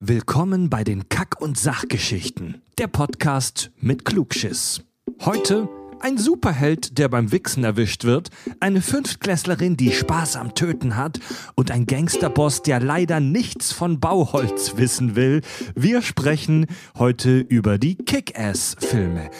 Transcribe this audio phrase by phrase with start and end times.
[0.00, 4.82] Willkommen bei den Kack- und Sachgeschichten, der Podcast mit Klugschiss.
[5.24, 8.28] Heute ein Superheld, der beim Wichsen erwischt wird,
[8.60, 11.18] eine Fünftklässlerin, die Spaß am Töten hat
[11.54, 15.40] und ein Gangsterboss, der leider nichts von Bauholz wissen will.
[15.74, 16.66] Wir sprechen
[16.98, 19.30] heute über die Kick-Ass-Filme.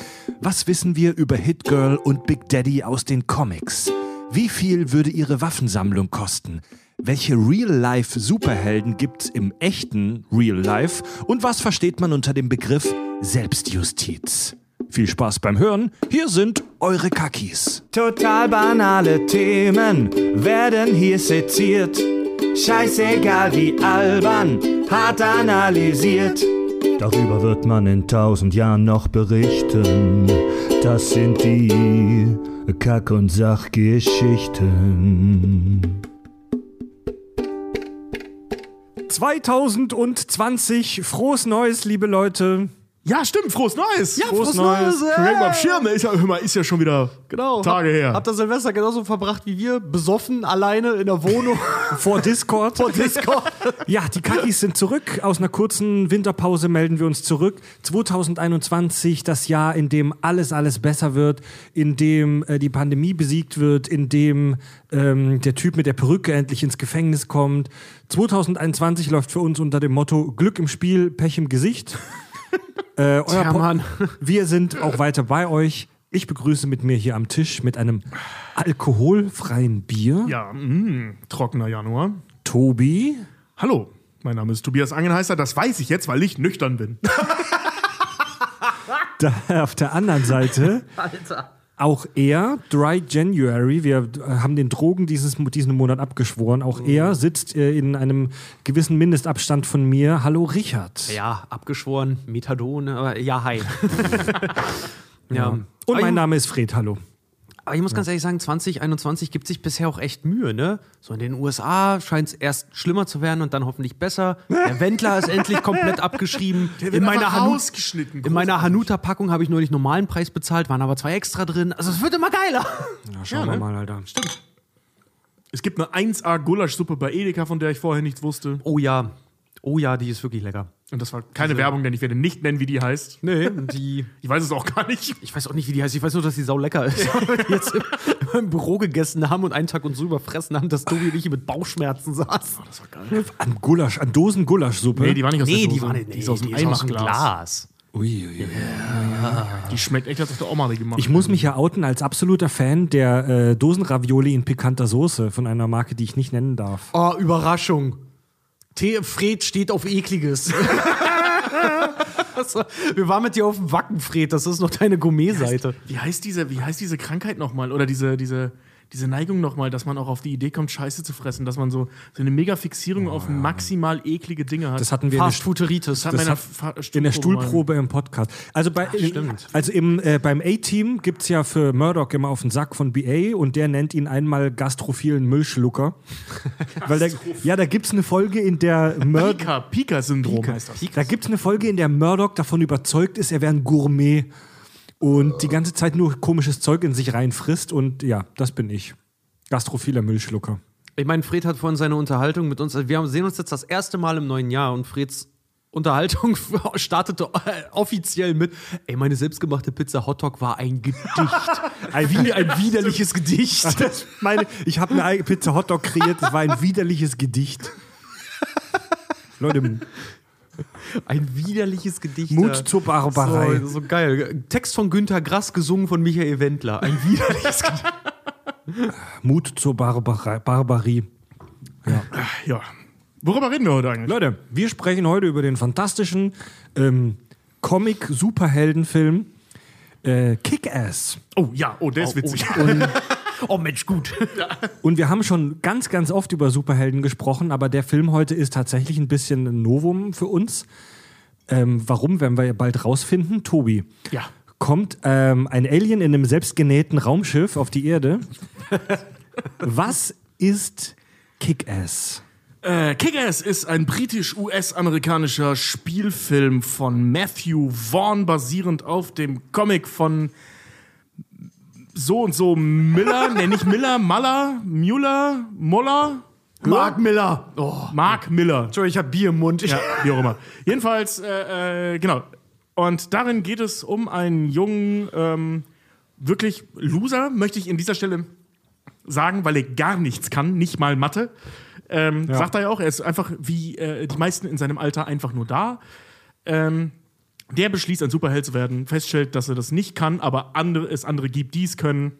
[0.40, 3.92] Was wissen wir über Hit Girl und Big Daddy aus den Comics?
[4.30, 6.62] Wie viel würde ihre Waffensammlung kosten?
[7.02, 11.02] Welche Real-Life-Superhelden gibt's im echten Real-Life?
[11.26, 14.56] Und was versteht man unter dem Begriff Selbstjustiz?
[14.88, 15.90] Viel Spaß beim Hören.
[16.10, 17.82] Hier sind eure Kakis.
[17.92, 20.08] Total banale Themen
[20.42, 22.02] werden hier seziert.
[22.56, 24.58] Scheißegal wie albern,
[24.90, 26.42] hart analysiert.
[26.98, 30.26] Darüber wird man in tausend Jahren noch berichten.
[30.82, 32.34] Das sind die
[32.78, 35.82] Kack- und Sachgeschichten.
[39.16, 42.68] 2020, frohes Neues, liebe Leute.
[43.08, 44.16] Ja, stimmt, frohes Neues.
[44.16, 45.00] Ja, Frohes frohes, Neues.
[45.00, 45.16] Neues.
[45.18, 47.62] Länger am Schirm, ist ja, hör mal, ist ja schon wieder Genau.
[47.62, 48.12] Tage her.
[48.12, 49.78] Habt ihr Silvester genauso verbracht wie wir?
[49.78, 51.56] Besoffen, alleine in der Wohnung.
[51.98, 52.78] Vor Discord.
[52.78, 53.44] Vor Discord.
[53.86, 55.20] Ja, die Kakis sind zurück.
[55.22, 57.60] Aus einer kurzen Winterpause melden wir uns zurück.
[57.82, 61.40] 2021, das Jahr, in dem alles, alles besser wird,
[61.74, 64.56] in dem äh, die Pandemie besiegt wird, in dem
[64.90, 67.68] ähm, der Typ mit der Perücke endlich ins Gefängnis kommt.
[68.08, 71.96] 2021 läuft für uns unter dem Motto Glück im Spiel, Pech im Gesicht.
[72.96, 73.82] Äh, euer Tja, Mann.
[74.20, 75.88] Wir sind auch weiter bei euch.
[76.10, 78.02] Ich begrüße mit mir hier am Tisch mit einem
[78.54, 82.12] alkoholfreien Bier Ja, mh, trockener Januar.
[82.44, 83.16] Tobi.
[83.56, 85.36] Hallo, mein Name ist Tobias Angenheißer.
[85.36, 86.98] Das weiß ich jetzt, weil ich nüchtern bin.
[89.18, 91.55] Da, auf der anderen Seite Alter.
[91.76, 97.14] Auch er, Dry January, wir äh, haben den Drogen dieses, diesen Monat abgeschworen, auch er
[97.14, 98.30] sitzt äh, in einem
[98.64, 100.24] gewissen Mindestabstand von mir.
[100.24, 101.12] Hallo Richard.
[101.14, 103.60] Ja, abgeschworen, Methadon, aber ja, hi.
[105.30, 105.48] ja.
[105.48, 106.96] Und aber mein Name ist Fred, hallo.
[107.66, 110.78] Aber ich muss ganz ehrlich sagen, 2021 gibt sich bisher auch echt Mühe, ne?
[111.00, 114.38] So in den USA scheint es erst schlimmer zu werden und dann hoffentlich besser.
[114.48, 116.70] Der Wendler ist endlich komplett abgeschrieben.
[116.80, 118.22] Der wird in meiner, rausgeschnitten.
[118.24, 118.62] in meiner.
[118.62, 121.72] Hanuta-Packung habe ich nur den normalen Preis bezahlt, waren aber zwei extra drin.
[121.72, 122.64] Also es wird immer geiler.
[123.12, 123.58] Ja, schauen Ja, wir ne?
[123.58, 124.00] mal, Alter.
[125.50, 128.60] Es gibt eine 1A Gulaschsuppe bei Edeka, von der ich vorher nichts wusste.
[128.62, 129.10] Oh ja.
[129.62, 130.68] Oh ja, die ist wirklich lecker.
[130.92, 133.18] Und das war keine Werbung, denn ich werde nicht nennen, wie die heißt.
[133.22, 134.04] Nee, die.
[134.22, 135.16] Ich weiß es auch gar nicht.
[135.20, 135.94] Ich weiß auch nicht, wie die heißt.
[135.96, 137.08] Ich weiß nur, dass die sau lecker ist.
[137.12, 137.82] Weil wir jetzt im,
[138.38, 141.22] im Büro gegessen haben und einen Tag uns so überfressen haben, dass Tobi und ich
[141.22, 142.26] hier mit Bauchschmerzen saß.
[142.66, 143.24] Das war geil.
[143.38, 145.02] An Gulasch, an Dosen Gulaschsuppe.
[145.02, 145.74] Nee, die war nicht aus der Nee, Dose.
[145.76, 146.14] die war nicht.
[146.14, 147.02] Die ist aus dem die ist aus dem Eimachglas.
[147.02, 147.68] Glas.
[147.94, 148.48] Ui, ui, ui.
[149.72, 152.02] Die schmeckt echt, als ob der Oma die gemacht Ich muss mich ja outen als
[152.02, 156.56] absoluter Fan der äh, Dosenravioli in pikanter Soße von einer Marke, die ich nicht nennen
[156.56, 156.90] darf.
[156.92, 157.96] Oh, Überraschung.
[158.76, 160.52] T Fred steht auf ekliges.
[162.34, 162.64] Also,
[162.94, 164.30] wir waren mit dir auf dem Wacken, Fred.
[164.30, 165.74] Das ist noch deine Gourmet-Seite.
[165.86, 167.72] Wie heißt diese, wie heißt diese Krankheit nochmal?
[167.72, 168.52] Oder diese, diese,
[168.92, 171.70] diese Neigung nochmal, dass man auch auf die Idee kommt, Scheiße zu fressen, dass man
[171.70, 174.80] so, so eine mega Fixierung auf maximal eklige Dinge hat.
[174.80, 176.04] Das hatten wir in der Fast Fooderitis.
[176.04, 178.30] hat das meiner hat Fa- in der Stuhlprobe im Podcast.
[178.52, 179.48] Also, bei, stimmt.
[179.52, 182.92] also im, äh, beim A-Team gibt es ja für Murdoch immer auf den Sack von
[182.92, 185.94] BA und der nennt ihn einmal gastrophilen Müllschlucker.
[186.86, 187.10] Weil der,
[187.42, 189.36] ja, da gibt es eine Folge, in der Murdoch.
[189.38, 190.80] Pika, Pika-Syndrom heißt das.
[190.94, 194.26] Da gibt es eine Folge, in der Murdoch davon überzeugt ist, er wäre ein Gourmet
[194.98, 197.72] und die ganze Zeit nur komisches Zeug in sich reinfrisst.
[197.72, 198.94] Und ja, das bin ich.
[199.50, 200.60] Gastrophiler Müllschlucker.
[200.96, 202.74] Ich meine, Fred hat vorhin seine Unterhaltung mit uns.
[202.74, 205.28] Also wir haben- sehen uns jetzt das erste Mal im neuen Jahr und Freds
[205.70, 206.38] Unterhaltung
[206.76, 208.54] startete äh, offiziell mit:
[208.86, 211.04] Ey, meine selbstgemachte Pizza Hotdog war ein Gedicht.
[211.92, 213.66] ein, wie, ein widerliches Gedicht.
[214.22, 217.70] Meine, ich habe eine Pizza Hotdog kreiert, das war ein widerliches Gedicht.
[219.38, 219.80] Leute,
[221.06, 222.32] Ein widerliches Gedicht.
[222.32, 222.64] Mut ja.
[222.64, 223.60] zur Barbarei.
[223.60, 224.44] So, so geil.
[224.48, 226.82] Text von Günter Grass, gesungen von Michael Wendler.
[226.82, 227.84] Ein widerliches Gedicht.
[229.22, 231.04] Mut zur Barbarei, Barbarie.
[232.46, 232.60] Ja.
[233.22, 234.08] Worüber reden wir heute eigentlich?
[234.08, 236.32] Leute, wir sprechen heute über den fantastischen
[236.76, 237.16] ähm,
[237.60, 239.26] Comic-Superheldenfilm
[240.02, 241.18] äh, Kick-Ass.
[241.36, 242.44] Oh ja, oh, der ist witzig.
[242.58, 242.64] Oh
[243.58, 244.14] Mensch, gut.
[244.82, 248.52] Und wir haben schon ganz, ganz oft über Superhelden gesprochen, aber der Film heute ist
[248.52, 250.66] tatsächlich ein bisschen ein Novum für uns.
[251.48, 253.44] Ähm, warum, werden wir ja bald rausfinden.
[253.44, 254.24] Tobi, Ja.
[254.58, 258.20] kommt ähm, ein Alien in einem selbstgenähten Raumschiff auf die Erde.
[259.58, 260.96] Was ist
[261.40, 262.22] Kick-Ass?
[262.62, 270.30] Äh, Kick-Ass ist ein britisch-US-amerikanischer Spielfilm von Matthew Vaughn, basierend auf dem Comic von
[271.96, 276.22] so und so Miller, ne, nicht Miller, Maller, Müller, Muller,
[276.62, 277.52] Mark Miller.
[277.56, 277.88] Oh.
[277.92, 278.64] Mark Miller.
[278.64, 279.62] Entschuldigung, ich habe Bier im Mund.
[279.62, 280.36] Ich Ja, wie auch immer.
[280.64, 282.22] Jedenfalls, äh, äh, genau.
[282.74, 285.64] Und darin geht es um einen jungen, ähm,
[286.16, 288.24] wirklich Loser, möchte ich in dieser Stelle
[289.06, 291.30] sagen, weil er gar nichts kann, nicht mal Mathe.
[291.88, 295.06] Ähm, Sagt er ja auch, er ist einfach wie äh, die meisten in seinem Alter
[295.06, 295.78] einfach nur da.
[296.44, 296.90] Ähm,
[297.52, 301.04] der beschließt, ein Superheld zu werden, feststellt, dass er das nicht kann, aber andere, es
[301.04, 302.12] andere gibt, die es können.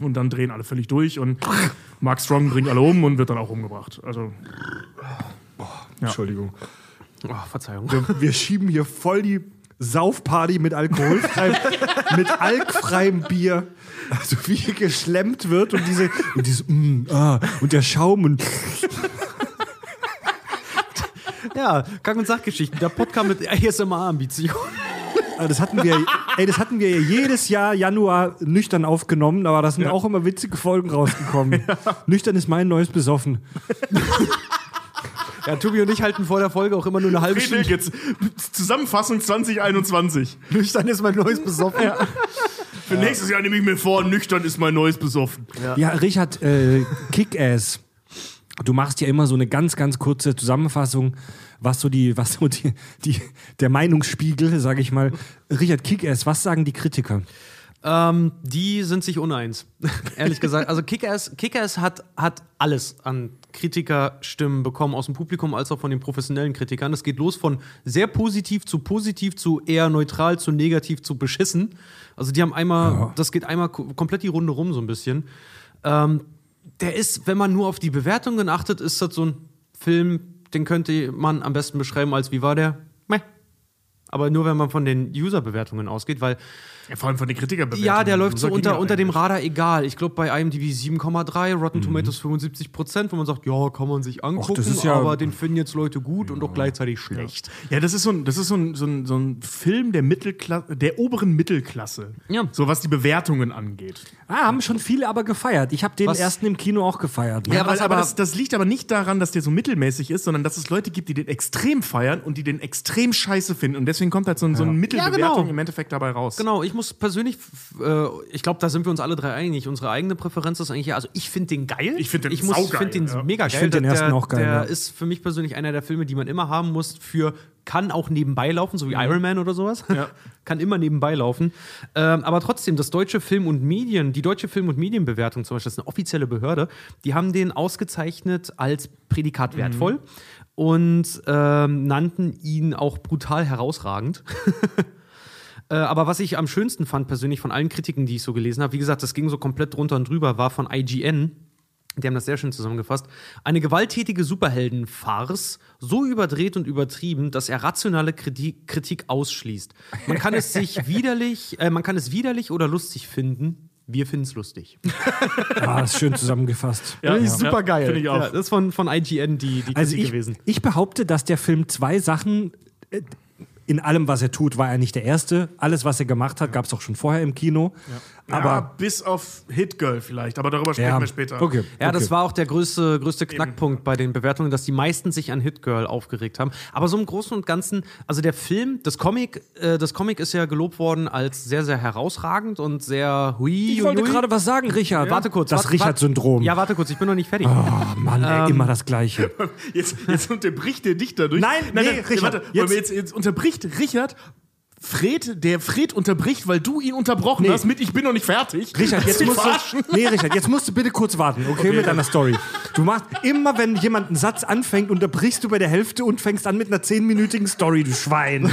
[0.00, 1.38] Und dann drehen alle völlig durch und
[2.00, 4.00] Mark Strong bringt alle um und wird dann auch umgebracht.
[4.02, 4.32] Also,
[6.00, 6.52] Entschuldigung.
[7.28, 7.88] Oh, Verzeihung.
[8.18, 9.40] Wir schieben hier voll die
[9.78, 11.54] Saufparty mit alkoholfreiem,
[12.16, 13.66] mit alkfreiem Bier.
[14.10, 18.42] Also wie hier geschlemmt wird und diese und dieses mm, ah, und der Schaum und
[21.54, 22.78] Ja, Kack- und Sachgeschichten.
[22.80, 24.50] Der Podcast mit ASMR-Ambition.
[25.38, 25.98] Ah, das hatten wir,
[26.36, 30.24] ey, das hatten wir ja jedes Jahr Januar nüchtern aufgenommen, aber da sind auch immer
[30.24, 31.62] witzige Folgen rausgekommen.
[32.06, 33.38] Nüchtern ist mein neues Besoffen.
[35.46, 37.90] Ja, Tobi und ich halten vor der Folge auch immer nur eine halbe Friedrich, Stunde.
[38.38, 40.38] jetzt Zusammenfassung 2021.
[40.50, 41.90] Nüchtern ist mein neues Besoffen.
[42.86, 45.46] Für nächstes Jahr nehme ich mir vor, nüchtern ist mein neues Besoffen.
[45.76, 47.80] Ja, Richard, äh, Kick-Ass.
[48.64, 51.14] Du machst ja immer so eine ganz, ganz kurze Zusammenfassung,
[51.64, 52.74] was so die, was so die,
[53.04, 53.20] die
[53.60, 55.12] der Meinungsspiegel, sage ich mal.
[55.50, 57.22] Richard Kick-Ass, was sagen die Kritiker?
[57.86, 59.66] Ähm, die sind sich uneins,
[60.16, 60.70] ehrlich gesagt.
[60.70, 65.90] Also Kickers, Kickers hat, hat alles an Kritikerstimmen bekommen, aus dem Publikum als auch von
[65.90, 66.94] den professionellen Kritikern.
[66.94, 71.74] Es geht los von sehr positiv zu positiv zu eher neutral zu negativ zu beschissen.
[72.16, 75.24] Also die haben einmal, das geht einmal ko- komplett die Runde rum so ein bisschen.
[75.82, 76.22] Ähm,
[76.80, 79.34] der ist, wenn man nur auf die Bewertungen achtet, ist das so ein
[79.78, 80.20] Film,
[80.54, 82.78] den könnte man am besten beschreiben als wie war der?
[83.06, 83.20] Meh.
[84.08, 86.36] Aber nur wenn man von den User-Bewertungen ausgeht, weil
[86.88, 87.84] Ja, vor allem von den Kritikerbewertungen.
[87.86, 89.10] ja, der läuft so unter, ja unter dem.
[89.10, 89.84] Radar egal.
[89.84, 94.02] Ich glaube bei IMDb 7,3, Rotten Tomatoes 75 Prozent, wo man sagt, ja, kann man
[94.02, 97.50] sich angucken, das ist ja- aber den finden jetzt Leute gut und auch gleichzeitig schlecht.
[97.70, 100.02] Ja, das ist so ein, das ist so ein, so ein, so ein Film der
[100.02, 102.12] Mittelklasse, der oberen Mittelklasse.
[102.28, 102.44] Ja.
[102.52, 104.02] So was die Bewertungen angeht.
[104.28, 105.72] Ah, haben schon viele aber gefeiert.
[105.72, 106.18] Ich habe den Was?
[106.18, 107.46] ersten im Kino auch gefeiert.
[107.46, 109.50] Ja, Ja, aber, was aber aber- das, das liegt aber nicht daran, dass der so
[109.50, 113.12] mittelmäßig ist, sondern dass es Leute gibt, die den extrem feiern und die den extrem
[113.12, 113.76] scheiße finden.
[113.76, 115.48] Und deswegen kommt halt so, ein, so eine Mittelbewertung Ja, genau.
[115.50, 116.36] im Endeffekt dabei raus.
[116.36, 117.36] Genau, ich muss persönlich,
[117.80, 119.68] äh, ich glaube, da sind wir uns alle drei einig.
[119.68, 121.94] Unsere eigene Präferenz ist eigentlich, ja, also ich finde den geil.
[121.98, 123.22] Ich find den ich muss, saugeil, find den ja.
[123.22, 123.54] mega geil.
[123.54, 124.62] Ich find den ersten der, auch geil, Der ja.
[124.62, 127.34] ist für mich persönlich einer der Filme, die man immer haben muss für
[127.64, 129.84] kann auch nebenbei laufen, so wie Iron Man oder sowas.
[129.88, 130.08] Ja.
[130.44, 131.52] kann immer nebenbei laufen.
[131.94, 135.70] Ähm, aber trotzdem, das deutsche Film- und Medien, die deutsche Film- und Medienbewertung zum Beispiel,
[135.70, 136.68] das ist eine offizielle Behörde,
[137.04, 140.00] die haben den ausgezeichnet als Prädikat wertvoll
[140.54, 144.22] und ähm, nannten ihn auch brutal herausragend.
[145.68, 148.62] Äh, aber was ich am schönsten fand, persönlich von allen Kritiken, die ich so gelesen
[148.62, 151.32] habe, wie gesagt, das ging so komplett drunter und drüber, war von IGN.
[151.96, 153.06] Die haben das sehr schön zusammengefasst.
[153.44, 159.74] Eine gewalttätige Superheldenfarce, so überdreht und übertrieben, dass er rationale Kritik, ausschließt.
[160.08, 163.70] Man kann es sich widerlich, äh, man kann es widerlich oder lustig finden.
[163.86, 164.78] Wir finden es lustig.
[165.56, 166.96] Ah, ist schön zusammengefasst.
[167.02, 167.84] Ja, ich super geil.
[167.84, 168.14] Finde ich auch.
[168.14, 170.36] Ja, das ist von, von IGN die, die Also Kritik ich, gewesen.
[170.46, 172.52] ich behaupte, dass der Film zwei Sachen.
[173.66, 175.48] In allem, was er tut, war er nicht der Erste.
[175.56, 177.72] Alles, was er gemacht hat, gab es auch schon vorher im Kino.
[178.30, 181.42] Aber Aber bis auf Hit Girl vielleicht, aber darüber sprechen ja, wir später.
[181.42, 181.98] Okay, Ja, okay.
[181.98, 185.40] das war auch der größte, größte Knackpunkt bei den Bewertungen, dass die meisten sich an
[185.40, 186.50] Hit Girl aufgeregt haben.
[186.72, 190.32] Aber so im Großen und Ganzen, also der Film, das Comic, äh, das Comic ist
[190.32, 193.72] ja gelobt worden als sehr, sehr herausragend und sehr hui.
[193.72, 195.10] Ich wollte gerade was sagen, Richard.
[195.10, 195.50] Warte kurz.
[195.50, 196.42] Das Richard-Syndrom.
[196.42, 197.46] Ja, warte kurz, ich bin noch nicht fertig.
[197.46, 199.30] Oh Mann, ey, immer das Gleiche.
[199.72, 201.40] Jetzt, jetzt unterbricht der dich dadurch.
[201.40, 204.16] Nein, nee, Richard, Warte, jetzt, jetzt unterbricht Richard.
[204.84, 207.50] Fred, der Fred unterbricht, weil du ihn unterbrochen Nee.
[207.50, 208.72] hast mit Ich bin noch nicht fertig.
[208.78, 209.82] Richard, jetzt musst verarschen?
[209.88, 212.36] du, nee, Richard, jetzt musst du bitte kurz warten, okay, mit deiner Story.
[212.74, 216.46] Du machst immer, wenn jemand einen Satz anfängt, unterbrichst du bei der Hälfte und fängst
[216.46, 218.52] an mit einer zehnminütigen Story, du Schwein.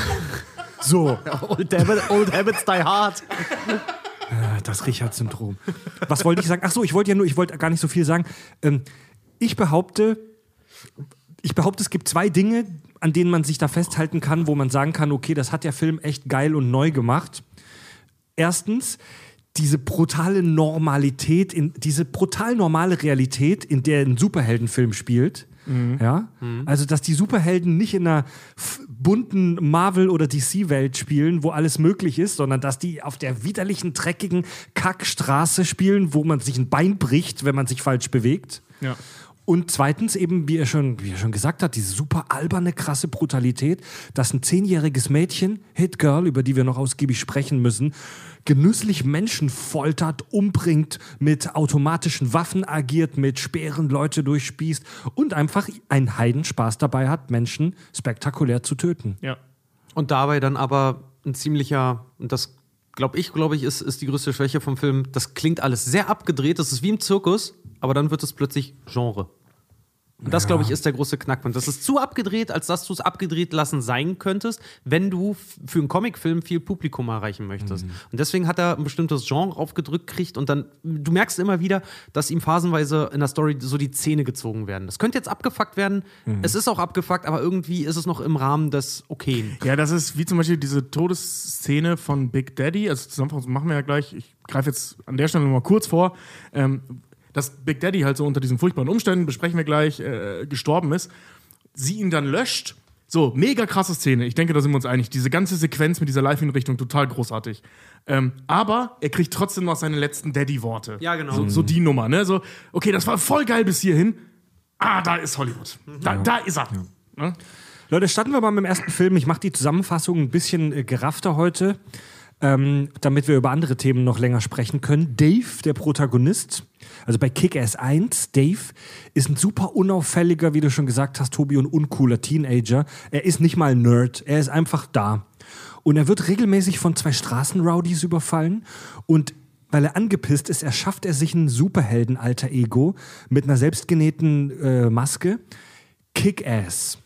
[0.79, 1.19] So,
[1.49, 3.21] Old, Habit, old Habits die hard.
[4.31, 5.57] Ah, das Richard-Syndrom.
[6.07, 6.61] Was wollte ich sagen?
[6.65, 8.23] Ach so, ich wollte ja nur, ich wollte gar nicht so viel sagen.
[8.61, 8.81] Ähm,
[9.37, 10.17] ich behaupte,
[11.41, 12.65] ich behaupte, es gibt zwei Dinge,
[13.01, 15.73] an denen man sich da festhalten kann, wo man sagen kann, okay, das hat der
[15.73, 17.43] Film echt geil und neu gemacht.
[18.35, 18.97] Erstens,
[19.57, 25.47] diese brutale Normalität, in, diese brutal normale Realität, in der ein Superheldenfilm spielt.
[25.99, 26.29] Ja?
[26.65, 28.25] Also, dass die Superhelden nicht in einer
[28.87, 33.93] bunten Marvel- oder DC-Welt spielen, wo alles möglich ist, sondern dass die auf der widerlichen,
[33.93, 38.61] dreckigen Kackstraße spielen, wo man sich ein Bein bricht, wenn man sich falsch bewegt.
[38.81, 38.95] Ja.
[39.51, 43.09] Und zweitens eben, wie er schon, wie er schon gesagt hat, diese super alberne, krasse
[43.09, 43.81] Brutalität,
[44.13, 47.93] dass ein zehnjähriges Mädchen, Hit Girl, über die wir noch ausgiebig sprechen müssen,
[48.45, 56.17] genüsslich Menschen foltert, umbringt, mit automatischen Waffen agiert, mit Speeren Leute durchspießt und einfach einen
[56.17, 59.17] Heidenspaß dabei hat, Menschen spektakulär zu töten.
[59.19, 59.35] Ja.
[59.95, 62.55] Und dabei dann aber ein ziemlicher, und das
[62.93, 65.11] glaube ich, glaube ich, ist, ist die größte Schwäche vom Film.
[65.11, 68.75] Das klingt alles sehr abgedreht, das ist wie im Zirkus, aber dann wird es plötzlich
[68.85, 69.29] Genre.
[70.23, 71.55] Und das, glaube ich, ist der große Knackpunkt.
[71.55, 75.35] Das ist zu abgedreht, als dass du es abgedreht lassen sein könntest, wenn du
[75.65, 77.83] für einen Comicfilm viel Publikum erreichen möchtest.
[77.83, 81.81] Und deswegen hat er ein bestimmtes Genre aufgedrückt kriegt und dann, du merkst immer wieder,
[82.13, 84.85] dass ihm phasenweise in der Story so die Zähne gezogen werden.
[84.85, 86.03] Das könnte jetzt abgefuckt werden.
[86.41, 89.57] Es ist auch abgefuckt, aber irgendwie ist es noch im Rahmen des Okayen.
[89.63, 92.89] Ja, das ist wie zum Beispiel diese Todesszene von Big Daddy.
[92.89, 94.13] Also Zusammenfassung machen wir ja gleich.
[94.13, 96.15] Ich greife jetzt an der Stelle noch mal kurz vor.
[96.53, 96.81] Ähm,
[97.33, 101.11] dass Big Daddy halt so unter diesen furchtbaren Umständen, besprechen wir gleich, äh, gestorben ist.
[101.73, 102.75] Sie ihn dann löscht.
[103.07, 104.25] So, mega krasse Szene.
[104.25, 105.09] Ich denke, da sind wir uns einig.
[105.09, 107.61] Diese ganze Sequenz mit dieser Live-Hinrichtung, total großartig.
[108.07, 110.97] Ähm, aber er kriegt trotzdem noch seine letzten Daddy-Worte.
[111.01, 111.33] Ja, genau.
[111.33, 112.23] So, so die Nummer, ne?
[112.23, 114.15] So, okay, das war voll geil bis hierhin.
[114.77, 115.77] Ah, da ist Hollywood.
[116.01, 116.69] Da, da ist er.
[117.17, 117.33] Ne?
[117.89, 119.17] Leute, starten wir mal mit dem ersten Film.
[119.17, 121.77] Ich mache die Zusammenfassung ein bisschen äh, geraffter heute,
[122.41, 125.15] ähm, damit wir über andere Themen noch länger sprechen können.
[125.15, 126.65] Dave, der Protagonist,
[127.05, 128.59] also bei Kick-Ass 1, Dave
[129.13, 132.85] ist ein super unauffälliger, wie du schon gesagt hast, Tobi, und uncooler Teenager.
[133.11, 135.25] Er ist nicht mal Nerd, er ist einfach da.
[135.83, 138.65] Und er wird regelmäßig von zwei Straßenrowdies überfallen
[139.05, 139.33] und
[139.71, 142.95] weil er angepisst ist, erschafft er sich ein Superhelden-Alter-Ego
[143.29, 145.39] mit einer selbstgenähten äh, Maske.
[146.13, 147.00] Kick-Ass.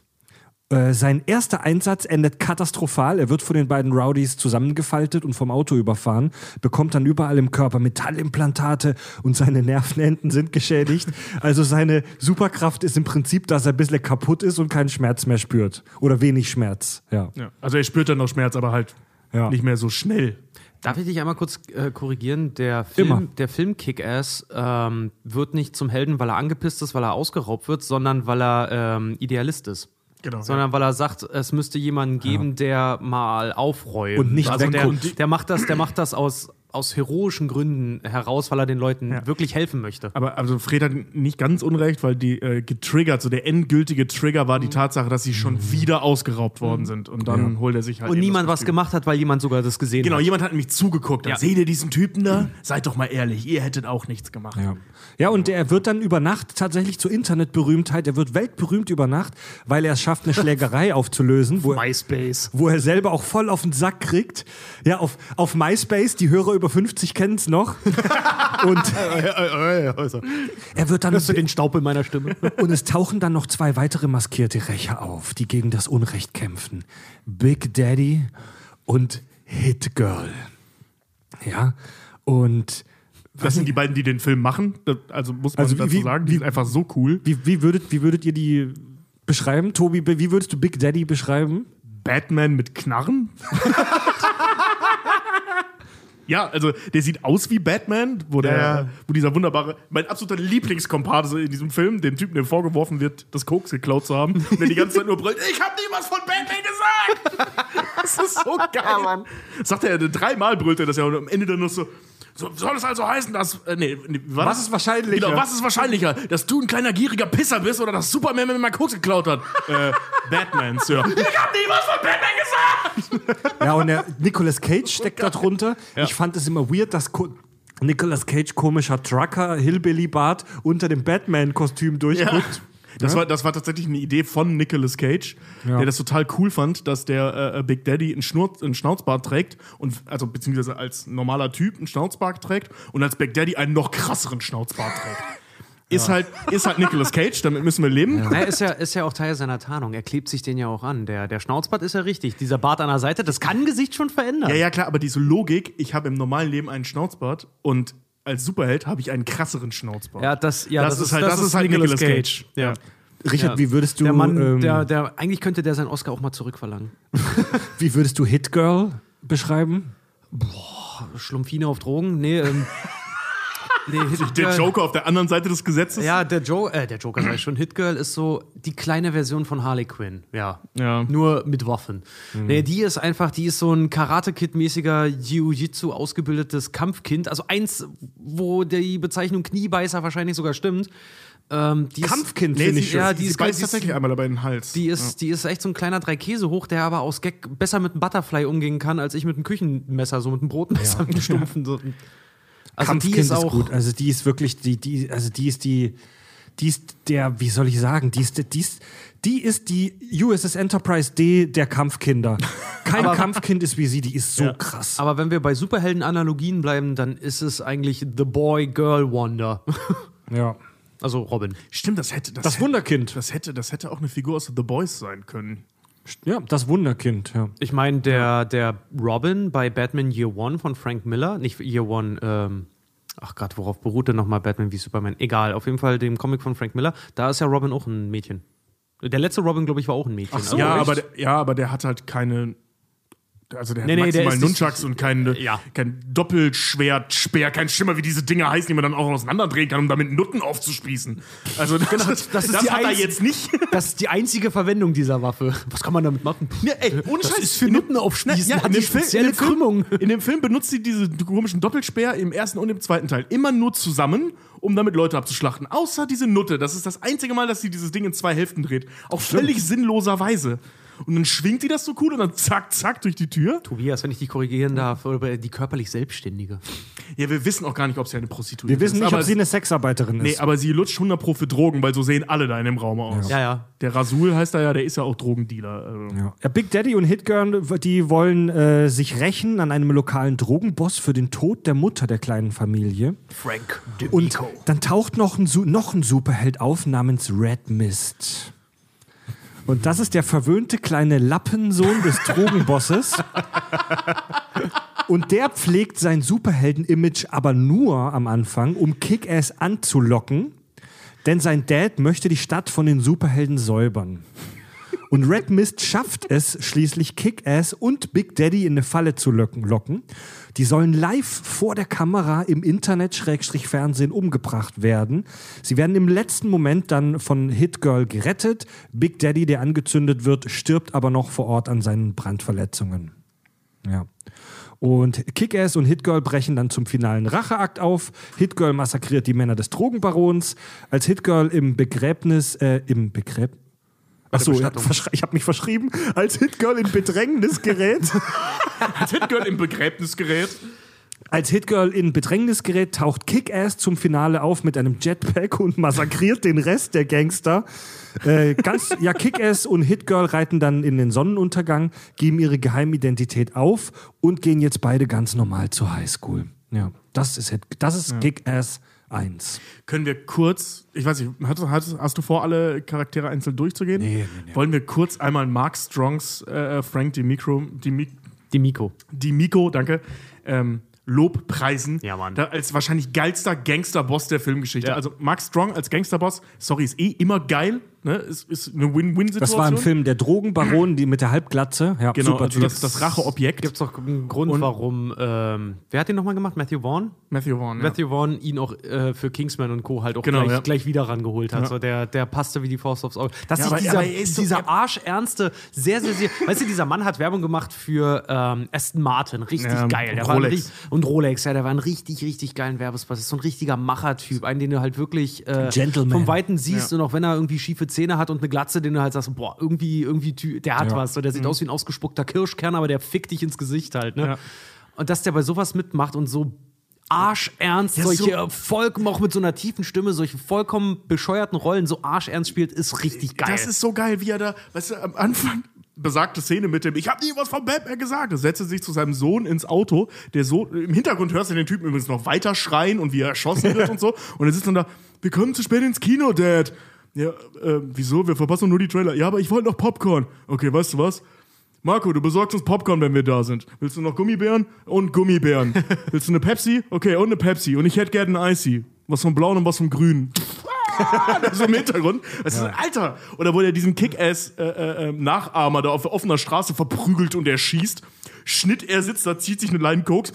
[0.72, 3.20] Äh, sein erster Einsatz endet katastrophal.
[3.20, 7.52] Er wird von den beiden Rowdies zusammengefaltet und vom Auto überfahren, bekommt dann überall im
[7.52, 11.08] Körper Metallimplantate und seine Nervenenden sind geschädigt.
[11.40, 15.28] Also seine Superkraft ist im Prinzip, dass er ein bisschen kaputt ist und keinen Schmerz
[15.28, 15.84] mehr spürt.
[16.02, 17.04] Oder wenig Schmerz.
[17.12, 17.30] Ja.
[17.36, 17.52] Ja.
[17.62, 18.96] Also er spürt dann noch Schmerz, aber halt
[19.34, 19.52] Ja.
[19.52, 20.40] nicht mehr so schnell.
[20.82, 22.56] Darf ich dich einmal kurz äh, korrigieren?
[22.56, 23.22] Der Film, Immer.
[23.38, 27.68] der Film Kick-Ass ähm, wird nicht zum Helden, weil er angepisst ist, weil er ausgeraubt
[27.68, 29.90] wird, sondern weil er ähm, Idealist ist.
[30.26, 30.42] Genau.
[30.42, 34.18] Sondern weil er sagt, es müsste jemanden geben, der mal aufräumt.
[34.18, 38.52] Und nicht also der, der macht das, der macht das aus, aus heroischen Gründen heraus,
[38.52, 39.26] weil er den Leuten Ja.
[39.28, 40.12] wirklich helfen möchte.
[40.14, 44.48] Aber also Fred hat nicht ganz unrecht, weil die äh, getriggert, so der endgültige Trigger
[44.48, 47.10] war die Tatsache, dass sie schon wieder ausgeraubt worden sind.
[47.10, 48.12] Und dann holt er sich halt.
[48.12, 50.24] Und niemand was gemacht hat, weil jemand sogar das gesehen Genau, hat.
[50.24, 51.26] jemand hat nämlich zugeguckt.
[51.26, 51.38] Ja.
[51.38, 52.50] Seht ihr diesen Typen da?
[52.62, 54.60] Seid doch mal ehrlich, ihr hättet auch nichts gemacht.
[54.62, 54.76] Ja.
[55.18, 58.08] ja, und er wird dann über Nacht tatsächlich zur Internetberühmtheit.
[58.08, 59.34] Er wird weltberühmt über Nacht,
[59.66, 62.50] weil er es schafft, eine Schlägerei aufzulösen, wo er, MySpace.
[62.54, 64.46] wo er selber auch voll auf den Sack kriegt.
[64.86, 67.76] Ja, auf, auf MySpace, die Hörer über 50 kennen es noch.
[68.66, 68.82] und
[70.76, 71.14] er wird dann.
[71.14, 72.36] Hörst du den Staub in meiner Stimme?
[72.58, 76.84] Und es tauchen dann noch zwei weitere maskierte Rächer auf, die gegen das Unrecht kämpfen.
[77.26, 78.26] Big Daddy
[78.86, 80.30] und Hit Girl.
[81.46, 81.74] Ja,
[82.24, 82.86] und
[83.34, 84.76] Das sind die beiden, die den Film machen.
[85.10, 87.20] Also muss man Also wie- dazu wie- sagen, die sind einfach so cool.
[87.24, 88.74] wie, wie, würdet, wie würdet ihr die
[89.26, 89.74] beschreiben?
[89.74, 91.66] Tobi, wie würdest du Big Daddy beschreiben?
[92.04, 93.30] Batman mit Knarren?
[96.28, 98.90] ja, also der sieht aus wie Batman, wo, der, Ja.
[99.08, 103.46] wo dieser wunderbare, mein absoluter Lieblingskomparse in diesem Film, dem Typen, dem vorgeworfen wird, das
[103.46, 106.20] Koks geklaut zu haben, der die ganze Zeit nur brüllt, ich hab nie was von
[106.20, 107.52] Batman gesagt!
[108.02, 108.84] Das ist so geil.
[109.04, 109.26] Mann.
[109.64, 111.88] Sagt er, dreimal brüllt er das ja und am Ende dann noch so,
[112.38, 114.60] so soll es also heißen, dass, äh, nee, Was das?
[114.66, 115.28] ist wahrscheinlicher?
[115.28, 118.58] Genau, was ist wahrscheinlicher, dass du ein kleiner gieriger Pisser bist oder dass Superman mir
[118.60, 119.40] mal Koks geklaut hat?
[119.70, 119.92] äh,
[120.30, 121.04] Batman, Sir.
[121.16, 123.62] Ich hab nie was von Batman gesagt!
[123.64, 125.76] Ja, und der Nicolas Cage steckt da drunter.
[125.96, 127.30] Ich fand es immer weird, dass Ko
[127.82, 132.62] Nicolas Cage komischer Trucker, Hillbilly-Bart unter dem Batman-Kostüm durchguckt.
[133.00, 135.36] Das, war, das war tatsächlich eine Idee von Nicolas Cage,
[135.68, 135.78] Ja.
[135.78, 139.58] der das total cool fand, dass der äh, Big Daddy einen, Schnurz, einen Schnauzbart trägt
[139.78, 143.92] und also beziehungsweise als normaler Typ einen Schnauzbart trägt und als Big Daddy einen noch
[143.92, 145.18] krasseren Schnauzbart trägt.
[145.88, 148.28] Ist, halt, ist halt Nicolas Cage, damit müssen wir leben.
[148.32, 149.94] Na, ist, ja, ist ja auch Teil seiner Tarnung.
[149.94, 151.06] Er klebt sich den ja auch an.
[151.06, 152.36] Der, der Schnauzbart ist ja richtig.
[152.38, 154.50] Dieser Bart an der Seite, das kann ein Gesicht schon verändern.
[154.50, 157.94] Ja, ja, klar, aber diese Logik, ich habe im normalen Leben einen Schnauzbart und
[158.26, 160.24] als Superheld habe ich einen krasseren Schnauzbart.
[160.24, 162.46] Ja, das, ja, das, ist halt, das ist halt Nicolas Cage.
[162.56, 162.74] Ja.
[163.24, 163.58] Richard, Ja.
[163.58, 166.32] wie würdest du, Der Mann, ähm, der, der, eigentlich könnte der seinen Oscar auch mal
[166.32, 166.92] zurückverlangen.
[167.80, 168.90] wie würdest du Hit Girl
[169.22, 169.96] beschreiben?
[171.16, 172.20] Schlumpfine auf Drogen?
[172.20, 172.66] Nee, ähm.
[173.88, 174.00] nee,
[174.36, 176.04] Der Joker auf der anderen Seite des Gesetzes.
[176.04, 177.56] Ja, der, jo äh, der Joker sag ich schon.
[177.56, 180.24] Hitgirl ist so die kleine Version von Harley Quinn.
[180.32, 180.62] Ja.
[180.78, 181.04] Ja.
[181.04, 182.04] Nur mit Waffen.
[182.34, 187.28] Nee, die ist einfach, die ist so ein Karate-Kid-mäßiger Jiu-Jitsu ausgebildetes Kampfkind.
[187.28, 190.90] Also eins, wo die Bezeichnung Kniebeißer wahrscheinlich sogar stimmt.
[191.52, 192.94] Ähm, Kampfkind, finde ich.
[192.94, 194.74] ja, ja, die die beißt tatsächlich einmal dabei in den Hals.
[194.74, 197.60] Die ist, die ist echt so ein kleiner drei Käse hoch, der aber aus Gag
[197.60, 201.00] besser mit einem Butterfly umgehen kann, als ich mit einem Küchenmesser, so mit einem Brotmesser,
[201.02, 201.64] mit einem stumpfen.
[201.64, 201.80] So.
[202.76, 203.52] Also Kampfkind die ist auch.
[203.52, 203.72] gut.
[203.72, 205.96] Also die ist wirklich die, die, also die ist die,
[206.60, 208.82] die ist der, wie soll ich sagen, die ist, die ist,
[209.26, 212.38] die ist die USS Enterprise D der Kampfkinder.
[212.86, 215.00] Kein Kampfkind ist wie sie, die ist so krass.
[215.00, 219.64] Aber wenn wir bei Superhelden-Analogien bleiben, dann ist es eigentlich The Boy-Girl-Wonder.
[220.32, 220.56] Ja.
[221.02, 221.54] also Robin.
[221.70, 223.16] Stimmt, das hätte das, Das hätte, Wunderkind.
[223.16, 225.66] das hätte das hätte auch eine Figur aus The Boys sein können.
[226.26, 227.50] Ja, das Wunderkind, ja.
[227.60, 232.20] Ich meine, der, der Robin bei Batman Year One von Frank Miller, nicht Year One,
[232.22, 232.68] ähm,
[233.20, 235.16] ach Gott, worauf beruht denn nochmal Batman wie Superman?
[235.20, 238.10] Egal, auf jeden Fall dem Comic von Frank Miller, da ist ja Robin auch ein
[238.12, 238.44] Mädchen.
[239.02, 240.40] Der letzte Robin, glaube ich, war auch ein Mädchen.
[240.40, 240.56] so.
[240.56, 240.82] Also- ja, echt?
[240.82, 242.56] aber der, ja, aber der hat halt keine
[243.54, 245.62] also der hat Nee, nee, der maximal nicht- Nunchucks und kein, Ja.
[245.74, 249.80] kein Doppelschwert, Speer, kein Schimmer, wie diese Dinger heißen, die man dann auch auseinanderdrehen kann,
[249.82, 251.22] um damit Nutten aufzuspießen.
[251.58, 253.50] Also das, das, das ist die hat er jetzt nicht.
[253.72, 255.54] Das ist die einzige Verwendung dieser Waffe.
[255.70, 256.48] Was kann man damit machen?
[256.62, 257.40] Ja, ey, ohne das Scheiß.
[257.44, 258.50] ist für Nutten aufspießen.
[258.52, 259.86] Ja, hat in die dem Film- spezielle Film- Krümmung.
[260.00, 263.52] In dem Film benutzt sie diese komischen Doppelspeer im ersten und im zweiten Teil immer
[263.52, 265.68] nur zusammen, um damit Leute abzuschlachten.
[265.68, 266.58] Außer diese Nutte.
[266.58, 268.86] Das ist das einzige Mal, dass sie dieses Ding in zwei Hälften dreht.
[269.10, 270.60] Auch völlig sinnloserweise.
[271.06, 273.62] Und dann schwingt die das so cool und dann zack, zack durch die Tür.
[273.64, 276.60] Tobias, wenn ich dich korrigieren darf, oder die körperlich Selbstständige.
[277.18, 279.02] Ja, wir wissen auch gar nicht, ob sie eine Prostituierte Wir wissen ist.
[279.02, 280.42] nicht, aber ob sie eine Sexarbeiterin Nee, ist.
[280.42, 283.00] aber sie lutscht 100 Pro für Drogen, weil so sehen alle da in dem Raum
[283.00, 283.30] aus.
[283.30, 283.66] Ja, ja.
[283.82, 285.86] Der Rasul heißt er ja, der ist ja auch Drogendealer.
[285.86, 286.16] Also.
[286.16, 286.34] Ja.
[286.44, 291.14] Ja, Big Daddy und Hitgirl, die wollen äh, sich rächen an einem lokalen Drogenboss für
[291.14, 293.16] den Tod der Mutter der kleinen Familie.
[293.34, 298.54] Frank Und dann taucht noch ein, noch ein Superheld auf namens Red Mist.
[299.66, 303.16] Und das ist der verwöhnte kleine Lappensohn des Drogenbosses.
[305.08, 310.52] Und der pflegt sein Superhelden-Image aber nur am Anfang, um Kick-Ass anzulocken.
[311.26, 314.24] Denn sein Dad möchte die Stadt von den Superhelden säubern.
[315.10, 320.04] Und Red Mist schafft es schließlich, Kick-Ass und Big Daddy in eine Falle zu locken.
[320.58, 325.26] Die sollen live vor der Kamera im Internet-Fernsehen umgebracht werden.
[325.62, 328.66] Sie werden im letzten Moment dann von Hit-Girl gerettet.
[328.94, 333.12] Big Daddy, der angezündet wird, stirbt aber noch vor Ort an seinen Brandverletzungen.
[333.86, 334.06] Ja.
[334.80, 338.12] Und Kick-Ass und Hit-Girl brechen dann zum finalen Racheakt auf.
[338.38, 340.56] Hit-Girl massakriert die Männer des Drogenbarons.
[340.90, 343.65] Als Hit-Girl im Begräbnis, äh, im Begräbnis,
[344.36, 344.72] Achso, ja,
[345.12, 345.90] ich habe mich verschrieben.
[346.16, 348.12] Als Hitgirl in Bedrängnis gerät.
[349.00, 350.50] Als Hitgirl im Begräbnisgerät.
[351.32, 356.46] Als Hitgirl in Bedrängnis gerät, taucht Kick-Ass zum Finale auf mit einem Jetpack und massakriert
[356.46, 357.66] den Rest der Gangster.
[358.24, 363.92] Äh, ganz, ja, Kick-Ass und Hitgirl reiten dann in den Sonnenuntergang, geben ihre Geheimidentität auf
[364.22, 366.46] und gehen jetzt beide ganz normal zur Highschool.
[366.72, 369.62] Ja, das ist, Hit, das ist Kick-Ass 1.
[369.86, 374.02] Können wir kurz, ich weiß nicht, hast, hast, hast du vor, alle Charaktere einzeln durchzugehen?
[374.02, 374.56] Nee, nee, nee.
[374.56, 378.08] Wollen wir kurz einmal Mark Strongs äh, Frank DiMicro, Dimi,
[378.52, 378.92] Die Miko.
[379.12, 380.02] DiMico, danke,
[380.46, 382.00] ähm, Lobpreisen.
[382.02, 382.36] Ja, Mann.
[382.36, 384.90] Da, als wahrscheinlich geilster Gangsterboss der Filmgeschichte.
[384.90, 384.96] Ja.
[384.96, 387.82] Also Mark Strong als Gangsterboss, sorry, ist eh immer geil.
[388.06, 388.18] Ne?
[388.18, 389.40] Ist, ist eine Win-Win-Situation.
[389.40, 391.98] Das war im Film Der Drogenbaron, die mit der Halbglatze.
[392.00, 393.64] Ja, Genau, super also das, das Racheobjekt.
[393.64, 395.14] Gibt es doch einen Grund, Und- warum.
[395.18, 396.56] Ähm, wer hat den nochmal gemacht?
[396.56, 397.10] Matthew Vaughn?
[397.32, 397.84] Matthew Vaughn, ja.
[397.84, 400.04] Matthew Vaughn ihn auch äh, für Kingsman und Co.
[400.04, 400.60] halt auch Genau, gleich, ja.
[400.60, 401.64] gleich wieder rangeholt hat.
[401.64, 401.68] Ja.
[401.68, 403.34] So, der, der passte wie die Faust aufs Auge.
[403.48, 406.30] Dass Ja, sich aber- dieser, aber er ist so- dieser er- arschernste, sehr, sehr, sehr.
[406.46, 409.42] weißt du, dieser Mann hat Werbung gemacht für ähm, Aston Martin.
[409.42, 410.12] Richtig Ja, geil.
[410.14, 410.72] Der und War ein, Rolex.
[410.92, 413.16] und Rolex, ja, der war ein richtig, richtig geilen Werbespot.
[413.16, 414.44] Das ist so ein richtiger Machertyp.
[414.44, 416.98] Einen, den du halt wirklich äh, vom Weiten siehst Ja.
[417.00, 419.34] und auch wenn er irgendwie schiefe Zähne hat und eine Glatze, den du halt sagst,
[419.36, 420.98] boah, irgendwie, irgendwie, der hat Ja.
[420.98, 421.14] was.
[421.14, 424.16] So, der sieht aus wie ein ausgespuckter Kirschkern, aber der fickt dich ins Gesicht halt.
[424.18, 424.28] Ne?
[424.28, 424.38] Ja.
[424.96, 426.54] Und dass der bei sowas mitmacht und so
[427.10, 431.86] arschernst Ja, solche so- vollkommen auch mit so einer tiefen Stimme solche vollkommen bescheuerten Rollen
[431.88, 433.50] so arschernst spielt, ist richtig geil.
[433.52, 435.64] Das ist so geil, wie er da, weißt du, am Anfang
[435.98, 438.32] besagte Szene mit dem, ich habe nie was von Batman gesagt.
[438.34, 440.10] Er setzte sich zu seinem Sohn ins Auto.
[440.34, 443.30] Der Sohn, im Hintergrund hörst du den Typen übrigens noch weiter schreien und wie er
[443.30, 444.14] erschossen wird und so.
[444.38, 444.88] Und er sitzt dann da,
[445.22, 446.74] wir kommen zu spät ins Kino, Dad.
[447.16, 448.28] Ja, äh, wieso?
[448.28, 449.16] Wir verpassen nur die Trailer.
[449.16, 450.28] Ja, aber ich wollte noch Popcorn.
[450.48, 451.24] Okay, weißt du was?
[451.82, 453.66] Marco, du besorgst uns Popcorn, wenn wir da sind.
[453.80, 454.66] Willst du noch Gummibären?
[454.86, 455.74] Und Gummibären.
[456.12, 456.84] Willst du eine Pepsi?
[456.90, 457.78] Okay, und eine Pepsi.
[457.78, 458.84] Und ich hätte gerne ein Icy.
[459.08, 460.34] Was vom Blauen und was vom Grünen.
[461.54, 462.24] so im Hintergrund.
[462.44, 463.18] Das ist, Alter!
[463.38, 468.02] Oder wo der diesen Kick-Ass-Nachahmer da auf offener Straße verprügelt und er schießt.
[468.46, 470.34] Schnitt, er sitzt da, zieht sich eine Line Koks.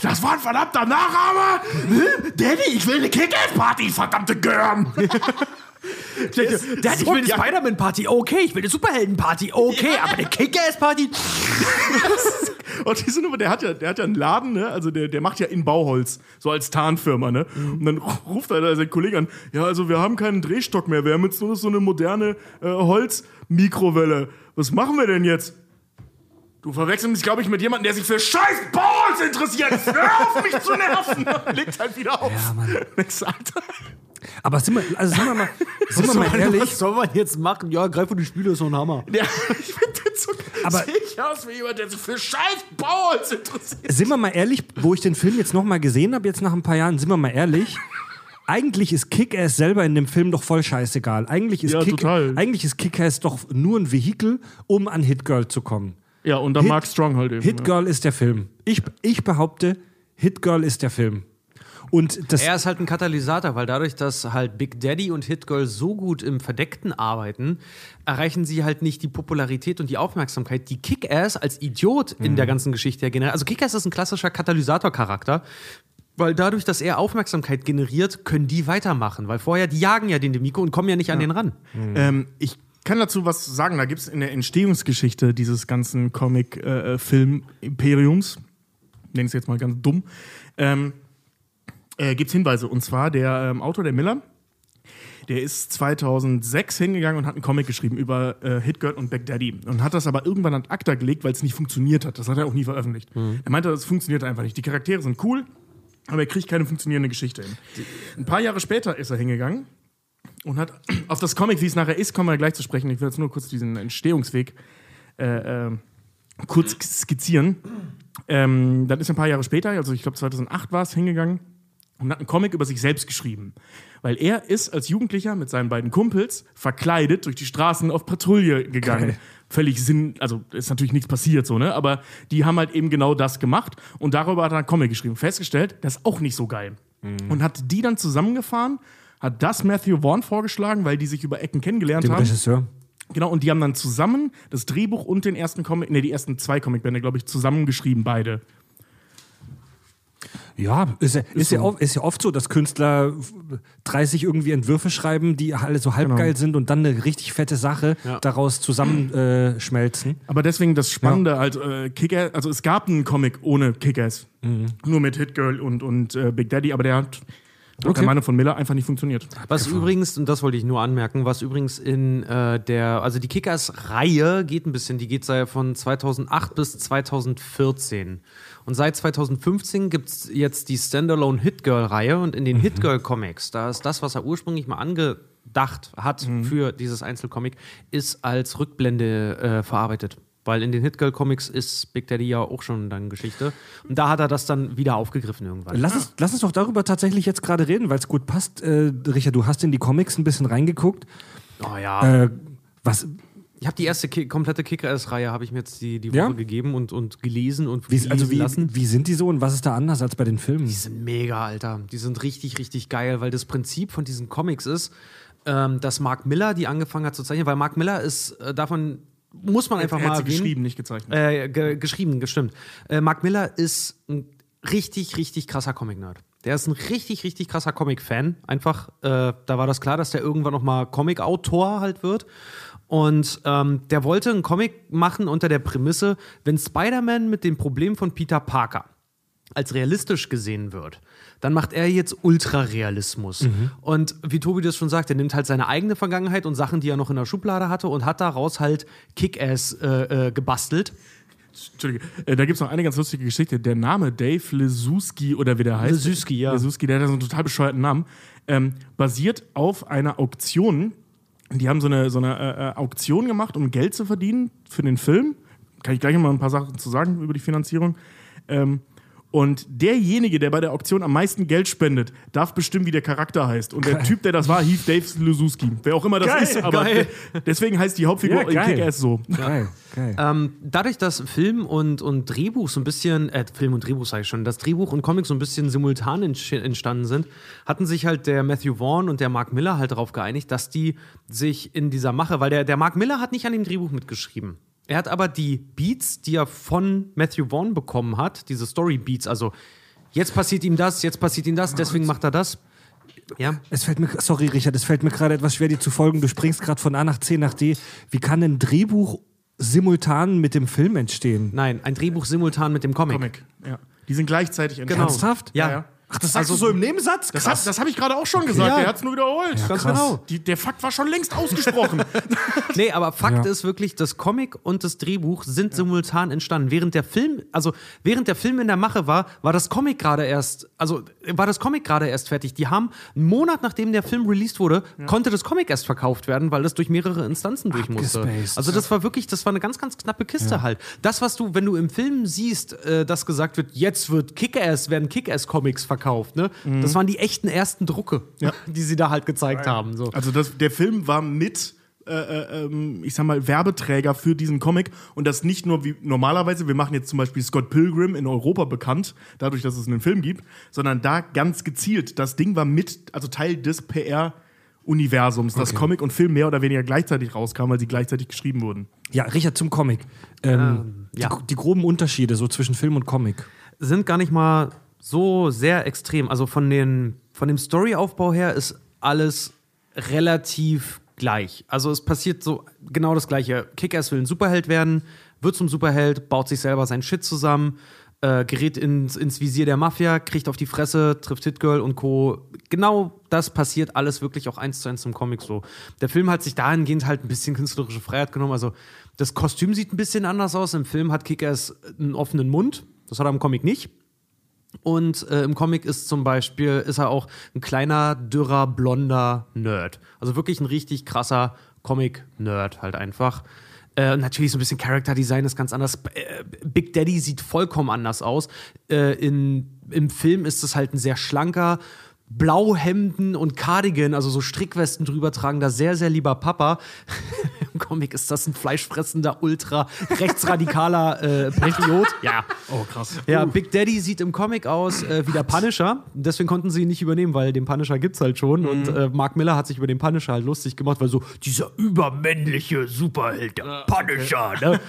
[0.00, 1.62] Das war ein verdammter Nachahmer!
[1.88, 2.32] Hm?
[2.36, 4.92] Daddy, ich will eine Kick-Ass-Party, verdammte Görn!
[6.82, 11.10] Dad, ich will eine Spider-Man-Party, okay, ich will eine Superhelden-Party, okay, aber eine Kick-Ass-Party.
[12.84, 14.68] Und diese Nummer, der hat ja, der hat ja einen Laden, ne?
[14.68, 17.46] Also der, der macht ja in Bauholz, so als Tarnfirma, ne?
[17.56, 21.14] Und dann ruft er seinen Kollegen an, ja, also wir haben keinen Drehstock mehr, wir
[21.14, 24.28] haben jetzt nur so eine moderne äh, Holzmikrowelle.
[24.56, 25.54] Was machen wir denn jetzt?
[26.62, 29.70] Du verwechselst mich, glaube ich, mit jemandem, der sich für scheiß Balls interessiert.
[29.86, 31.24] Hör auf, mich zu nerven.
[31.54, 32.32] Legt halt wieder auf.
[32.32, 32.76] Ja, Mann.
[32.96, 33.62] Nix, Alter.
[34.42, 35.48] Aber sind wir, also sind wir mal,
[35.90, 37.70] sind wir mal ehrlich, Was soll man jetzt machen?
[37.70, 39.04] Ja, greif vor die Spiele, ist so ein Hammer.
[39.12, 40.32] Ja, ich finde das so
[40.64, 43.92] Aber- sehe ich aus wie jemand, der sich für scheiß Balls interessiert.
[43.92, 46.62] sind wir mal ehrlich, wo ich den Film jetzt nochmal gesehen habe, jetzt nach ein
[46.62, 47.76] paar Jahren, sind wir mal ehrlich.
[48.46, 51.26] Eigentlich ist Kick-Ass selber in dem Film doch voll scheißegal.
[51.28, 52.32] Eigentlich ist Ja, Kick- total.
[52.36, 55.96] eigentlich ist Kick-Ass doch nur ein Vehikel, um an Hit Girl zu kommen.
[56.24, 57.42] Ja, und dann Hit- Mark Strong halt eben.
[57.42, 57.64] Hit ja.
[57.64, 58.48] Girl ist der Film.
[58.64, 59.76] Ich, ich behaupte,
[60.14, 61.24] Hit Girl ist der Film.
[61.90, 65.46] Und das Er ist halt ein Katalysator, weil dadurch, dass halt Big Daddy und Hit
[65.46, 67.58] Girl so gut im Verdeckten arbeiten,
[68.04, 72.46] erreichen sie halt nicht die Popularität und die Aufmerksamkeit, die Kick-Ass als Idiot in der
[72.46, 73.32] ganzen Geschichte ja generiert.
[73.32, 75.42] Also Kick-Ass ist ein klassischer Katalysator-Charakter.
[76.16, 79.28] Weil dadurch, dass er Aufmerksamkeit generiert, können die weitermachen.
[79.28, 81.52] Weil vorher, die jagen ja den Demiko und kommen ja nicht an den ran.
[81.94, 83.78] Ähm, ich kann dazu was sagen.
[83.78, 88.38] Da gibt es in der Entstehungsgeschichte dieses ganzen Comic-Film-Imperiums,
[89.12, 90.02] nenne ich es jetzt mal ganz dumm,
[90.56, 90.92] ähm,
[91.98, 92.68] äh, gibt es Hinweise.
[92.68, 94.22] Und zwar der ähm, Autor, der Miller,
[95.28, 99.60] der ist 2006 hingegangen und hat einen Comic geschrieben über äh, Hitgirl und Back Daddy
[99.66, 102.18] und hat das aber irgendwann an ACTA gelegt, weil es nicht funktioniert hat.
[102.18, 103.10] Das hat er auch nie veröffentlicht.
[103.44, 104.56] Er meinte, es funktioniert einfach nicht.
[104.56, 105.44] Die Charaktere sind cool,
[106.06, 107.56] aber er kriegt keine funktionierende Geschichte hin.
[108.16, 109.66] Ein paar Jahre später ist er hingegangen
[110.44, 110.72] und hat
[111.08, 112.88] auf das Comic, wie es nachher ist, kommen wir gleich zu sprechen.
[112.88, 114.54] Ich will jetzt nur kurz diesen Entstehungsweg
[115.18, 115.76] äh, äh,
[116.46, 117.56] kurz skizzieren.
[118.28, 121.40] Ähm, dann ist er ein paar Jahre später, also ich glaube 2008 war es, hingegangen
[121.98, 123.54] und hat einen Comic über sich selbst geschrieben.
[124.02, 128.64] Weil er ist als Jugendlicher mit seinen beiden Kumpels verkleidet durch die Straßen auf Patrouille
[128.70, 129.16] gegangen.
[129.50, 131.74] Völlig Sinn, also ist natürlich nichts passiert so, ne?
[131.74, 135.16] Aber die haben halt eben genau das gemacht und darüber hat er einen Comic geschrieben.
[135.16, 136.76] Festgestellt, das ist auch nicht so geil.
[137.28, 138.80] Und hat die dann zusammengefahren,
[139.20, 142.22] hat das Matthew Vaughn vorgeschlagen, weil die sich über Ecken kennengelernt dem haben.
[142.22, 142.66] Regisseur.
[143.12, 146.38] Genau, und die haben dann zusammen das Drehbuch und den ersten Comic, ne, die ersten
[146.38, 148.42] zwei Comicbände, glaube ich, zusammengeschrieben, beide.
[150.56, 151.64] Ja, ist, ja, ist, ja so.
[151.64, 153.12] oft, ist ja oft so, dass Künstler
[153.84, 157.96] 30 irgendwie Entwürfe schreiben, die alle so halbgeil sind und dann eine richtig fette Sache
[158.04, 158.18] Ja.
[158.20, 160.10] daraus zusammenschmelzen.
[160.12, 160.14] Äh.
[160.26, 164.26] Aber deswegen das Spannende, halt, äh, Kick-Ass, also es gab einen Comic ohne Kick-Ass.
[164.86, 167.20] Nur mit Hit Girl und, und äh, Big Daddy, aber der hat
[167.84, 167.94] Okay.
[168.00, 169.28] der Meinung von Miller einfach nicht funktioniert.
[169.46, 173.28] Was übrigens, und das wollte ich nur anmerken, was übrigens in äh, der, also die
[173.28, 178.20] Kickers-Reihe geht ein bisschen, die geht von 2008 bis 2014.
[178.68, 183.50] Und seit 2015 gibt es jetzt die Standalone Hit Girl-Reihe und in den Hit Girl-Comics,
[183.50, 187.56] da ist das, was er ursprünglich mal angedacht hat für dieses Einzelcomic,
[187.90, 190.18] ist als Rückblende äh, verarbeitet.
[190.44, 193.54] Weil in den Hit Girl-Comics ist Big Daddy ja auch schon dann Geschichte.
[193.88, 195.76] Und da hat er das dann wieder aufgegriffen irgendwann.
[195.76, 198.60] Lass, uns, lass uns doch darüber tatsächlich jetzt gerade reden, weil es gut passt.
[198.60, 201.06] Äh, Richard, du hast in die Comics ein bisschen reingeguckt.
[201.64, 202.24] Oh ja.
[202.24, 202.30] Äh,
[202.84, 203.06] was,
[203.60, 206.28] Ich habe die erste Ki komplette Kicker-Reihe habe ich mir jetzt die, die Woche Ja?
[206.28, 208.74] gegeben und, und gelesen und wie, also wie, lassen.
[208.74, 210.66] wie sind die so und was ist da anders als bei den Filmen?
[210.66, 211.80] Die sind mega, Alter.
[211.90, 214.92] Die sind richtig, richtig geil, weil das Prinzip von diesen Comics ist,
[215.44, 219.00] ähm, dass Mark Miller die angefangen hat zu zeichnen, weil Mark Miller ist äh, davon
[219.32, 220.38] muss man einfach er mal hat sie erwähnen.
[220.38, 221.16] geschrieben, nicht gezeichnet.
[221.16, 222.52] Äh, ge geschrieben, gestimmt.
[222.88, 224.24] Äh, Mark Miller ist ein
[224.72, 226.18] richtig, richtig krasser Comic-Nerd.
[226.44, 228.36] Der ist ein richtig, richtig krasser Comic-Fan.
[228.46, 232.26] Einfach, äh, da war das klar, dass der irgendwann noch mal Comic-Autor halt wird.
[232.88, 237.96] Und ähm, der wollte einen Comic machen unter der Prämisse, wenn Spider-Man mit dem Problem
[237.96, 238.86] von Peter Parker
[239.54, 241.00] als realistisch gesehen wird,
[241.40, 243.48] dann macht er jetzt Ultrarealismus.
[243.80, 246.90] Und wie Tobi das schon sagt, er nimmt halt seine eigene Vergangenheit und Sachen, die
[246.90, 250.92] er noch in der Schublade hatte und hat daraus halt Kick-Ass äh, äh, gebastelt.
[251.72, 253.58] Entschuldige, äh, da gibt es noch eine ganz lustige Geschichte.
[253.58, 256.04] Der Name Dave Lesuski oder wie der heißt.
[256.04, 256.52] Lesuski, ja.
[256.52, 258.04] Lesuski, der hat so einen total bescheuerten Namen.
[258.46, 260.92] Ähm, basiert auf einer Auktion.
[261.50, 264.82] Die haben so eine, so eine äh, äh, Auktion gemacht, um Geld zu verdienen für
[264.82, 265.34] den Film.
[265.82, 267.96] Kann ich gleich noch mal ein paar Sachen zu sagen über die Finanzierung.
[268.48, 268.80] Ähm,
[269.30, 273.46] und derjenige, der bei der Auktion am meisten Geld spendet, darf bestimmen, wie der Charakter
[273.46, 273.74] heißt.
[273.74, 275.70] Und der Typ, der das war, hieß Dave Lesuski.
[275.82, 277.06] Wer auch immer das Geil, ist, aber geil.
[277.34, 278.74] de- deswegen heißt die Hauptfigur Ja, in geil.
[278.76, 279.20] Kick-Ass so.
[279.36, 280.16] Geil, geil.
[280.18, 284.22] Ähm, dadurch, dass Film und, und Drehbuch so ein bisschen, äh, Film und Drehbuch sage
[284.22, 287.26] ich schon, dass Drehbuch und Comic so ein bisschen simultan entstanden sind,
[287.66, 290.94] hatten sich halt der Matthew Vaughn und der Mark Miller halt darauf geeinigt, dass die
[291.28, 294.56] sich in dieser Mache, weil der, der Mark Miller hat nicht an dem Drehbuch mitgeschrieben.
[294.88, 299.52] Er hat aber die Beats, die er von Matthew Vaughn bekommen hat, diese Story-Beats, also
[300.10, 302.58] jetzt passiert ihm das, jetzt passiert ihm das, deswegen macht er das.
[303.36, 303.60] Ja.
[303.70, 306.20] Es fällt mir, sorry Richard, es fällt mir gerade etwas schwer, dir zu folgen.
[306.20, 307.76] Du springst gerade von A nach C nach D.
[308.10, 309.20] Wie kann ein Drehbuch
[309.58, 311.50] simultan mit dem Film entstehen.
[311.52, 313.16] Nein, ein Drehbuch simultan mit dem Comic.
[313.16, 313.44] Comic.
[313.66, 313.78] Ja.
[314.08, 315.00] Die sind gleichzeitig entstanden.
[315.00, 315.10] Genau.
[315.10, 315.50] Ernsthaft?
[315.54, 315.70] Ja.
[315.70, 315.84] ja.
[316.10, 317.30] Ach, das sagst du so im Nebensatz?
[317.32, 318.68] Das, hat- das habe ich gerade auch schon gesagt.
[318.68, 318.78] Ja.
[318.78, 319.56] Er hat es nur wiederholt.
[319.68, 319.84] Ganz krass.
[319.84, 320.20] genau.
[320.28, 322.02] Die, der Fakt war schon längst ausgesprochen.
[322.74, 323.50] Nee, aber Fakt Ja.
[323.50, 326.70] ist wirklich, das Comic und das Drehbuch sind simultan entstanden.
[326.70, 327.72] Während der Film, also
[328.04, 331.58] während der Film in der Mache war, war das Comic gerade erst, also war das
[331.58, 332.54] Comic gerade erst fertig.
[332.54, 336.52] Die haben einen Monat nachdem der Film released wurde, konnte das Comic erst verkauft werden,
[336.52, 338.28] weil das durch mehrere Instanzen durch musste.
[338.54, 340.78] Also das war wirklich, das war eine ganz, ganz knappe Kiste halt.
[341.02, 344.88] Das, was du, wenn du im Film siehst, äh, dass gesagt wird, jetzt wird Kick-Ass,
[344.90, 345.97] werden Kick-Ass-Comics verkauft,
[346.36, 346.50] ne?
[346.82, 348.22] Das waren die echten ersten Drucke,
[348.66, 349.96] die sie da halt gezeigt haben.
[349.96, 350.10] So.
[350.10, 351.74] Also das, der Film war mit,
[352.08, 355.94] äh, äh, ähm, ich sag mal, Werbeträger für diesen Comic und das nicht nur wie
[356.00, 360.00] normalerweise, wir machen jetzt zum Beispiel Scott Pilgrim in Europa bekannt, dadurch, dass es einen
[360.00, 362.18] Film gibt, sondern da ganz gezielt.
[362.18, 366.82] Das Ding war mit, also Teil des PR-Universums, dass Comic und Film mehr oder weniger
[366.82, 368.88] gleichzeitig rauskamen, weil sie gleichzeitig geschrieben wurden.
[369.10, 370.00] Ja, Richard zum Comic.
[370.42, 371.28] Ähm, ja.
[371.28, 373.44] die, die groben Unterschiede so zwischen Film und Comic.
[373.80, 376.28] sind gar nicht mal so sehr extrem.
[376.28, 379.52] Also von, den, von dem Storyaufbau her ist alles
[379.94, 381.64] relativ gleich.
[381.68, 383.68] Also es passiert so genau das Gleiche.
[383.76, 385.02] Kick-Ass will ein Superheld werden,
[385.40, 387.78] wird zum Superheld, baut sich selber sein Shit zusammen,
[388.20, 392.48] äh, gerät ins, ins Visier der Mafia, kriegt auf die Fresse, trifft Hitgirl und Co.
[392.70, 395.62] Genau das passiert alles wirklich auch eins zu eins im Comic so.
[396.00, 398.52] Der Film hat sich dahingehend halt ein bisschen künstlerische Freiheit genommen.
[398.52, 398.72] Also
[399.16, 400.74] das Kostüm sieht ein bisschen anders aus.
[400.74, 402.84] Im Film hat Kick-Ass einen offenen Mund.
[403.08, 403.90] Das hat er im Comic nicht.
[404.82, 410.00] Und äh, im Comic ist zum Beispiel, ist er auch ein kleiner, dürrer, blonder Nerd.
[410.20, 413.42] Also wirklich ein richtig krasser Comic-Nerd halt einfach.
[413.96, 415.96] Äh, natürlich so ein bisschen Character Design ist ganz anders.
[416.14, 418.46] Äh, Big Daddy sieht vollkommen anders aus.
[418.88, 421.80] Äh, in, Im Film ist es halt ein sehr schlanker,
[422.30, 426.78] Blauhemden und Cardigan, also so Strickwesten drüber tragender, sehr, sehr lieber Papa.
[427.74, 432.08] Im Comic ist das ein fleischfressender, ultra rechtsradikaler äh, Patriot.
[432.22, 432.44] Ja.
[432.70, 433.20] Oh, krass.
[433.26, 436.04] Ja, Big Daddy sieht im Comic aus äh, wie der Punisher.
[436.14, 438.66] Deswegen konnten sie ihn nicht übernehmen, weil den Punisher gibt's halt schon.
[438.66, 441.70] Und äh, Mark Miller hat sich über den Punisher halt lustig gemacht, weil so dieser
[441.76, 444.80] übermännliche Superheld, der Punisher, ne?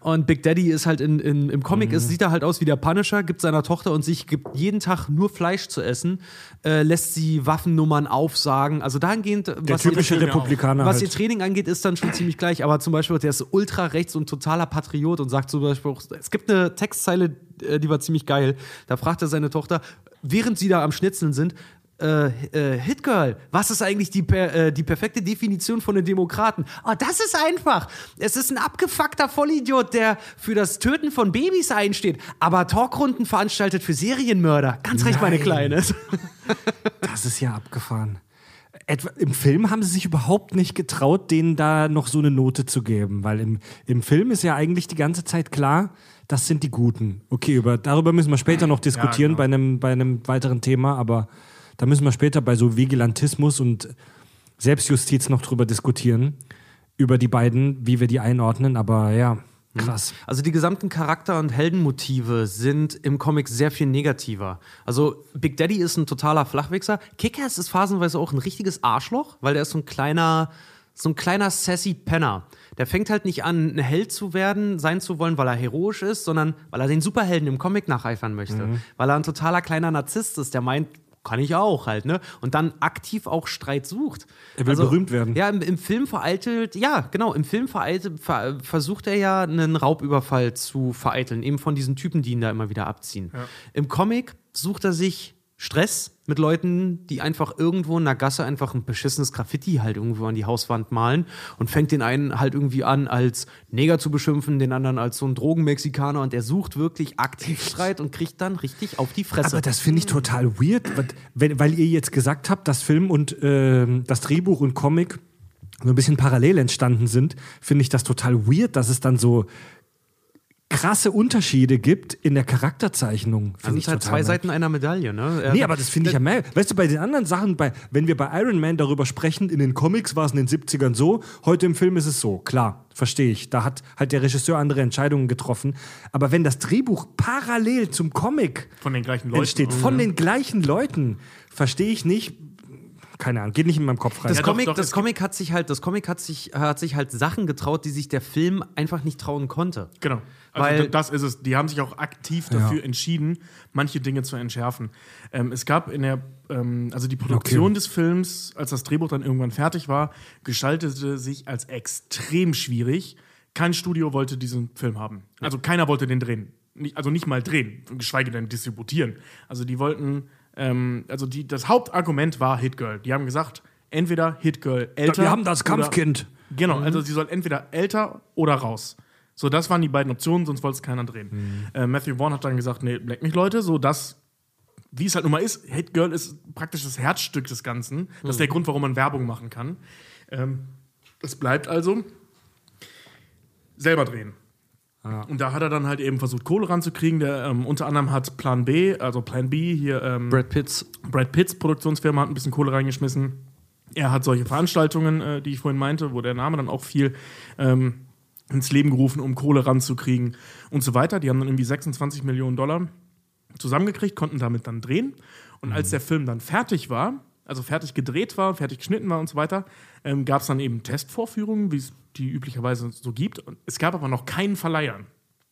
[0.00, 2.64] Und Big Daddy ist halt in, in, im Comic, ist, sieht er halt aus wie
[2.64, 6.20] der Punisher, gibt seiner Tochter und sich gibt jeden Tag nur Fleisch zu essen,
[6.64, 8.82] äh, lässt sie Waffennummern aufsagen.
[8.82, 11.02] Also dahingehend, Der was ihr- typische Republikaner was halt.
[11.04, 12.62] ihr Training angeht, ist dann schon ziemlich gleich.
[12.64, 16.02] Aber zum Beispiel, der ist ultra rechts und totaler Patriot und sagt zum Beispiel auch,
[16.18, 18.56] es gibt eine Textzeile, äh, die war ziemlich geil.
[18.86, 19.80] Da fragt er seine Tochter,
[20.22, 21.54] während sie da am Schnitzeln sind,
[21.98, 26.66] äh, äh, Hitgirl, was ist eigentlich die, per, äh, die perfekte Definition von einem Demokraten?
[26.84, 27.88] Oh, das ist einfach.
[28.18, 33.82] Es ist ein abgefuckter Vollidiot, der für das Töten von Babys einsteht, aber Talkrunden veranstaltet
[33.82, 34.78] für Serienmörder.
[34.82, 35.44] Ganz recht, meine Nein.
[35.44, 35.82] Kleine.
[37.00, 38.20] Das ist ja abgefahren.
[38.86, 42.66] Etwa, Im Film haben sie sich überhaupt nicht getraut, denen da noch so eine Note
[42.66, 45.90] zu geben, weil im, im Film ist ja eigentlich die ganze Zeit klar,
[46.28, 47.22] das sind die Guten.
[47.30, 49.38] Okay, über, darüber müssen wir später noch diskutieren genau.
[49.38, 51.26] bei, einem, bei einem weiteren Thema, aber
[51.76, 53.88] da müssen wir später bei so Vigilantismus und
[54.58, 56.34] Selbstjustiz noch drüber diskutieren,
[56.96, 59.38] über die beiden, wie wir die einordnen, aber ja,
[59.76, 60.14] krass.
[60.26, 64.60] Also die gesamten Charakter- und Heldenmotive sind im Comic sehr viel negativer.
[64.86, 66.98] Also Big Daddy ist ein totaler Flachwichser.
[67.18, 70.50] Kick-Ass ist phasenweise auch ein richtiges Arschloch, weil der ist so ein kleiner,
[70.94, 72.46] so ein kleiner sassy Penner.
[72.78, 76.02] Der fängt halt nicht an, ein Held zu werden, sein zu wollen, weil er heroisch
[76.02, 78.54] ist, sondern weil er den Superhelden im Comic nacheifern möchte.
[78.96, 80.88] Weil er ein totaler kleiner Narzisst ist, der meint,
[81.26, 82.20] kann ich auch halt, ne?
[82.40, 84.26] Und dann aktiv auch Streit sucht.
[84.56, 85.34] Er will berühmt werden.
[85.34, 89.76] Ja, im, im Film vereitelt, ja, genau, im Film vereitelt, ver, versucht er ja einen
[89.76, 93.32] Raubüberfall zu vereiteln, eben von diesen Typen, die ihn da immer wieder abziehen.
[93.72, 98.74] Im Comic sucht er sich Stress mit Leuten, die einfach irgendwo in der Gasse einfach
[98.74, 101.24] ein beschissenes Graffiti halt irgendwo an die Hauswand malen
[101.58, 105.26] und fängt den einen halt irgendwie an, als Neger zu beschimpfen, den anderen als so
[105.26, 109.52] ein Drogenmexikaner und er sucht wirklich aktiv Streit und kriegt dann richtig auf die Fresse.
[109.56, 110.90] Aber das finde ich total weird,
[111.34, 115.18] weil- weil ihr jetzt gesagt habt, dass Film und ähm, das Drehbuch und Comic
[115.82, 119.44] so ein bisschen parallel entstanden sind, finde ich das total weird, dass es dann so
[120.68, 123.52] krasse Unterschiede gibt in der Charakterzeichnung.
[123.54, 125.42] das Finde ich sind halt zwei merk- Seiten einer Medaille, ne?
[125.42, 126.42] Er- Nee, aber das finde ich ja mehr.
[126.54, 129.60] Weißt du, bei den anderen Sachen, bei, wenn wir bei Iron Man darüber sprechen, in
[129.60, 132.38] den Comics war es in den 70ern so, heute im Film ist es so.
[132.38, 133.48] Klar, verstehe ich.
[133.48, 135.74] Da hat halt der Regisseur andere Entscheidungen getroffen.
[136.12, 139.40] Aber wenn das Drehbuch parallel zum Comic Von den gleichen Leuten.
[139.42, 142.36] entsteht, von den gleichen Leuten, verstehe ich nicht.
[143.18, 144.28] Keine Ahnung, geht nicht in meinem Kopf rein.
[144.28, 146.50] Das, Ja, doch, Comic, doch, das es Comic hat sich halt, das Comic hat sich,
[146.54, 149.88] hat sich halt Sachen getraut, die sich der Film einfach nicht trauen konnte.
[150.00, 150.20] Genau.
[150.52, 151.42] Also Weil- das ist es.
[151.42, 153.38] Die haben sich auch aktiv dafür entschieden,
[153.72, 154.90] manche Dinge zu entschärfen.
[155.32, 157.74] Ähm, es gab in der, ähm, also die Produktion Okay.
[157.74, 160.12] des Films, als das Drehbuch dann irgendwann fertig war,
[160.44, 163.16] gestaltete sich als extrem schwierig,
[163.54, 165.22] kein Studio wollte diesen Film haben.
[165.40, 166.52] Also keiner wollte den drehen.
[166.94, 169.16] Also nicht mal drehen, geschweige denn distributieren.
[169.48, 170.24] Also die wollten,
[170.56, 172.98] ähm, also die, das Hauptargument war Hit Girl.
[172.98, 175.22] Die haben gesagt, entweder Hit Girl älter.
[175.22, 176.26] Wir haben das oder- Kampfkind.
[176.56, 178.96] Genau, also sie soll entweder älter oder raus.
[179.34, 181.68] So, das waren die beiden Optionen, sonst wollte es keiner drehen.
[181.74, 184.22] Äh, Matthew Vaughn hat dann gesagt, nee, leck mich Leute, so das,
[184.92, 188.08] wie es halt nun mal ist, Hit Girl ist praktisch das Herzstück des Ganzen.
[188.22, 189.76] Das ist der Grund, warum man Werbung machen kann.
[190.30, 190.68] Ähm,
[191.20, 192.04] das bleibt also
[193.76, 194.32] selber drehen.
[195.28, 197.20] Und da hat er dann halt eben versucht, Kohle ranzukriegen.
[197.20, 200.84] Der ähm, unter anderem hat Plan B, also Plan B, hier ähm, Brad Pitts.
[201.10, 203.44] Brad Pitts Produktionsfirma hat ein bisschen Kohle reingeschmissen.
[203.94, 207.14] Er hat solche Veranstaltungen, äh, die ich vorhin meinte, wo der Name dann auch viel
[207.58, 208.06] ähm,
[208.50, 210.36] ins Leben gerufen, um Kohle ranzukriegen
[210.70, 211.20] und so weiter.
[211.20, 212.88] Die haben dann irgendwie 26 Millionen Dollar
[213.58, 215.14] zusammengekriegt, konnten damit dann drehen.
[215.60, 219.28] Und als der Film dann fertig war, also fertig gedreht war, fertig geschnitten war und
[219.28, 219.64] so weiter,
[220.04, 223.42] ähm, gab es dann eben Testvorführungen, wie es die üblicherweise so gibt.
[223.66, 225.00] Es gab aber noch keinen Verleiher.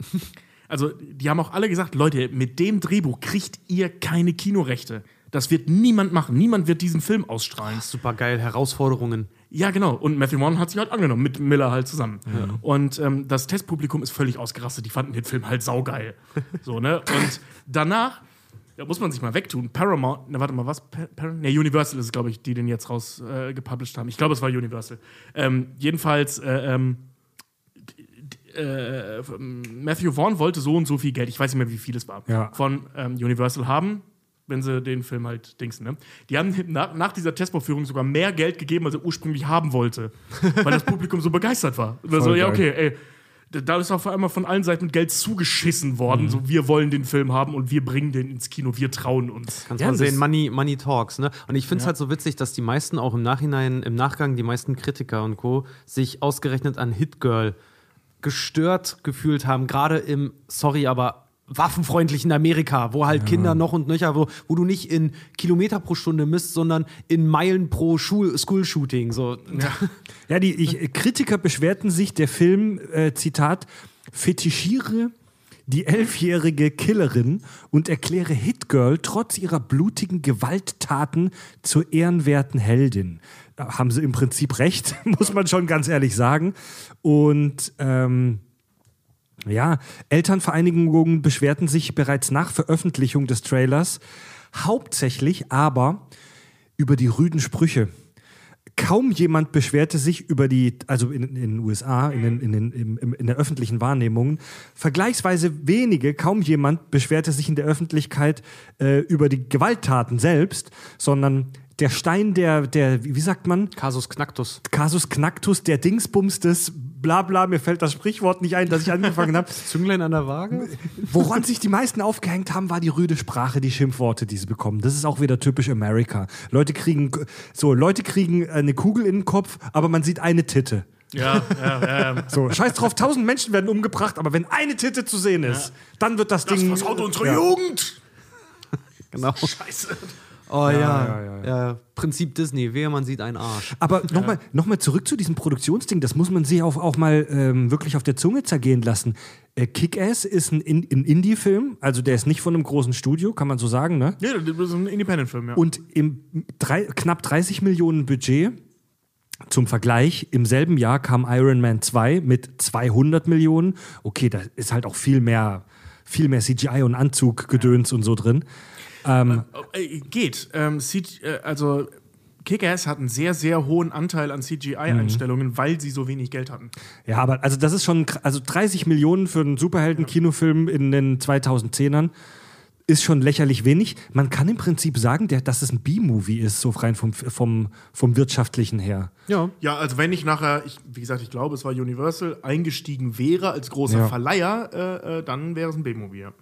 [0.66, 5.04] Also, die haben auch alle gesagt: Leute, mit dem Drehbuch kriegt ihr keine Kinorechte.
[5.30, 6.36] Das wird niemand machen.
[6.36, 7.80] Niemand wird diesen Film ausstrahlen.
[7.80, 9.28] Super geil, Herausforderungen.
[9.50, 9.94] Ja, genau.
[9.94, 12.20] Und Matthew Vaughn hat sich halt angenommen, mit Miller halt zusammen.
[12.62, 14.86] Und ähm, das Testpublikum ist völlig ausgerastet.
[14.86, 16.14] Die fanden den Film halt saugeil.
[16.62, 17.00] so, ne?
[17.00, 18.22] Und danach,
[18.76, 19.70] da muss man sich mal wegtun.
[19.70, 20.80] Paramount, na warte mal, was?
[20.90, 24.08] Pa Par ne, Universal ist es, glaube ich, die den jetzt raus äh, gepublished haben.
[24.08, 24.98] Ich glaube, es war Universal.
[25.34, 26.96] Ähm, jedenfalls, äh, ähm,
[28.54, 31.96] äh, Matthew Vaughn wollte so und so viel Geld, ich weiß nicht mehr, wie viel
[31.96, 32.50] es war, Ja.
[32.52, 34.02] von ähm, Universal haben,
[34.46, 35.84] wenn sie den Film halt dingsen.
[35.84, 35.96] Ne?
[36.30, 40.12] Die haben nach, nach dieser Testvorführung sogar mehr Geld gegeben, als er ursprünglich haben wollte,
[40.62, 41.98] weil das Publikum so begeistert war.
[42.02, 42.96] Und dann so, Voll ja, okay, ey.
[43.50, 46.28] Da- ist auf einmal von allen Seiten Geld zugeschissen worden.
[46.28, 49.64] So, wir wollen den Film haben und wir bringen den ins Kino, wir trauen uns.
[49.68, 51.30] Kannst Ja, man sehen, Money, Money Talks, ne?
[51.48, 54.36] Und ich finde es halt so witzig, dass die meisten auch im Nachhinein, im Nachgang,
[54.36, 55.66] die meisten Kritiker und Co.
[55.86, 57.54] sich ausgerechnet an Hit Girl
[58.22, 64.14] gestört gefühlt haben, gerade im, sorry, aber waffenfreundlichen Amerika, wo halt Kinder noch und nöcher,
[64.14, 69.12] wo, wo du nicht in Kilometer pro Stunde misst, sondern in Meilen pro Schul School-Shooting.
[69.12, 69.36] So.
[70.28, 73.66] Ja, die ich, Kritiker beschwerten sich, der Film, äh, Zitat,
[74.10, 75.10] fetischiere
[75.66, 81.30] die elfjährige Killerin und erkläre Hitgirl trotz ihrer blutigen Gewalttaten
[81.62, 83.20] zur ehrenwerten Heldin.
[83.56, 86.54] Da haben sie im Prinzip recht, muss man schon ganz ehrlich sagen.
[87.02, 88.40] Und ähm,
[89.46, 89.78] ja,
[90.08, 94.00] Elternvereinigungen beschwerten sich bereits nach Veröffentlichung des Trailers
[94.54, 96.08] hauptsächlich aber
[96.76, 97.88] über die rüden Sprüche.
[98.76, 102.72] Kaum jemand beschwerte sich über die, also in, in den USA, in, den, in, den,
[102.72, 104.38] im, in der öffentlichen Wahrnehmung,
[104.74, 108.42] vergleichsweise wenige, kaum jemand beschwerte sich in der Öffentlichkeit
[108.80, 114.60] äh, über die Gewalttaten selbst, sondern der Stein der, der, wie sagt man, Kasus Knacktus.
[114.70, 116.72] Casus Knacktus, der Dingsbums des
[117.04, 119.46] Blabla, mir fällt das Sprichwort nicht ein, das ich angefangen habe.
[119.66, 120.70] Zünglein an der Waage?
[121.12, 124.80] Woran sich die meisten aufgehängt haben, war die rüde Sprache, die Schimpfworte, die sie bekommen.
[124.80, 126.26] Das ist auch wieder typisch Amerika.
[126.50, 127.10] Leute kriegen
[127.52, 130.86] so, Leute kriegen eine Kugel in den Kopf, aber man sieht eine Titte.
[131.12, 132.14] Ja, ja, ja.
[132.14, 132.24] ja.
[132.28, 136.16] So, scheiß drauf, tausend Menschen werden umgebracht, aber wenn eine Titte zu sehen ist, dann
[136.16, 136.68] wird das, Das Ding.
[136.68, 137.34] versaut unsere ja.
[137.34, 138.00] Jugend!
[139.10, 139.34] Genau.
[139.36, 139.96] Scheiße.
[140.50, 140.72] Oh ja.
[140.72, 143.74] ja, ja, Ja, Prinzip Disney, wehe, man sieht einen Arsch.
[143.80, 147.26] Aber nochmal noch mal zurück zu diesem Produktionsding, das muss man sich auch, auch mal
[147.30, 149.14] ähm, wirklich auf der Zunge zergehen lassen.
[149.54, 153.32] Äh, Kick-Ass ist ein, In- ein Indie-Film, also der ist nicht von einem großen Studio,
[153.32, 154.16] kann man so sagen, ne?
[154.20, 155.54] Ja, das ist ein Independent-Film, ja.
[155.54, 156.20] Und im
[156.58, 158.52] drei, knapp 30 Millionen Budget.
[159.50, 163.74] Zum Vergleich, im selben Jahr kam Iron Man 2 mit 200 Millionen.
[164.04, 165.64] Okay, da ist halt auch viel mehr,
[166.04, 168.44] viel mehr CGI und Anzuggedöns und so drin.
[169.04, 170.48] Äh, geht.
[170.52, 170.78] Ähm,
[171.22, 171.86] äh, also
[172.44, 176.70] Kick-Ass hat einen sehr, sehr hohen Anteil an CGI-Einstellungen, weil sie so wenig Geld hatten.
[177.06, 182.10] Ja, aber also das ist schon, also 30 Millionen für einen Superhelden-Kinofilm in den 2010ern
[182.86, 183.96] ist schon lächerlich wenig.
[184.12, 187.68] Man kann im Prinzip sagen, der, dass es ein B-Movie ist, so rein vom, vom,
[187.92, 189.10] vom wirtschaftlichen her.
[189.26, 189.48] Ja.
[189.60, 193.52] Ja, also wenn ich nachher, ich, wie gesagt, ich glaube, es war Universal, eingestiegen wäre
[193.52, 194.08] als großer Ja.
[194.08, 196.20] Verleiher, äh, äh, dann wäre es ein B-Movie.
[196.20, 196.32] Ja.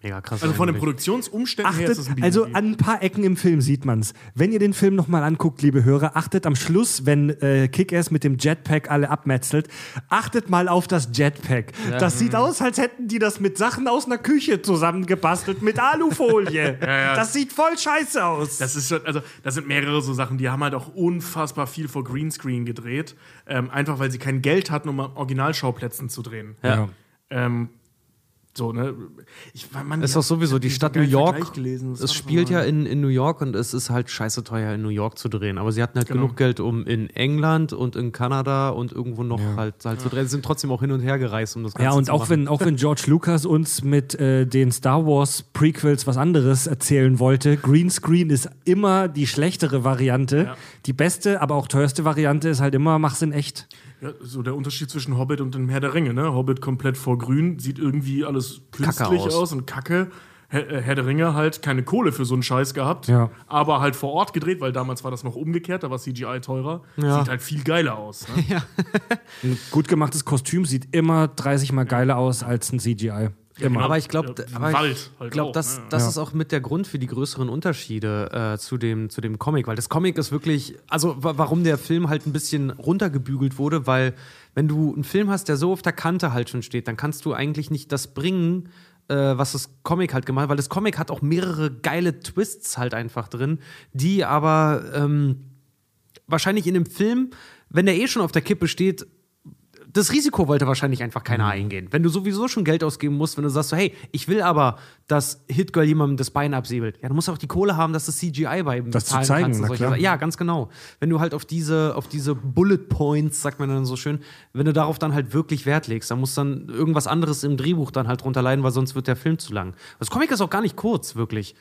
[0.00, 0.42] Mega krass.
[0.42, 0.76] Also von den.
[0.78, 2.24] Produktionsumständen her ist es ein Achtet, B-Movie.
[2.24, 4.14] also an ein paar Ecken im Film sieht man's.
[4.34, 8.22] Wenn ihr den Film nochmal anguckt, liebe Hörer, achtet am Schluss, wenn äh, Kick-Ass mit
[8.22, 9.66] dem Jetpack alle abmetzelt,
[10.08, 11.72] achtet mal auf das Jetpack.
[11.98, 16.78] Das sieht aus, als hätten die das mit Sachen aus einer Küche zusammengebastelt, mit Alufolie.
[16.80, 17.16] ja.
[17.16, 18.58] Das sieht voll scheiße aus.
[18.58, 21.88] Das ist schon, also das sind mehrere so Sachen, die haben halt auch unfassbar viel
[21.88, 23.16] vor Greenscreen gedreht,
[23.48, 26.54] ähm, einfach weil sie kein Geld hatten, um an Originalschauplätzen zu drehen.
[26.62, 26.88] Ja.
[27.30, 27.70] Ähm,
[28.58, 28.92] So, ne?
[29.54, 31.52] Ich, man, Ist doch sowieso die Stadt New York.
[32.02, 34.88] Es spielt ja in, in New York und es ist halt scheiße teuer in New
[34.88, 35.58] York zu drehen.
[35.58, 36.22] Aber sie hatten halt Genau.
[36.22, 40.24] genug Geld, um in England und in Kanada und irgendwo noch halt, halt zu drehen.
[40.24, 42.18] Sie sind trotzdem auch hin und her gereist, um das Ganze Ja, und zu auch
[42.20, 42.30] machen.
[42.30, 47.20] wenn, auch wenn George Lucas uns mit äh, den Star Wars Prequels was anderes erzählen
[47.20, 50.36] wollte, Greenscreen ist immer die schlechtere Variante.
[50.46, 50.56] Ja.
[50.86, 53.68] Die beste, aber auch teuerste Variante ist halt immer, mach's in echt.
[54.00, 56.32] Ja, so der Unterschied zwischen Hobbit und dem Herr der Ringe, ne?
[56.32, 59.34] Hobbit komplett vor grün, sieht irgendwie alles künstlich aus.
[59.34, 59.52] aus.
[59.52, 60.08] und kacke.
[60.50, 63.30] Herr, äh, Herr der Ringe halt keine Kohle für so einen Scheiß gehabt, Ja.
[63.48, 66.82] aber halt vor Ort gedreht, weil damals war das noch umgekehrt, da war CGI teurer.
[66.96, 67.18] Ja.
[67.18, 68.26] Sieht halt viel geiler aus.
[68.34, 68.62] Ne?
[69.42, 73.28] Ein gut gemachtes Kostüm sieht immer 30 mal geiler aus als ein CGI.
[73.60, 73.80] Immer.
[73.82, 75.84] Aber ich glaube, Ja, halt glaube, auch, das, ne?
[75.90, 76.08] das Ja.
[76.10, 79.66] ist auch mit der Grund für die größeren Unterschiede äh, zu, dem, zu dem Comic,
[79.66, 83.86] weil das Comic ist wirklich, also wa- warum der Film halt ein bisschen runtergebügelt wurde,
[83.86, 84.14] weil
[84.54, 87.24] wenn du einen Film hast, der so auf der Kante halt schon steht, dann kannst
[87.24, 88.68] du eigentlich nicht das bringen,
[89.08, 92.78] äh, was das Comic halt gemacht hat, weil das Comic hat auch mehrere geile Twists
[92.78, 93.58] halt einfach drin,
[93.92, 95.44] die aber ähm,
[96.26, 97.30] wahrscheinlich in dem Film,
[97.70, 99.06] wenn der eh schon auf der Kippe steht,
[99.90, 101.50] das Risiko wollte wahrscheinlich einfach keiner Mhm.
[101.50, 101.88] eingehen.
[101.90, 104.76] Wenn du sowieso schon Geld ausgeben musst, wenn du sagst so, hey, ich will aber,
[105.06, 106.98] dass Hitgirl jemandem das Bein absäbelt.
[107.02, 109.44] Ja, du musst auch die Kohle haben, dass das CGI bei ihm Das zu zeigen,
[109.44, 109.90] kannst na klar.
[109.90, 110.02] Sachen.
[110.02, 110.68] Ja, ganz genau.
[111.00, 114.20] Wenn du halt auf diese, auf diese Bullet Points, sagt man dann so schön,
[114.52, 117.90] wenn du darauf dann halt wirklich Wert legst, dann muss dann irgendwas anderes im Drehbuch
[117.90, 119.74] dann halt drunter leiden, weil sonst wird der Film zu lang.
[119.98, 121.54] Das Comic ist auch gar nicht kurz, wirklich.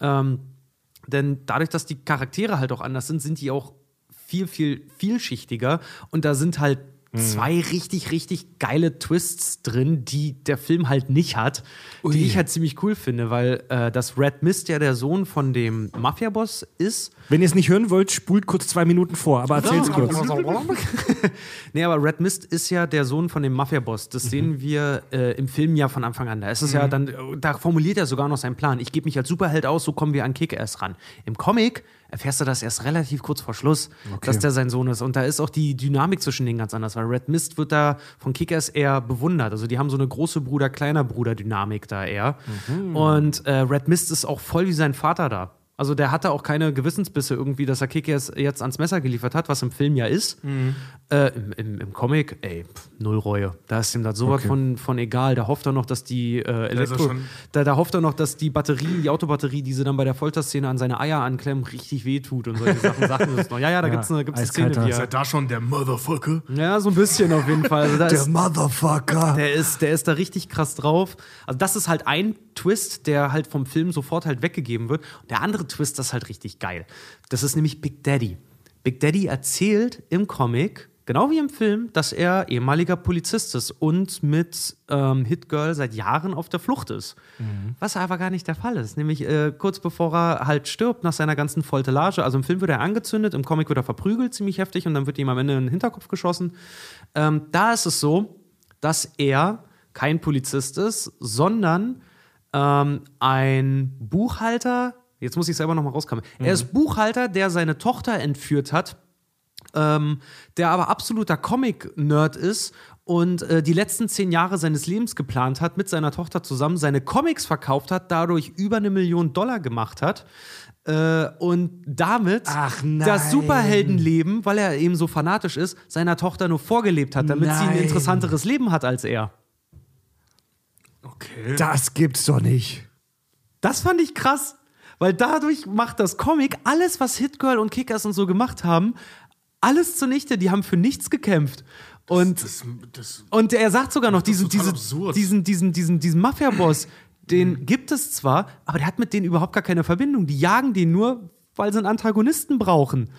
[0.00, 0.40] Ähm,
[1.06, 3.72] denn dadurch, dass die Charaktere halt auch anders sind, sind die auch
[4.26, 5.80] viel, viel vielschichtiger.
[6.10, 6.78] Und da sind halt
[7.16, 11.64] zwei richtig, richtig geile Twists drin, die der Film halt nicht hat,
[12.12, 15.52] die ich halt ziemlich cool finde, weil äh, das Red Mist ja der Sohn von
[15.52, 17.12] dem Mafia-Boss ist.
[17.30, 20.12] Wenn ihr es nicht hören wollt, spult kurz zwei Minuten vor, aber erzählt's kurz.
[21.72, 24.08] nee, aber Red Mist ist ja der Sohn von dem Mafia-Boss.
[24.08, 26.40] Das sehen wir äh, im Film ja von Anfang an.
[26.40, 28.80] Da ist es ja dann, da formuliert er sogar noch seinen Plan.
[28.80, 30.96] Ich gebe mich als Superheld aus, so kommen wir an Kick-Ass ran.
[31.24, 33.90] Im Comic erfährst du das erst relativ kurz vor Schluss,
[34.22, 35.00] dass der sein Sohn ist.
[35.00, 37.98] Und da ist auch die Dynamik zwischen denen ganz anders, weil Red Mist wird da
[38.18, 39.52] von Kick-Ass eher bewundert.
[39.52, 42.38] Also die haben so eine große Bruder, kleiner Bruder-Dynamik da eher.
[42.96, 45.52] Und äh, Red Mist ist auch voll wie sein Vater da.
[45.80, 49.48] Also der hatte auch keine Gewissensbisse irgendwie, dass er Kickers jetzt ans Messer geliefert hat,
[49.48, 50.38] was im Film ja ist.
[51.10, 53.52] Äh, im, im, Im Comic, ey, pff, null Reue.
[53.66, 55.34] Da ist ihm das sowas von, von egal.
[55.34, 56.98] Da hofft er noch, dass die äh, er Elektro...
[57.08, 57.22] schon-
[57.52, 60.12] Da, da hofft er noch, dass die Batterie, die Autobatterie, die sie dann bei der
[60.14, 63.08] Folterszene an seine Eier anklemmen, richtig wehtut und solche Sachen.
[63.08, 63.58] Sachen das noch.
[63.58, 65.60] Ja, ja, da Ja, gibt's eine, gibt's eine Szene, die Ist er, da schon der
[65.60, 66.42] Motherfucker?
[66.54, 67.84] Ja, so ein bisschen auf jeden Fall.
[67.84, 69.32] Also da ist, Motherfucker.
[69.36, 71.16] der ist, der ist da richtig krass drauf.
[71.46, 75.02] Also, das ist halt ein Twist, der halt vom Film sofort halt weggegeben wird.
[75.22, 76.86] Und der andere Twist, das ist halt richtig geil.
[77.28, 78.36] Das ist nämlich Big Daddy.
[78.82, 84.22] Big Daddy erzählt im Comic, genau wie im Film, dass er ehemaliger Polizist ist und
[84.22, 87.16] mit ähm, Hitgirl seit Jahren auf der Flucht ist.
[87.78, 88.96] Was aber gar nicht der Fall ist.
[88.96, 92.22] Nämlich äh, kurz bevor er halt stirbt nach seiner ganzen Folterage.
[92.22, 95.06] Also im Film wird er angezündet, im Comic wird er verprügelt ziemlich heftig und dann
[95.06, 96.52] wird ihm am Ende in den Hinterkopf geschossen.
[97.14, 98.40] Ähm, da ist es so,
[98.80, 102.02] dass er kein Polizist ist, sondern
[102.52, 104.94] ähm, ein Buchhalter.
[105.18, 106.24] Jetzt muss ich selber nochmal rauskommen.
[106.38, 108.96] Er ist Buchhalter, der seine Tochter entführt hat,
[109.74, 110.20] ähm,
[110.56, 112.74] der aber absoluter Comic-Nerd ist
[113.04, 117.00] und äh, die letzten zehn Jahre seines Lebens geplant hat, mit seiner Tochter zusammen, seine
[117.00, 120.26] Comics verkauft hat, dadurch über eine Million Dollar gemacht hat.
[120.84, 123.06] Äh, und damit Ach nein.
[123.06, 127.64] das Superheldenleben, weil er eben so fanatisch ist, seiner Tochter nur vorgelebt hat, damit sie
[127.64, 127.82] ein Nein.
[127.82, 129.32] interessanteres Leben hat als er.
[131.20, 131.56] Okay.
[131.56, 132.86] Das gibt's doch nicht.
[133.60, 134.56] Das fand ich krass,
[134.98, 138.94] weil dadurch macht das Comic alles, was Hitgirl und Kickers und so gemacht haben,
[139.60, 140.38] alles zunichte.
[140.38, 141.64] Die haben für nichts gekämpft.
[142.08, 146.00] Und, Das, das, und er sagt sogar noch, das diesen, total diesen, diesen, diesen, diesen,
[146.00, 146.88] diesen Mafia-Boss,
[147.22, 150.26] den gibt es zwar, aber der hat mit denen überhaupt gar keine Verbindung.
[150.26, 153.10] Die jagen den nur, weil sie einen Antagonisten brauchen.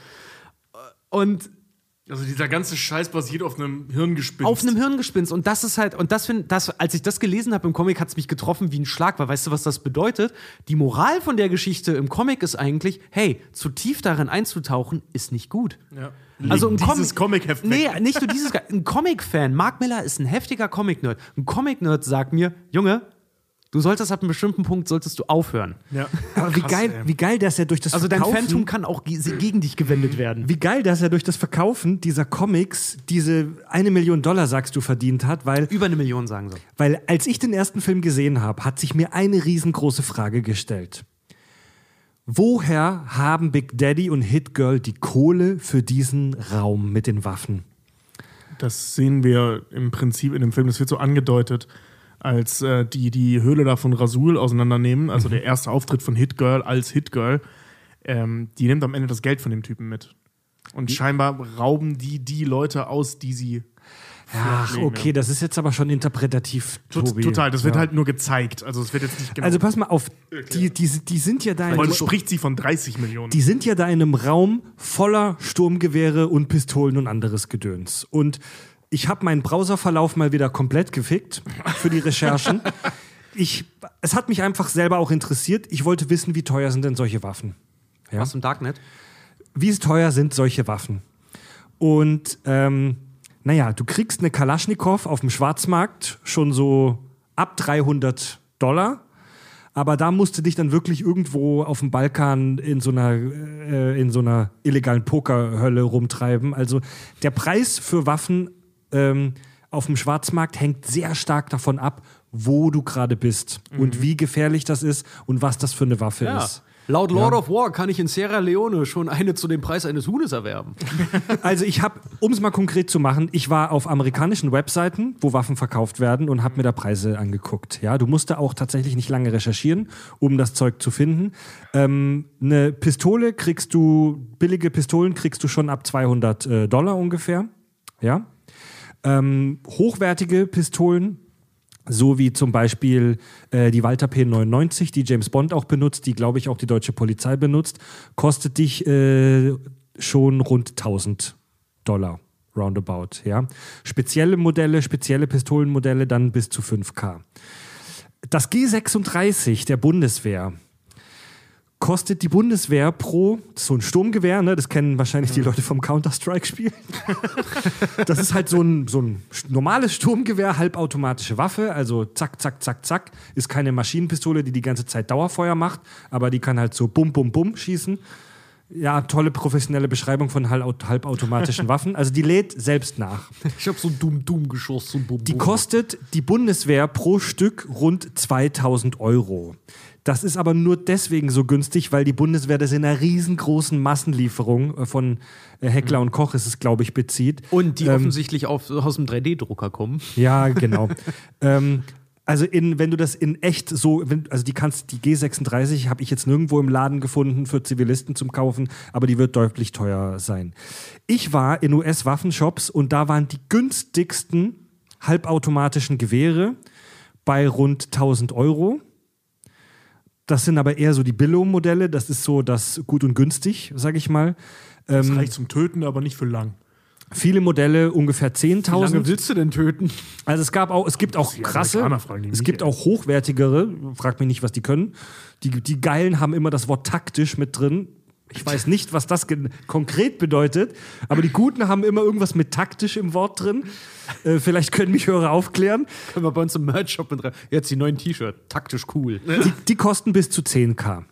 [1.10, 1.50] Und
[2.12, 4.46] also dieser ganze Scheiß basiert auf einem Hirngespinst.
[4.46, 5.32] auf einem Hirngespinst.
[5.32, 8.00] Und das ist halt, und das finde das, als ich das gelesen habe im Comic,
[8.00, 10.34] hat es mich getroffen wie ein Schlag, weil weißt du, was das bedeutet?
[10.68, 15.32] Die Moral von der Geschichte im Comic ist eigentlich, hey, zu tief darin einzutauchen, ist
[15.32, 15.80] nicht gut.
[15.96, 16.12] Ja.
[16.50, 18.52] Also ein dieses Comic- Comic-Heft Nee, nicht nur dieses.
[18.54, 21.20] Ein Comic-Fan, Mark Miller ist ein heftiger Comic-Nerd.
[21.38, 23.04] Ein Comic-Nerd sagt mir, Junge,
[23.72, 25.76] du solltest ab einem bestimmten Punkt solltest du aufhören.
[25.92, 26.08] Ja.
[26.36, 27.08] Aber wie Krass, geil, ey.
[27.08, 29.76] wie geil, dass er durch das Also dein Verkaufen, Phantom kann auch ge gegen dich
[29.76, 30.48] gewendet werden.
[30.50, 34.82] wie geil, dass er durch das Verkaufen dieser Comics diese eine Million Dollar, sagst du,
[34.82, 36.58] verdient hat, weil Über eine Million, sagen sie.
[36.78, 41.06] Weil als ich den ersten Film gesehen habe, hat sich mir eine riesengroße Frage gestellt.
[42.26, 47.64] Woher haben Big Daddy und Hit Girl die Kohle für diesen Raum mit den Waffen?
[48.60, 51.68] Das sehen wir im Prinzip in dem Film, das wird so angedeutet.
[52.24, 56.38] Als äh, die die Höhle da von Rasul auseinandernehmen, also der erste Auftritt von Hit
[56.38, 57.42] Girl als Hit Girl,
[58.06, 60.16] ähm, die nimmt am Ende das Geld von dem Typen mit.
[60.74, 63.64] Und scheinbar rauben die die Leute aus, die sie.
[64.34, 65.14] Ach, okay, ja.
[65.14, 67.22] das ist jetzt aber schon interpretativ, Tobi.
[67.22, 67.80] Total, das wird Ja.
[67.80, 68.64] halt nur gezeigt.
[68.64, 69.46] Also es wird jetzt nicht genau.
[69.46, 70.08] Also pass mal auf,
[70.54, 73.30] die, die, die sind ja da in einem, spricht sie von 30 Millionen.
[73.32, 78.06] die sind ja da in einem Raum voller Sturmgewehre und Pistolen und anderes Gedöns.
[78.06, 78.40] Und
[78.92, 81.42] ich habe meinen Browserverlauf mal wieder komplett gefickt
[81.78, 82.62] für die Recherchen.
[83.34, 83.66] ich,
[84.02, 85.66] es hat mich einfach selber auch interessiert.
[85.72, 87.56] Ich wollte wissen, wie teuer sind denn solche Waffen?
[88.12, 88.20] Ja?
[88.20, 88.80] Was im Darknet?
[89.54, 91.02] wie teuer sind solche Waffen?
[91.78, 92.98] Und ähm,
[93.44, 97.00] naja, du kriegst eine Kalaschnikow auf dem Schwarzmarkt schon so
[97.36, 99.04] ab 300 Dollar.
[99.74, 104.00] Aber da musst du dich dann wirklich irgendwo auf dem Balkan in so einer, äh,
[104.00, 106.54] in so einer illegalen Pokerhölle rumtreiben.
[106.54, 106.82] Also
[107.24, 108.50] der Preis für Waffen
[108.92, 109.34] ähm,
[109.70, 114.64] auf dem Schwarzmarkt hängt sehr stark davon ab, wo du gerade bist und wie gefährlich
[114.66, 116.44] das ist und was das für eine Waffe Ja.
[116.44, 116.64] ist.
[116.88, 120.08] Laut Lord of War kann ich in Sierra Leone schon eine zu dem Preis eines
[120.08, 120.76] Huhnes erwerben.
[121.42, 125.32] Also ich habe, um es mal konkret zu machen, ich war auf amerikanischen Webseiten, wo
[125.32, 127.82] Waffen verkauft werden und habe mir da Preise angeguckt.
[127.82, 129.90] Ja, du musst da auch tatsächlich nicht lange recherchieren,
[130.20, 131.32] um das Zeug zu finden.
[131.74, 137.46] Ähm, eine Pistole kriegst du, billige Pistolen kriegst du schon ab 200 äh, Dollar ungefähr.
[138.02, 138.26] Ja.
[139.04, 141.20] Ähm, hochwertige Pistolen
[141.90, 143.18] so wie zum Beispiel
[143.50, 146.94] äh, die Walter P99, die James Bond auch benutzt, die glaube ich auch die deutsche
[146.94, 147.80] Polizei benutzt,
[148.16, 149.54] kostet dich äh,
[149.98, 151.36] schon rund 1000
[151.84, 152.20] Dollar
[152.56, 153.24] roundabout.
[153.26, 153.48] Ja?
[153.84, 157.22] Spezielle Modelle, spezielle Pistolenmodelle dann bis zu 5K.
[158.30, 160.54] Das G36 der Bundeswehr
[161.82, 164.56] kostet die Bundeswehr pro, so ein Sturmgewehr, ne?
[164.56, 166.72] das kennen wahrscheinlich die Leute vom Counter-Strike-Spiel.
[168.06, 172.86] Das ist halt so ein, so ein normales Sturmgewehr, halbautomatische Waffe, also zack, zack, zack,
[172.86, 173.12] zack.
[173.36, 177.12] Ist keine Maschinenpistole, die die ganze Zeit Dauerfeuer macht, aber die kann halt so bum,
[177.12, 177.98] bum, bum schießen.
[178.74, 181.98] Ja, tolle professionelle Beschreibung von halb- halbautomatischen Waffen.
[181.98, 183.30] Also die lädt selbst nach.
[183.60, 188.18] Ich habe so ein Doom-Doom-Geschoss, so ein Bum Die kostet die Bundeswehr pro Stück rund
[188.18, 189.56] 2000 Euro.
[190.04, 194.78] Das ist aber nur deswegen so günstig, weil die Bundeswehr das in einer riesengroßen Massenlieferung
[194.78, 195.20] äh, von
[195.60, 197.44] äh, Heckler und Koch ist es, glaube ich, bezieht.
[197.52, 200.02] Und die Ähm, offensichtlich auf, aus dem 3D-Drucker kommen.
[200.16, 200.90] Ja, genau.
[201.42, 201.84] ähm,
[202.26, 206.02] also in, wenn du das in echt so, wenn, also die kannst, die G36 habe
[206.02, 210.18] ich jetzt nirgendwo im Laden gefunden für Zivilisten zum Kaufen, aber die wird deutlich teuer
[210.18, 210.54] sein.
[211.08, 214.56] Ich war in US-Waffenshops und da waren die günstigsten
[215.02, 216.56] halbautomatischen Gewehre
[217.26, 218.80] bei rund 1000 Euro.
[220.32, 221.90] Das sind aber eher so die Billo-Modelle.
[221.90, 224.38] Das ist so das gut und günstig, sage ich mal.
[224.88, 226.54] Das Ähm, reicht zum Töten, aber nicht für lang.
[227.12, 229.08] viele Modelle ungefähr Wie lange 10.000.
[229.08, 229.92] willst du denn töten?
[230.24, 231.86] Also es gab auch, es gibt auch krasse,
[232.32, 234.94] es gibt auch hochwertigere, frag mich nicht, was die können.
[235.44, 237.90] Die, die Geilen haben immer das Wort taktisch mit drin.
[238.34, 239.28] Ich weiß nicht, was das
[239.68, 240.76] konkret bedeutet,
[241.10, 243.64] aber die Guten haben immer irgendwas mit taktisch im Wort drin.
[244.24, 245.86] Äh, vielleicht können mich Hörer aufklären.
[246.14, 247.34] Können wir bei uns im Merch-Shop mit rein.
[247.50, 248.36] Jetzt die neuen T-Shirt.
[248.50, 249.20] Taktisch cool.
[249.20, 251.04] Die, die kosten bis zu 10k.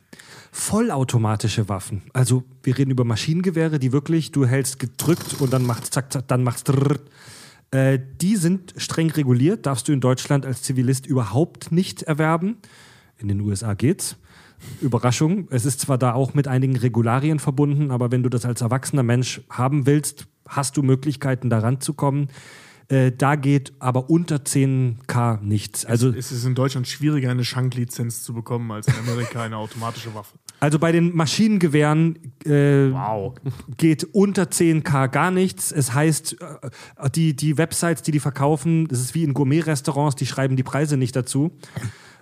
[0.52, 2.02] Vollautomatische Waffen.
[2.14, 6.28] Also wir reden über Maschinengewehre, die wirklich, du hältst gedrückt und dann macht's zack, zack,
[6.28, 7.02] dann macht's drrrt.
[7.72, 12.58] Äh, die sind streng reguliert, darfst du in Deutschland als Zivilist überhaupt nicht erwerben.
[13.18, 14.16] In den USA geht's.
[14.82, 15.48] Überraschung.
[15.52, 19.04] Es ist zwar da auch mit einigen Regularien verbunden, aber wenn du das als erwachsener
[19.04, 22.30] Mensch haben willst, hast du Möglichkeiten, da ranzukommen.
[22.88, 25.86] Äh, da geht aber unter 10k nichts.
[25.86, 30.14] Also es ist in Deutschland schwieriger, eine Schanklizenz zu bekommen, als in Amerika eine automatische
[30.16, 30.40] Waffe.
[30.60, 33.36] Also bei den Maschinengewehren äh, Wow.
[33.78, 35.72] geht unter 10k gar nichts.
[35.72, 40.26] Es heißt, äh, die, die Websites, die die verkaufen, das ist wie in Gourmet-Restaurants, die
[40.26, 41.52] schreiben die Preise nicht dazu.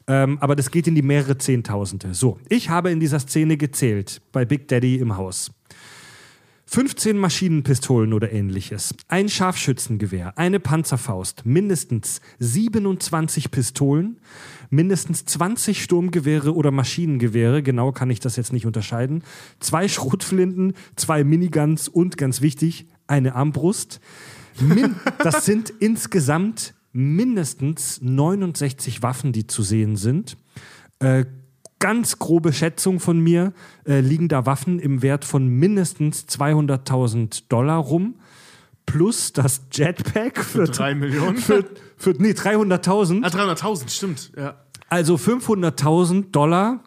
[0.08, 2.14] Ähm, aber das geht in die mehrere Zehntausende.
[2.14, 5.52] So, ich habe in dieser Szene gezählt, bei Big Daddy im Haus.
[6.70, 14.20] 15 Maschinenpistolen oder ähnliches, ein Scharfschützengewehr, eine Panzerfaust, mindestens 27 Pistolen,
[14.70, 19.24] mindestens 20 Sturmgewehre oder Maschinengewehre, genau kann ich das jetzt nicht unterscheiden,
[19.62, 24.02] zwei Schrotflinten, zwei Miniguns und ganz wichtig, eine Armbrust.
[24.60, 30.36] Min das sind insgesamt mindestens 69 Waffen, die zu sehen sind.
[30.98, 31.26] Äh,
[31.78, 33.54] ganz grobe Schätzung von mir,
[33.86, 38.16] äh, liegen da Waffen im Wert von mindestens 200.000 Dollar rum.
[38.88, 41.38] Plus das Jetpack für, Drei Millionen?
[41.38, 41.66] für,
[41.98, 43.24] für nee, 300.000.
[43.24, 44.32] Ah, 300.000, stimmt.
[44.36, 44.56] Ja.
[44.90, 46.84] Also 500.000 Dollar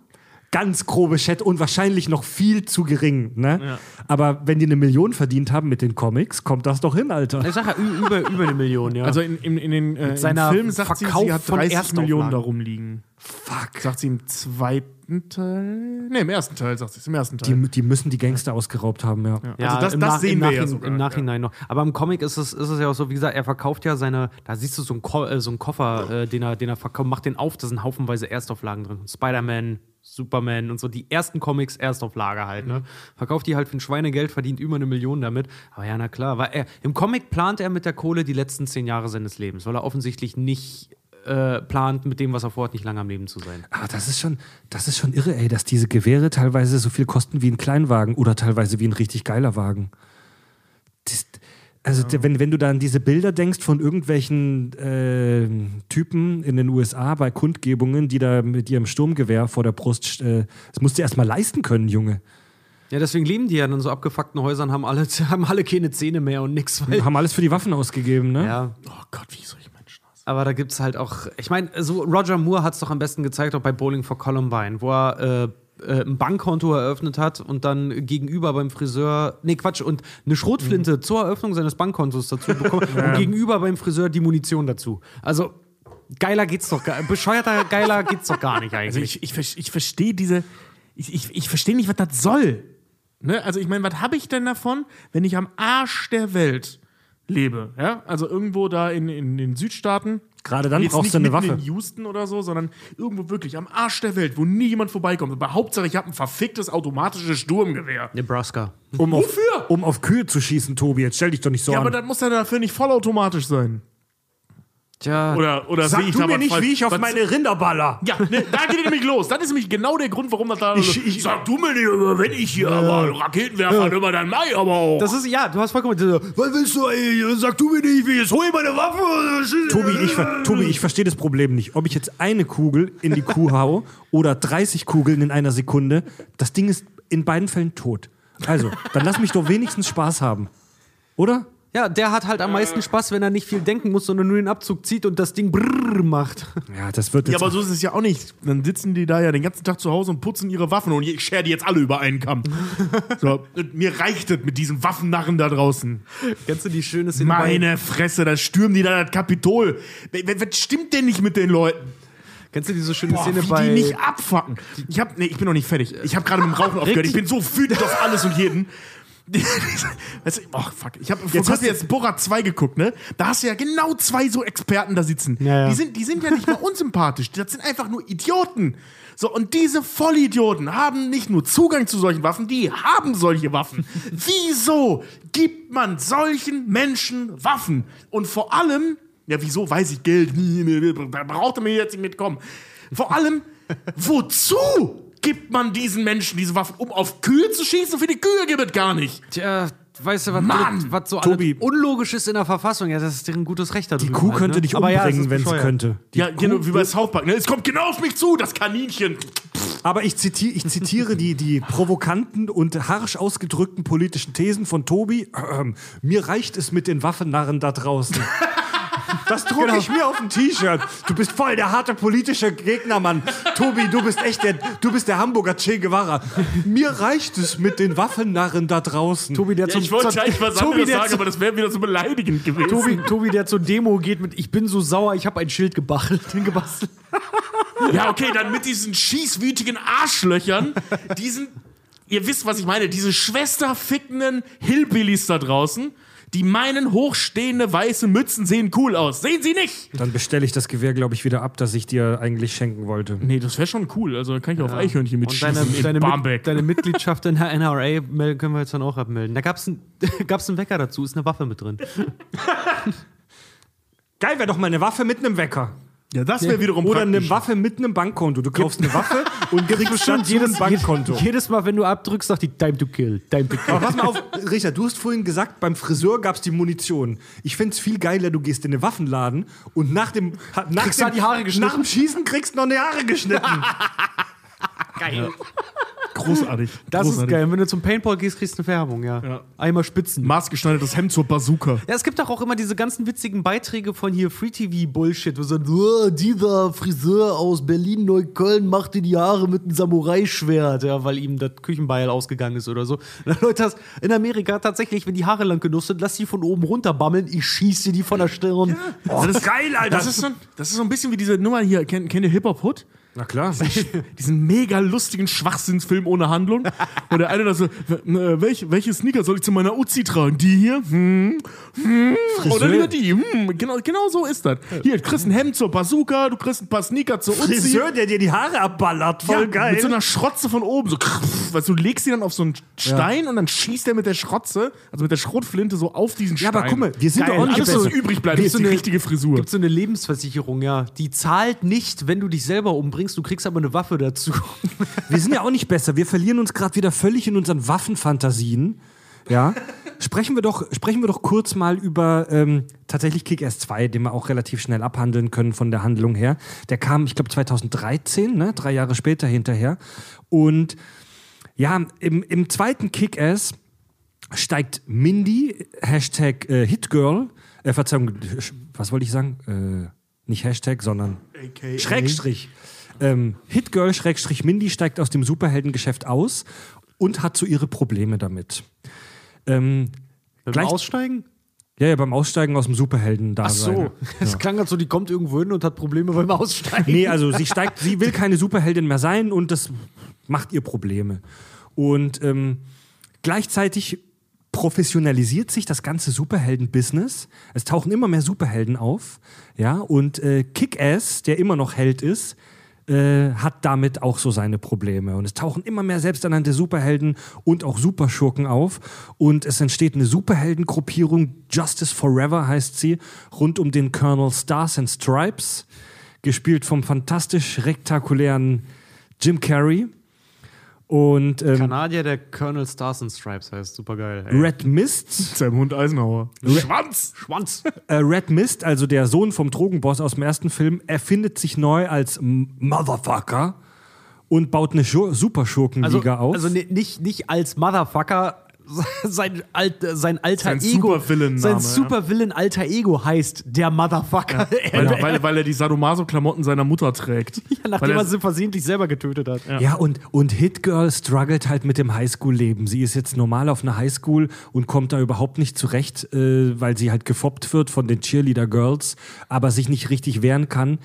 [0.50, 3.32] ganz grobe Chat und wahrscheinlich noch viel zu gering.
[3.36, 3.78] Ne?
[4.08, 7.44] Aber wenn die eine Million verdient haben mit den Comics, kommt das doch hin, Alter.
[7.44, 9.04] Ich sag ja, über, über eine Million, ja.
[9.04, 11.58] Also in, in, in den äh, seiner im Film sagt Verkauf sie, sie hat von
[11.58, 12.02] 30 Erstauflagen.
[12.02, 13.02] Millionen da rumliegen.
[13.22, 13.80] Fuck.
[13.82, 16.08] Sagt sie im zweiten Teil?
[16.08, 17.06] Ne, im ersten Teil sagt sie es.
[17.06, 17.54] Im ersten Teil.
[17.54, 19.40] Die, die müssen die Gangster ausgeraubt haben, ja.
[19.58, 21.52] Ja, also das- das Nach- sehen im wir ja sogar, Im Nachhinein noch.
[21.68, 23.96] Aber im Comic ist es, ist es ja auch so, wie gesagt, er verkauft ja
[23.96, 26.70] seine, da siehst du so einen, Ko äh, so einen Koffer, äh, den, er, den
[26.70, 29.00] er verkauft, macht den auf, da sind haufenweise Erstauflagen drin.
[29.06, 32.72] Spider-Man, Superman und so, die ersten Comics Erstauflage halt, Mhm.
[32.72, 32.82] ne?
[33.16, 35.46] Verkauft die halt für ein Schweinegeld, verdient über eine Million damit.
[35.72, 38.66] Aber ja, na klar, weil er, im Comic plant er mit der Kohle die letzten
[38.66, 40.88] zehn Jahre seines Lebens, weil er offensichtlich nicht
[41.26, 43.64] äh, plant, mit dem, was er vorhat, nicht lange am Leben zu sein.
[43.70, 44.38] Aber das ist schon,
[44.70, 48.14] das ist schon irre, ey, dass diese Gewehre teilweise so viel kosten wie ein Kleinwagen
[48.14, 49.90] oder teilweise wie ein richtig geiler Wagen.
[51.04, 51.26] Das,
[51.82, 55.48] also, der- wenn, wenn du da an diese Bilder denkst von irgendwelchen äh,
[55.88, 60.44] Typen in den USA bei Kundgebungen, die da mit ihrem Sturmgewehr vor der Brust, äh,
[60.72, 62.20] das musst du erst mal leisten können, Junge.
[62.90, 66.20] Ja, deswegen leben die ja in so abgefuckten Häusern, haben alle, haben alle keine Zähne
[66.20, 66.52] mehr und
[66.88, 68.44] weil Haben alles für die Waffen ausgegeben, ne?
[68.44, 69.69] ja, oh Gott, wie Menschen das?
[70.30, 73.00] Aber da gibt es halt auch, ich meine, so Roger Moore hat es doch am
[73.00, 75.50] besten gezeigt, auch bei Bowling for Columbine, wo er
[75.80, 80.36] äh, äh, ein Bankkonto eröffnet hat und dann gegenüber beim Friseur, nee Quatsch, und eine
[80.36, 81.02] Schrotflinte Mhm.
[81.02, 85.00] zur Eröffnung seines Bankkontos dazu bekommen und gegenüber beim Friseur die Munition dazu.
[85.20, 85.52] Also
[86.20, 89.16] geiler geht's doch, gar- bescheuerter geiler geht's doch gar nicht Also eigentlich.
[89.16, 90.44] ich, ich, ver- ich verstehe diese.
[90.94, 92.62] Ich, ich, ich verstehe nicht, was das soll.
[93.20, 93.42] Ne?
[93.42, 96.78] Also ich meine, was habe ich denn davon, wenn ich am Arsch der Welt
[97.30, 97.70] lebe?
[97.78, 98.02] Ja?
[98.06, 100.20] Also irgendwo da in, in den Südstaaten.
[100.42, 101.52] Gerade dann Jetzt brauchst nicht du eine Waffe.
[101.52, 105.32] in Houston oder so, sondern irgendwo wirklich am Arsch der Welt, wo nie jemand vorbeikommt.
[105.32, 108.08] Aber Hauptsache, ich habe ein verficktes automatisches Sturmgewehr.
[108.14, 108.72] Nebraska.
[108.96, 109.70] Um auf, Wofür?
[109.70, 111.86] um auf Kühe zu schießen, Tobi, jetzt stell dich doch nicht so Ja, an.
[111.86, 113.82] aber das muss ja dafür nicht vollautomatisch sein.
[115.02, 116.62] Tja, Oder, oder Sag ich du mir nicht, falsch?
[116.62, 117.98] wie ich auf Was- meine Rinder baller.
[118.04, 119.28] Ja, ne, da geht es nämlich los.
[119.28, 120.76] Das ist nämlich genau der Grund, warum das da.
[120.76, 121.86] Ich- ich- Sag du mir nicht,
[122.18, 124.98] wenn ich hier aber Raketenwerfer immer dann Mai, aber auch.
[124.98, 128.18] das ist, ja, du hast vollkommen, was willst du, ey, sag du mir nicht, wie,
[128.18, 129.00] jetzt hol ich meine Waffe.
[129.70, 130.12] Tobi, ich,
[130.46, 131.74] Tobi, ich verstehe das Problem nicht.
[131.76, 136.02] Ob ich jetzt eine Kugel in die Kuh hau oder 30 Kugeln in einer Sekunde,
[136.36, 138.10] das Ding ist in beiden Fällen tot.
[138.46, 140.48] Also, dann lass mich doch wenigstens Spaß haben.
[141.16, 141.46] Oder?
[141.72, 144.36] Ja, der hat halt am meisten Spaß, wenn er nicht viel denken muss, sondern nur
[144.36, 146.48] den Abzug zieht und das Ding brrr macht.
[146.76, 147.42] Ja, das wird Ja, jetzt.
[147.42, 148.34] aber so ist es ja auch nicht.
[148.42, 151.04] Dann sitzen die da ja den ganzen Tag zu Hause und putzen ihre Waffen und
[151.04, 152.42] ich schere die jetzt alle über einen Kamm.
[153.20, 156.00] so, mir reicht es mit diesen Waffennarren da draußen.
[156.46, 159.78] Kennst du die schöne Szene bei- Meine Fresse, da stürmen die da das Kapitol.
[160.12, 161.86] Was stimmt denn nicht mit den Leuten?
[162.52, 163.68] Kennst du diese schöne Boah, Szene wie bei.
[163.68, 164.56] die nicht abfacken.
[164.88, 165.94] Ich hab, nee, ich bin noch nicht fertig.
[166.02, 167.06] Ich habe gerade mit dem Rauchen aufgehört.
[167.06, 168.66] Ich bin so wütend auf alles und jeden.
[170.24, 170.92] Weißt du, oh, fuck.
[171.00, 172.92] Ich habe vor Jetzt hast du- jetzt Borat 2 geguckt, ne?
[173.16, 175.36] Da hast du ja genau zwei so Experten da sitzen.
[175.40, 175.68] Ja, ja.
[175.68, 177.30] Die, sind, die sind ja nicht mal unsympathisch.
[177.30, 178.76] Das sind einfach nur Idioten.
[179.16, 183.84] So, und diese Vollidioten haben nicht nur Zugang zu solchen Waffen, die haben solche Waffen.
[184.10, 187.84] Wieso gibt man solchen Menschen Waffen?
[188.08, 190.30] Und vor allem, ja, wieso weiß ich Geld?
[191.12, 192.38] Da braucht er mir jetzt nicht mitkommen.
[192.92, 193.42] Vor allem,
[193.96, 194.56] wozu
[195.22, 196.74] gibt man diesen Menschen diese Waffen?
[196.78, 197.98] Um auf Kühe zu schießen?
[197.98, 199.22] Für die Kühe gibt es gar nicht.
[199.30, 199.68] Tja,
[200.02, 200.86] weißt du, was, Mann!
[200.90, 201.56] was so Tobi.
[201.60, 202.88] alles unlogisch ist in der Verfassung?
[202.90, 204.06] Ja, das ist deren gutes Recht darüber.
[204.06, 204.62] die Kuh halt, könnte ne?
[204.62, 205.96] dich Aber ja, umbringen, ist wenn sie könnte.
[206.14, 207.26] Die Ja, Kuh genau, wie bei South Park.
[207.26, 207.34] Ne?
[207.34, 209.16] Es kommt genau auf mich zu, das Kaninchen.
[209.82, 215.30] Aber ich zitiere, ich zitiere die, die provokanten und harsch ausgedrückten politischen Thesen von Tobi.
[216.02, 218.16] Mir reicht es mit den Waffennarren da draußen.
[219.28, 220.80] Das drucke ich mir auf ein T-Shirt.
[221.06, 223.22] Du bist voll der harte politische Gegner, Mann.
[223.56, 226.20] Tobi, du bist echt der, du bist der Hamburger Che Guevara.
[226.64, 229.34] Mir reicht es mit den Waffennarren da draußen.
[229.36, 231.24] Tobi, der Ja, zum, ich wollte zur- eigentlich was Tobi, anderes der sagen, zu- aber
[231.24, 232.68] das wäre wieder so beleidigend gewesen.
[232.68, 235.74] Tobi, Tobi, der zur Demo geht mit Ich bin so sauer, ich habe ein Schild
[235.74, 236.90] gebachelt, gebastelt.
[237.92, 240.74] Ja, okay, dann mit diesen schießwütigen Arschlöchern,
[241.16, 241.48] diesen,
[242.08, 245.92] ihr wisst, was ich meine, diese schwesterfickenden Hillbillies da draußen,
[246.34, 249.20] die meinen, hochstehende weiße Mützen sehen cool aus.
[249.20, 249.90] Sehen sie nicht!
[249.98, 253.18] Dann bestelle ich das Gewehr, glaube ich, wieder ab, das ich dir eigentlich schenken wollte.
[253.20, 254.16] Nee, das wäre schon cool.
[254.16, 256.40] Also kann ich auf Eichhörnchen Und mitschießen deine, in deine, Barmbek.
[256.40, 258.00] Mit, deine Mitgliedschaft in der NRA
[258.34, 259.34] können wir jetzt dann auch abmelden.
[259.34, 259.82] Da gab es ein,
[260.26, 261.78] gab's einen Wecker dazu, ist eine Waffe mit drin.
[264.20, 265.72] Geil wäre doch mal eine Waffe mit einem Wecker.
[266.12, 267.30] Ja, das wäre wiederum Oder eine praktisch.
[267.30, 268.42] Waffe mit einem Bankkonto.
[268.42, 271.14] Du kaufst eine Waffe und kriegst Schon dazu ein Bankkonto.
[271.20, 273.74] jedes Mal, wenn du abdrückst, sagt die Time to kill, Time to kill.
[273.74, 277.18] Aber pass mal auf, Richard, du hast vorhin gesagt, beim Friseur gab es die Munition.
[277.44, 280.32] Ich fände es viel geiler, du gehst in den Waffenladen und nach dem,
[280.70, 281.66] nach Kriegst dem, die Haare geschnitten.
[281.68, 283.46] nach dem Schießen kriegst du noch die Haare geschnitten.
[284.98, 285.28] Geil.
[286.24, 286.70] Großartig.
[286.90, 287.28] Das großartig.
[287.28, 287.50] ist geil.
[287.50, 289.22] Wenn du zum Paintball gehst, kriegst du eine Färbung, ja.
[289.22, 289.40] Ja.
[289.56, 290.24] Einmal spitzen.
[290.24, 291.80] Maßgeschneidertes Hemd zur Bazooka.
[291.88, 295.38] Ja, es gibt doch auch immer diese ganzen witzigen Beiträge von hier Free TV Bullshit,
[295.38, 300.82] wo so ein, oh, dieser Friseur aus Berlin Neukölln machte die Haare mit einem Samurai-Schwert,
[300.84, 302.98] ja, weil ihm das Küchenbeil ausgegangen ist oder so.
[303.24, 306.42] Und Leute, das in Amerika tatsächlich, wenn die Haare lang genug sind, lass die von
[306.42, 308.76] oben runter bammeln, ich schieße die von der Stirn.
[309.08, 309.96] Oh, das ist geil, Alter.
[309.96, 311.84] Das ist, so, das ist so ein bisschen wie diese Nummer hier.
[311.84, 312.86] Kennt, kennt ihr Hip-Hop Hood?
[313.20, 313.54] Na klar.
[314.18, 316.62] Diesen mega lustigen Schwachsinnsfilm ohne Handlung.
[317.10, 317.68] Und der eine da so, äh,
[318.06, 320.38] welche, welche Sneaker soll ich zu meiner Uzi tragen?
[320.38, 320.82] Die hier?
[320.88, 321.36] Hm?
[321.82, 322.16] Hm?
[322.50, 323.10] Oder lieber die?
[323.12, 323.58] Hm?
[323.58, 324.58] Genau, genau so ist das.
[324.82, 327.46] Hier, du kriegst ein Hemd zur Bazooka, du kriegst ein paar Sneaker zur Uzi.
[327.48, 329.22] Friseur, der dir die Haare abballert.
[329.22, 329.72] Voll Ja, geil.
[329.74, 330.88] Mit so einer Schrotze von oben.
[330.88, 330.96] So,
[331.52, 334.14] weißt du, legst sie dann auf so einen Stein und dann schießt er mit der
[334.14, 336.56] Schrotze, also mit der Schrotflinte so auf diesen Ja, Stein.
[336.56, 337.36] aber guck mal, wir sind Geil.
[337.36, 339.36] doch auch nicht Alles, was übrig bleibt, ist so eine- richtige Frisur.
[339.36, 340.86] Gibt so eine Lebensversicherung, ja.
[340.96, 344.32] Die zahlt nicht, wenn du dich selber umbringst, du kriegst aber eine Waffe dazu.
[345.08, 345.96] Wir sind ja auch nicht besser.
[345.96, 348.80] Wir verlieren uns gerade wieder völlig in unseren Waffenfantasien.
[349.28, 349.54] Ja.
[349.98, 354.12] Sprechen wir doch, sprechen wir doch kurz mal über ähm, tatsächlich Kick-Ass 2, den wir
[354.12, 356.36] auch relativ schnell abhandeln können von der Handlung her.
[356.68, 358.52] Der kam, ich glaube, 2013, ne?
[358.54, 359.78] drei Jahre später hinterher.
[360.28, 360.76] Und
[361.54, 363.52] ja, im, im zweiten Kick-Ass
[364.32, 367.28] steigt Mindy, Hashtag äh, Hitgirl,
[367.62, 368.12] äh, Verzeihung,
[368.72, 369.36] was wollte ich sagen?
[369.46, 369.90] Äh,
[370.26, 371.78] nicht Hashtag, sondern AKA.
[371.78, 372.48] Schrägstrich.
[373.00, 376.44] Ähm, Hitgirl, Schrägstrich Mindy steigt aus dem Superheldengeschäft aus
[376.98, 378.62] und hat so ihre Probleme damit.
[379.46, 379.90] Ähm,
[380.44, 381.24] Beim Gleich- Aussteigen?
[381.78, 383.90] ja, ja, beim Aussteigen aus dem Superhelden da Ach so.
[384.20, 386.92] Es klang halt so, die kommt irgendwo hin und hat Probleme beim Aussteigen.
[386.92, 389.70] Nee, also sie steigt, sie will keine Superheldin mehr sein und das
[390.28, 391.22] macht ihr Probleme.
[391.74, 392.58] Und ähm,
[393.22, 393.98] gleichzeitig
[394.52, 397.28] professionalisiert sich das ganze Superhelden-Business.
[397.54, 399.20] Es tauchen immer mehr Superhelden auf,
[399.56, 402.36] ja, und äh, Kick-Ass, der immer noch Held ist,
[402.88, 405.16] äh, hat damit auch so seine Probleme.
[405.16, 408.80] Und es tauchen immer mehr selbsternannte Superhelden und auch Superschurken auf.
[409.18, 412.98] Und es entsteht eine Superheldengruppierung, Justice Forever heißt sie,
[413.38, 415.66] rund um den Colonel Stars and Stripes,
[416.22, 418.64] gespielt vom fantastisch rektakulären
[419.20, 419.86] Jim Carrey.
[420.90, 423.76] Und ähm, Kanadier, der Colonel Stars and Stripes heißt.
[423.76, 424.26] Super geil.
[424.28, 424.40] Ey.
[424.40, 426.30] Red Mist, Sein Hund Eisenhower.
[426.44, 427.12] Schwanz!
[427.14, 427.62] Schwanz.
[427.86, 431.88] äh, Red Mist, also der Sohn vom Drogenboss aus dem ersten Film, erfindet sich neu
[431.88, 433.54] als M- Motherfucker
[434.28, 436.34] und baut eine Schur Also, Superschurkenliga auf.
[436.34, 438.46] also ni- nicht, nicht als Motherfucker.
[439.04, 440.94] Sein, alt, sein alter Sein Ego.
[440.94, 441.60] Supervillain-Name, Sein ja.
[441.60, 444.48] Supervillain alter Ego heißt der Motherfucker.
[444.72, 447.42] Weil, weil, weil er die Sadomaso-Klamotten seiner Mutter trägt.
[447.68, 449.40] Nachdem weil er er, sie versehentlich selber getötet hat.
[449.60, 452.66] Ja, und, und Hitgirl struggelt halt mit dem Highschool-Leben.
[452.66, 456.76] Sie ist jetzt normal auf einer Highschool und kommt da überhaupt nicht zurecht, äh, weil
[456.76, 458.96] sie halt gefoppt wird von den Cheerleader-Girls,
[459.28, 460.78] aber sich nicht richtig wehren kann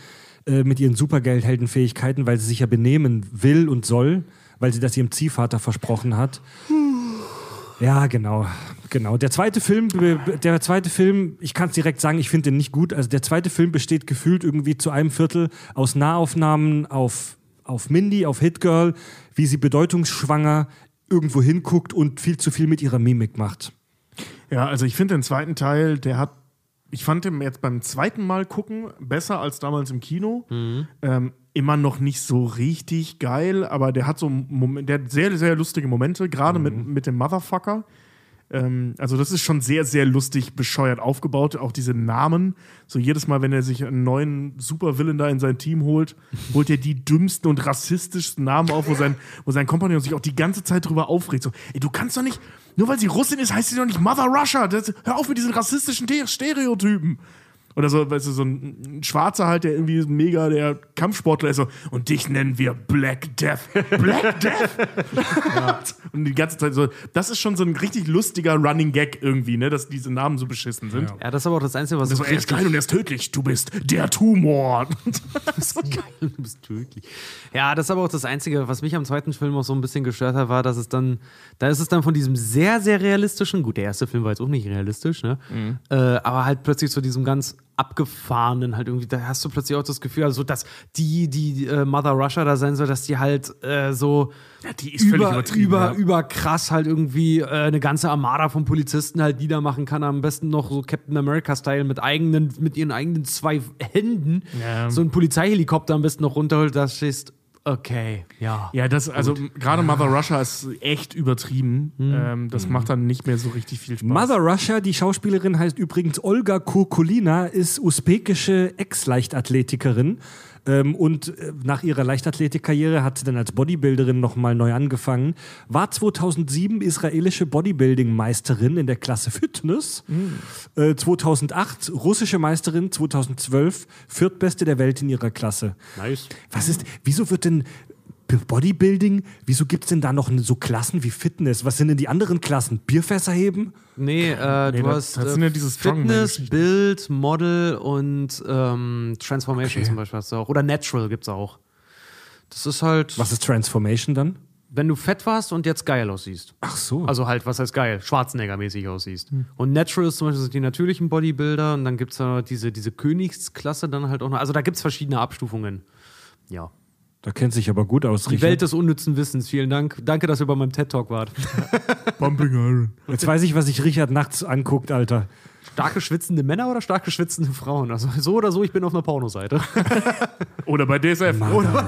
[0.47, 4.23] äh, mit ihren Supergeldheldenfähigkeiten, weil sie sich ja benehmen will und soll,
[4.59, 6.41] weil sie das ihrem Ziehvater versprochen hat.
[7.79, 8.45] Ja, genau,
[8.89, 9.17] genau.
[9.17, 9.89] Der zweite Film,
[10.43, 12.93] der zweite Film, ich kann es direkt sagen, ich finde den nicht gut.
[12.93, 18.25] Also der zweite Film besteht gefühlt irgendwie zu einem Viertel aus Nahaufnahmen auf, auf Mindy,
[18.25, 18.93] auf Hitgirl,
[19.33, 20.67] wie sie bedeutungsschwanger
[21.09, 23.73] irgendwo hinguckt und viel zu viel mit ihrer Mimik macht.
[24.49, 26.31] ja, also ich finde den zweiten Teil, der hat.
[26.91, 30.45] Ich fand den jetzt beim zweiten Mal gucken besser als damals im Kino.
[31.01, 35.35] Ähm, immer noch nicht so richtig geil, aber der hat so Moment, der hat sehr,
[35.37, 37.85] sehr lustige Momente, gerade mit, mit dem Motherfucker.
[38.51, 41.55] Ähm, also, das ist schon sehr, sehr lustig bescheuert aufgebaut.
[41.55, 42.55] Auch diese Namen.
[42.85, 46.15] So jedes Mal, wenn er sich einen neuen Supervillain da in sein Team holt,
[46.53, 50.19] holt er die dümmsten und rassistischsten Namen auf, wo sein, wo sein Kompagnon sich auch
[50.19, 51.41] die ganze Zeit drüber aufregt.
[51.41, 52.39] So, ey, du kannst doch nicht,
[52.75, 54.67] nur weil sie Russin ist, heißt sie doch nicht Mother Russia.
[54.67, 57.17] Das, hör auf mit diesen rassistischen Te- Stereotypen.
[57.75, 61.57] Oder so, weißt du, so ein, ein Schwarzer halt, der irgendwie mega der Kampfsportler ist.
[61.57, 63.59] So, und dich nennen wir Black Death.
[63.89, 65.95] Black Death?
[66.13, 69.57] Und die ganze Zeit so, das ist schon so ein richtig lustiger Running Gag irgendwie,
[69.57, 71.13] ne, dass diese Namen so beschissen sind.
[71.21, 72.73] Ja, das ist aber auch das Einzige, was Das so er ist richtig geil und
[72.73, 73.31] er ist tödlich.
[73.31, 74.87] Du bist der Tumor.
[75.57, 77.03] ist geil, du bist tödlich.
[77.53, 79.81] Ja, das ist aber auch das Einzige, was mich am zweiten Film auch so ein
[79.81, 81.19] bisschen gestört hat, war, dass es dann,
[81.59, 84.41] da ist es dann von diesem sehr, sehr realistischen, gut, der erste Film war jetzt
[84.41, 85.37] auch nicht realistisch, ne?
[85.89, 89.83] Äh, aber halt plötzlich zu diesem ganz abgefahrenen halt irgendwie, da hast du plötzlich auch
[89.83, 90.65] das Gefühl, also dass
[90.95, 94.31] die, die äh, Mother Russia da sein soll, dass die halt äh, so
[94.63, 95.65] Ja, die ist völlig über, übertrieben.
[95.65, 95.93] über, ja.
[95.93, 100.03] über krass halt irgendwie äh, eine ganze Armada von Polizisten halt niedermachen kann.
[100.03, 104.89] Am besten noch so Captain America-Style mit eigenen, mit ihren eigenen zwei Händen Ja.
[104.89, 107.33] so ein Polizeihelikopter am besten noch runterholt, da stehst,
[107.65, 108.69] okay, ja.
[108.73, 111.91] Ja, das, also gerade Mother Russia ist echt übertrieben.
[111.97, 112.13] Hm.
[112.15, 114.07] Ähm, das macht dann nicht mehr so richtig viel Spaß.
[114.07, 120.19] Mother Russia, die Schauspielerin heißt übrigens Olga Kurkulina, ist usbekische Ex-Leichtathletikerin.
[120.65, 125.35] Ähm, und äh, nach ihrer Leichtathletikkarriere hat sie dann als Bodybuilderin nochmal neu angefangen.
[125.67, 130.03] War 2007 israelische Bodybuilding-Meisterin in der Klasse Fitness.
[130.75, 135.75] Äh, 2008 russische Meisterin, 2012 viertbeste der Welt in ihrer Klasse.
[135.97, 136.27] Nice.
[136.51, 137.63] Was ist, wieso wird denn
[138.27, 141.63] Bodybuilding, wieso gibt es denn da noch so Klassen wie Fitness?
[141.65, 142.79] Was sind denn die anderen Klassen?
[142.79, 143.73] Bierfässer heben?
[143.95, 146.49] Nee, äh, Nee, du das- hast das äh, sind ja diese Fitness.
[146.49, 150.49] Bild, Model und ähm, Transformation zum Beispiel hast du auch.
[150.49, 151.59] Oder Natural gibt's auch.
[152.49, 154.37] Das ist halt, Was ist Transformation dann?
[154.77, 156.53] wenn du fett warst und jetzt geil aussiehst.
[156.59, 157.05] Ach so.
[157.05, 158.01] Also halt, was heißt geil?
[158.03, 159.29] Schwarzenegger-mäßig aussiehst.
[159.31, 159.45] Hm.
[159.55, 162.73] Und Natural ist zum Beispiel sind die natürlichen Bodybuilder und dann gibt es da diese,
[162.73, 164.37] diese Königsklasse dann halt auch noch.
[164.37, 165.83] Also da gibt es verschiedene Abstufungen.
[166.49, 166.71] Ja.
[167.25, 168.49] Da kennt sich aber gut aus, Die Richard.
[168.49, 169.49] Welt des unnützen Wissens.
[169.49, 169.97] Vielen Dank.
[170.03, 171.31] Danke, dass ihr bei meinem TED-Talk wart.
[172.19, 172.91] Pumping Iron.
[173.07, 175.27] Jetzt weiß ich, was sich Richard nachts anguckt, Alter.
[175.73, 177.89] Starke schwitzende Männer oder starke schwitzende Frauen?
[177.91, 179.59] Also so oder so, ich bin auf einer Pornoseite.
[180.67, 181.35] Oder bei DSF.
[181.53, 181.85] Oder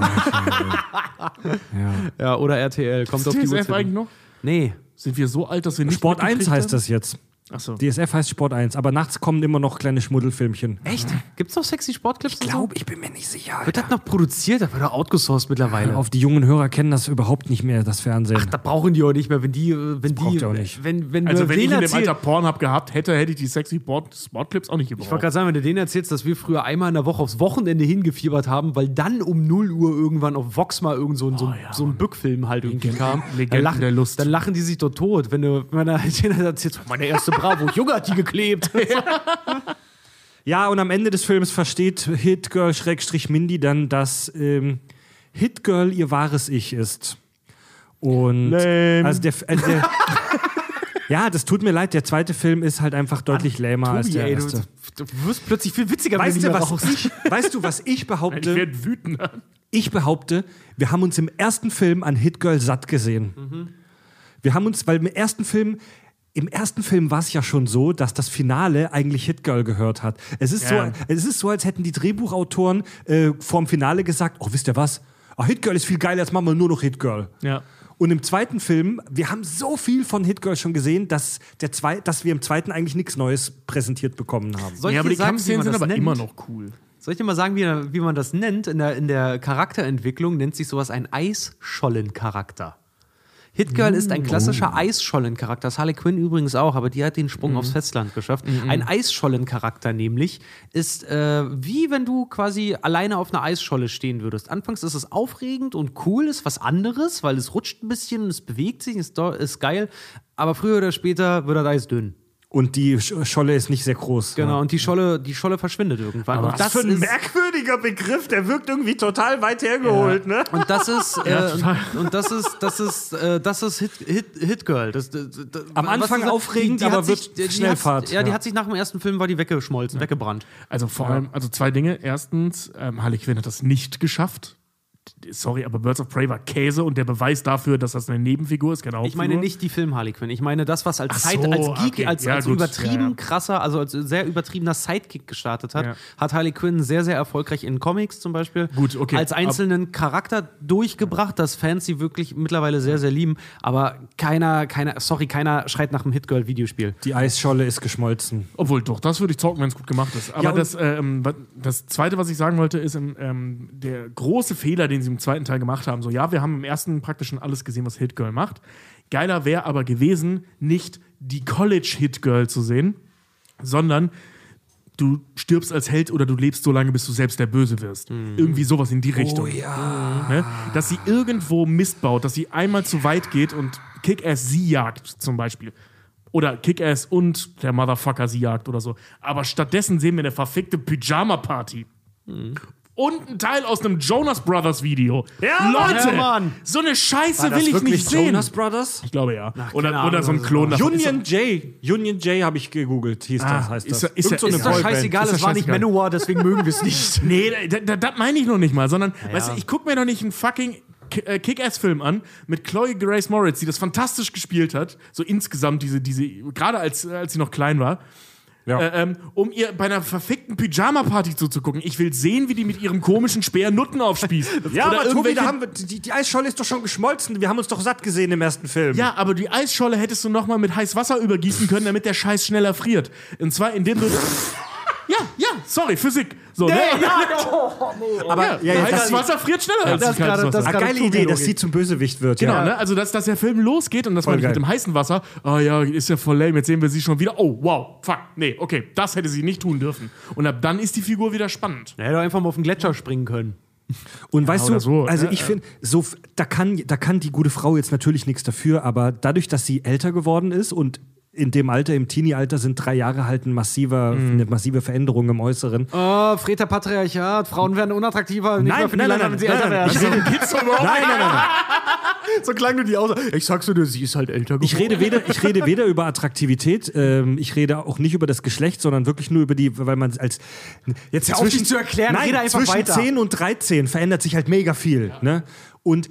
[1.72, 1.92] Ja.
[2.18, 3.06] ja, oder RTL.
[3.06, 3.70] Kommt auf die DSF Uhrzeit.
[3.74, 4.06] eigentlich noch?
[4.42, 4.74] Nee.
[4.94, 6.72] Sind wir so alt, dass wir nicht Sport 1 mitgekriegt heißt haben?
[6.72, 7.18] das jetzt.
[7.50, 7.74] Achso.
[7.76, 10.80] DSF heißt Sport 1, aber nachts kommen immer noch kleine Schmuddelfilmchen.
[10.84, 11.08] Echt?
[11.36, 12.34] Gibt's noch sexy Sportclips?
[12.34, 13.60] Ich glaube, ich bin mir nicht sicher.
[13.64, 14.60] Wird das noch produziert?
[14.60, 15.96] Das wird doch outgesourced mittlerweile.
[15.96, 18.40] Auf die jungen Hörer kennen das überhaupt nicht mehr, das Fernsehen.
[18.50, 20.84] Da brauchen die auch nicht mehr, wenn die, äh, wenn braucht die, ihr auch nicht.
[20.84, 23.76] wenn, wenn Also wenn ich in dem Alter Pornhub gehabt hätte, hätte ich die sexy
[23.76, 25.20] Sport Sportclips auch nicht Ich wollte gebraucht.
[25.22, 27.84] gerade sagen, wenn du denen erzählst, dass wir früher einmal in der Woche aufs Wochenende
[27.84, 31.46] hingefiebert haben, weil dann um 0 Uhr irgendwann auf Vox mal irgend so ein, so
[31.46, 34.18] ein, so ein Bückfilm halt irgendwie kam, Legenden dann lachen, der Lust.
[34.20, 37.68] dann lachen die sich doch tot, wenn du, wenn er denen erzählt, meine erste Bravo,
[37.74, 38.70] Junge hat die geklebt.
[40.44, 44.78] Ja, und am Ende des Films versteht Hitgirl Schrägstrich Mindy dann, dass ähm,
[45.32, 47.18] Hitgirl ihr wahres Ich ist.
[48.00, 49.02] Und Lame.
[49.04, 49.90] also der, also der
[51.10, 54.18] Ja, das tut mir leid, der zweite Film ist halt einfach deutlich lämer als Tobi,
[54.18, 54.62] der ey, du, erste.
[54.96, 56.86] du wirst plötzlich viel witziger, Weißt wenn du, du was rauchst.
[56.86, 58.54] ich, weißt du, was ich Ich behaupte?
[58.54, 59.18] werde wütend.
[59.70, 60.44] Ich behaupte,
[60.78, 63.74] wir haben uns im ersten Film an Hitgirl satt gesehen.
[64.40, 65.78] Wir haben uns, weil im ersten Film,
[66.38, 70.16] im ersten Film war es ja schon so, dass das Finale eigentlich Hitgirl gehört hat.
[70.38, 70.86] Es ist, Ja.
[70.86, 74.76] so, es ist so, als hätten die Drehbuchautoren äh, vorm Finale gesagt: Oh, wisst ihr
[74.76, 75.00] was?
[75.36, 77.28] Ah, Hitgirl ist viel geiler, jetzt machen wir nur noch Hitgirl.
[77.42, 77.62] Ja.
[77.98, 82.00] Und im zweiten Film, wir haben so viel von Hitgirl schon gesehen, dass, der zwei,
[82.00, 84.76] dass wir im zweiten eigentlich nichts Neues präsentiert bekommen haben.
[84.76, 85.98] Soll ich ja, aber dir die Kampfszenen sind aber nennt?
[85.98, 86.70] immer noch cool.
[87.00, 88.68] Soll ich dir mal sagen, wie, wie man das nennt?
[88.68, 92.76] In der, in der Charakterentwicklung nennt sich sowas ein Eisschollencharakter.
[93.58, 95.66] Hitgirl ist ein klassischer Eisschollencharakter.
[95.66, 98.44] Das Harley Quinn übrigens auch, aber die hat den Sprung aufs Festland geschafft.
[98.68, 100.38] Ein Eisschollencharakter nämlich
[100.72, 104.48] ist äh, wie wenn du quasi alleine auf einer Eisscholle stehen würdest.
[104.48, 108.42] Anfangs ist es aufregend und cool, ist was anderes, weil es rutscht ein bisschen, es
[108.42, 109.88] bewegt sich, ist, ist geil.
[110.36, 112.14] Aber früher oder später wird das Eis dünn.
[112.50, 114.34] Und die Sch- Scholle ist nicht sehr groß.
[114.34, 116.44] Genau, und die Scholle, die Scholle verschwindet irgendwann.
[116.44, 120.44] und Das, ist ein merkwürdiger Begriff, der wirkt irgendwie total weit hergeholt, ne?
[120.52, 121.52] Und das ist, äh,
[121.94, 124.92] und, und das ist, das ist, äh, das ist Hit, Hit, Hit Girl.
[124.92, 128.22] Das, das, das, Am was Anfang sagst, aufregend, aber sich- wird die Schnellfahrt, Hat, ja,
[128.22, 128.34] die ja.
[128.34, 130.46] hat sich nach dem ersten Film war die weggeschmolzen, weggebrannt.
[130.70, 131.98] Also vor allem, also zwei Dinge.
[132.02, 134.56] Erstens, ähm, Harley Quinn hat das nicht geschafft.
[135.30, 138.72] Sorry, aber Birds of Prey war Käse und der Beweis dafür, dass das eine Nebenfigur
[138.72, 140.30] ist, keine Ich meine nicht die Film Harley Quinn.
[140.30, 142.06] Ich meine das, was als so, als Geek, okay.
[142.06, 143.14] als, Ja, als übertrieben Ja, ja.
[143.16, 145.94] krasser, also als sehr übertriebener Sidekick gestartet hat, Ja.
[146.16, 149.16] hat Harley Quinn sehr, sehr erfolgreich in Comics zum Beispiel Gut, okay.
[149.16, 153.36] als einzelnen Charakter durchgebracht, dass Fans sie wirklich mittlerweile sehr, sehr lieben.
[153.62, 156.94] Aber keiner, keiner, sorry, keiner schreit nach einem Hitgirl-Videospiel.
[157.04, 158.48] Die Eisscholle ist geschmolzen.
[158.56, 160.34] Obwohl, doch, das würde ich zocken, wenn es gut gemacht ist.
[160.34, 161.22] Aber das, ähm,
[161.56, 165.44] das Zweite, was ich sagen wollte, ist ähm, der große Fehler, den sie im zweiten
[165.44, 166.02] Teil gemacht haben.
[166.02, 168.60] So, ja, wir haben im ersten praktisch schon alles gesehen, was Hitgirl macht.
[169.10, 172.96] Geiler wäre aber gewesen, nicht die College-Hitgirl zu sehen,
[173.62, 174.10] sondern
[174.96, 178.10] du stirbst als Held oder du lebst so lange, bis du selbst der Böse wirst.
[178.10, 179.46] Irgendwie sowas in die Richtung.
[179.46, 180.26] ja.
[180.28, 180.44] Ne?
[180.74, 185.06] Dass sie irgendwo Mist baut, dass sie einmal zu weit geht und Kick-Ass sie jagt,
[185.06, 185.72] zum Beispiel.
[186.32, 188.96] Oder Kick-Ass und der Motherfucker sie jagt oder so.
[189.20, 191.86] Aber stattdessen sehen wir eine verfickte Pyjama-Party.
[192.98, 195.24] Und ein Teil aus einem Jonas Brothers Video.
[195.40, 196.52] Ja, Leute, ja, Mann.
[196.64, 198.26] so eine Scheiße War das will ich wirklich nicht sehen.
[198.26, 199.02] Jonas Brothers?
[199.04, 199.52] Ich glaube ja.
[199.52, 200.94] keine oder, Ahnung, oder so ein Klon davon.
[200.94, 201.62] Union J.
[201.88, 204.02] Union J habe ich gegoogelt, hieß Ah, das, heißt ist das.
[204.02, 204.94] ja- ist ja- Irgend so eine ist Ist doch Boyband.
[204.96, 205.68] scheißegal, Ist es war nicht.
[205.68, 207.22] Manowar, deswegen mögen wir es nicht.
[207.28, 210.22] Nee, das meine ich noch nicht mal, sondern, weißt du, ich gucke mir doch nicht
[210.22, 210.74] einen fucking
[211.10, 215.84] Ki- äh, Kick-Ass-Film an mit Chloe Grace Moritz, die das fantastisch gespielt hat, so insgesamt
[215.84, 218.00] diese, diese, gerade als, als sie noch klein war,
[218.68, 218.80] Ja.
[218.80, 221.80] äh, ähm, um ihr bei einer verfickten Pyjama-Party zuzugucken.
[221.84, 224.50] Ich will sehen, wie die mit ihrem komischen Speer Nutten aufspießt.
[224.72, 227.40] Ja, Oder aber Tobi, da haben wir, die, die Eisscholle ist doch schon geschmolzen.
[227.40, 228.96] Wir haben uns doch satt gesehen im ersten Film.
[228.96, 232.14] Ja, aber die Eisscholle hättest du noch mal mit heiß Wasser übergießen können, damit der
[232.14, 233.10] Scheiß schneller friert.
[233.38, 234.06] Und zwar indem du
[235.08, 236.36] Ja, ja, sorry, Physik.
[236.58, 236.74] So, ne?
[238.28, 240.58] Aber ja, ja, heißes das, Wasser friert schneller als das kaltes gerade- Wasser.
[240.58, 242.40] das eine geile Idee, dass sie zum Bösewicht wird.
[242.40, 242.64] Genau, ja.
[242.64, 242.76] ne?
[242.76, 244.48] Also, dass, dass der Film losgeht und das Voll geil.
[244.48, 245.22] mit dem heißen Wasser.
[245.44, 247.38] Ah ja, ist ja voll lame, jetzt sehen wir sie schon wieder.
[247.38, 250.10] Oh, wow, fuck, nee, okay, das hätte sie nicht tun dürfen.
[250.34, 251.94] Und ab dann ist die Figur wieder spannend.
[251.96, 253.54] Er hätte doch einfach mal auf den Gletscher springen können.
[254.32, 255.32] Und weißt oder du, so, also ne?
[255.32, 256.04] ich finde, so,
[256.34, 259.84] da, kann, da kann die gute Frau jetzt natürlich nichts dafür, aber dadurch, dass sie
[259.84, 260.98] älter geworden ist und
[261.38, 264.32] in dem Alter, im Teenie-Alter, sind drei Jahre halt ein massiver, Mhm.
[264.32, 265.86] eine massive Veränderung im Äußeren.
[265.92, 269.38] Oh, Freter Patriarchat, Frauen werden unattraktiver, nicht Nein, mehr für die nein, Länder, nein, wenn
[269.38, 269.90] sie nein, älter nein, werden.
[269.94, 271.44] ich rede- Nein, nein, nein, nein.
[272.42, 273.12] so klang du die aus.
[273.32, 274.64] Ich sag's dir, sie ist halt älter geworden.
[274.64, 278.42] Ich rede weder, ich rede weder über Attraktivität, ähm, ich rede auch nicht über das
[278.42, 280.38] Geschlecht, sondern wirklich nur über die, weil man als
[281.12, 282.94] jetzt auf, dich zu erklären, nein, rede einfach zwischen weiter.
[282.94, 285.12] 10 und 13 verändert sich halt mega viel.
[285.22, 285.44] Ne?
[285.84, 286.08] Und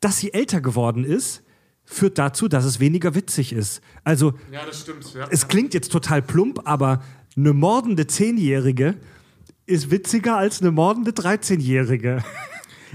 [0.00, 1.43] dass sie älter geworden ist,
[1.84, 3.80] führt dazu, dass es weniger witzig ist.
[4.04, 5.12] Also Ja, das stimmt.
[5.14, 5.26] Ja.
[5.30, 7.02] es klingt jetzt total plump, aber
[7.36, 8.94] eine mordende Zehnjährige
[9.66, 12.22] ist witziger als eine mordende 13-Jährige.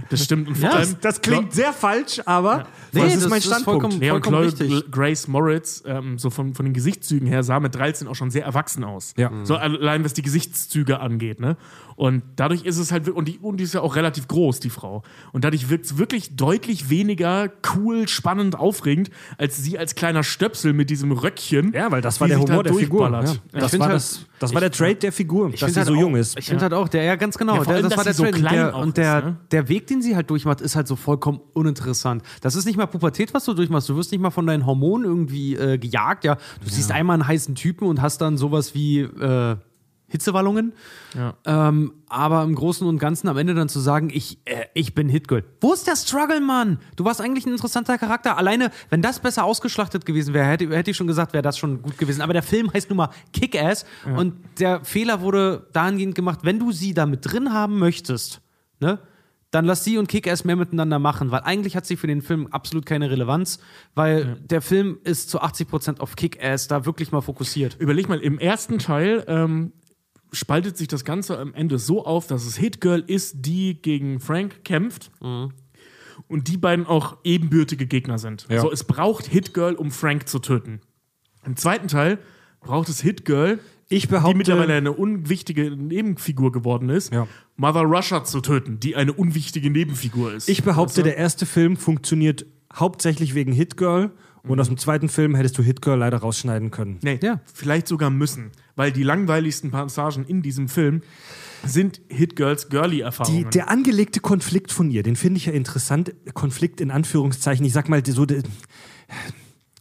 [0.09, 0.47] Das stimmt.
[0.47, 3.45] Und vor Ja, allem, Das klingt sehr falsch, aber Nee, das ist das mein ist
[3.47, 3.81] Standpunkt.
[3.81, 4.89] vollkommen- Ja, und Chloe richtig.
[4.91, 8.45] Grace Moritz, ähm, so von, von den Gesichtszügen her, sah mit 13 auch schon sehr
[8.45, 9.13] erwachsen aus.
[9.17, 9.29] Ja.
[9.43, 11.57] So allein was die Gesichtszüge angeht, ne?
[11.99, 14.69] Und dadurch ist es halt, und die, und die ist ja auch relativ groß, die
[14.69, 15.03] Frau.
[15.33, 20.71] Und dadurch wirkt es wirklich deutlich weniger cool, spannend, aufregend, als sie als kleiner Stöpsel
[20.71, 21.73] mit diesem Röckchen.
[21.73, 23.11] Ja, weil das war der Humor der Figur.
[23.11, 23.35] Ja.
[23.51, 25.99] Das, war halt- das, das war der Trade der Figur, dass sie halt so auch,
[25.99, 26.39] jung ist.
[26.39, 27.55] Ich finde halt auch, der, ja, ganz genau.
[27.55, 29.37] Ja, vor der, allem, das war der so klein der, und der, ist, ne?
[29.51, 32.23] der Weg, den sie halt durchmacht, ist halt so vollkommen uninteressant.
[32.39, 33.89] Das ist nicht mal Pubertät, was du durchmachst.
[33.89, 36.23] Du wirst nicht mal von deinen Hormonen irgendwie äh, gejagt.
[36.23, 39.57] Ja, du siehst einmal einen heißen Typen und hast dann sowas wie äh,
[40.09, 40.73] Hitzewallungen.
[41.15, 41.35] Ja.
[41.45, 45.09] Ähm, aber im Großen und Ganzen am Ende dann zu sagen, ich, äh, ich bin
[45.09, 45.43] Hitgirl.
[45.61, 46.79] Wo ist der Struggle, Mann?
[46.95, 48.37] Du warst eigentlich ein interessanter Charakter.
[48.37, 51.81] Alleine, wenn das besser ausgeschlachtet gewesen wäre, hätte, hätte ich schon gesagt, wäre das schon
[51.81, 52.21] gut gewesen.
[52.21, 53.85] Aber der Film heißt nun mal Kick-Ass
[54.15, 58.41] und der Fehler wurde dahingehend gemacht, wenn du sie da mit drin haben möchtest,
[58.79, 58.99] ne?
[59.51, 62.47] Dann lass sie und Kick-Ass mehr miteinander machen, weil eigentlich hat sie für den Film
[62.51, 63.59] absolut keine Relevanz,
[63.95, 67.75] weil der Film ist zu 80% auf Kick-Ass da wirklich mal fokussiert.
[67.79, 69.73] Überleg mal, im ersten Teil ähm,
[70.31, 74.19] spaltet sich das Ganze am Ende so auf, dass es Hit Girl ist, die gegen
[74.19, 75.11] Frank kämpft.
[76.27, 78.45] Und die beiden auch ebenbürtige Gegner sind.
[78.49, 78.61] Ja.
[78.61, 80.81] So, es braucht Hit Girl, um Frank zu töten.
[81.45, 82.19] Im zweiten Teil
[82.61, 87.27] braucht es Hit Girl, Ich die mittlerweile eine unwichtige Nebenfigur geworden ist, Ja.
[87.55, 90.47] Mother Russia zu töten, die eine unwichtige Nebenfigur ist.
[90.49, 91.03] ich behaupte, Weißt du?
[91.03, 93.77] der erste Film funktioniert hauptsächlich wegen Hit
[94.43, 96.99] Und aus dem zweiten Film hättest du Hit Girl leider rausschneiden können.
[97.01, 97.41] Nee, Ja.
[97.53, 98.51] vielleicht sogar müssen.
[98.75, 101.01] Weil die langweiligsten Passagen in diesem Film
[101.65, 103.49] sind Hit Girls Girly-Erfahrungen.
[103.51, 106.13] der angelegte Konflikt von ihr, den finde ich ja interessant.
[106.33, 107.65] Konflikt in Anführungszeichen.
[107.65, 108.25] Ich sag mal, so.
[108.25, 108.43] de-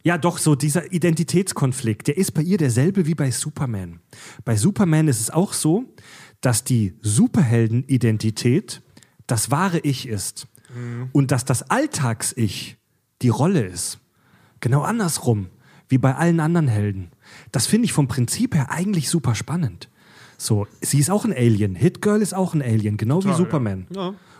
[0.04, 4.00] Ja, doch, so dieser Identitätskonflikt, der ist bei ihr derselbe wie bei Superman.
[4.44, 5.84] Bei Superman ist es auch so,
[6.40, 8.82] dass die Superheldenidentität
[9.26, 10.46] das wahre Ich ist
[11.12, 12.76] und dass das Alltags-Ich
[13.22, 13.98] die Rolle ist.
[14.60, 15.48] Genau andersrum,
[15.88, 17.10] wie bei allen anderen Helden.
[17.52, 19.88] Das finde ich vom Prinzip her eigentlich super spannend.
[20.36, 21.74] So, sie ist auch ein Alien.
[21.74, 23.86] Hit Girl ist auch ein Alien, genau wie Superman.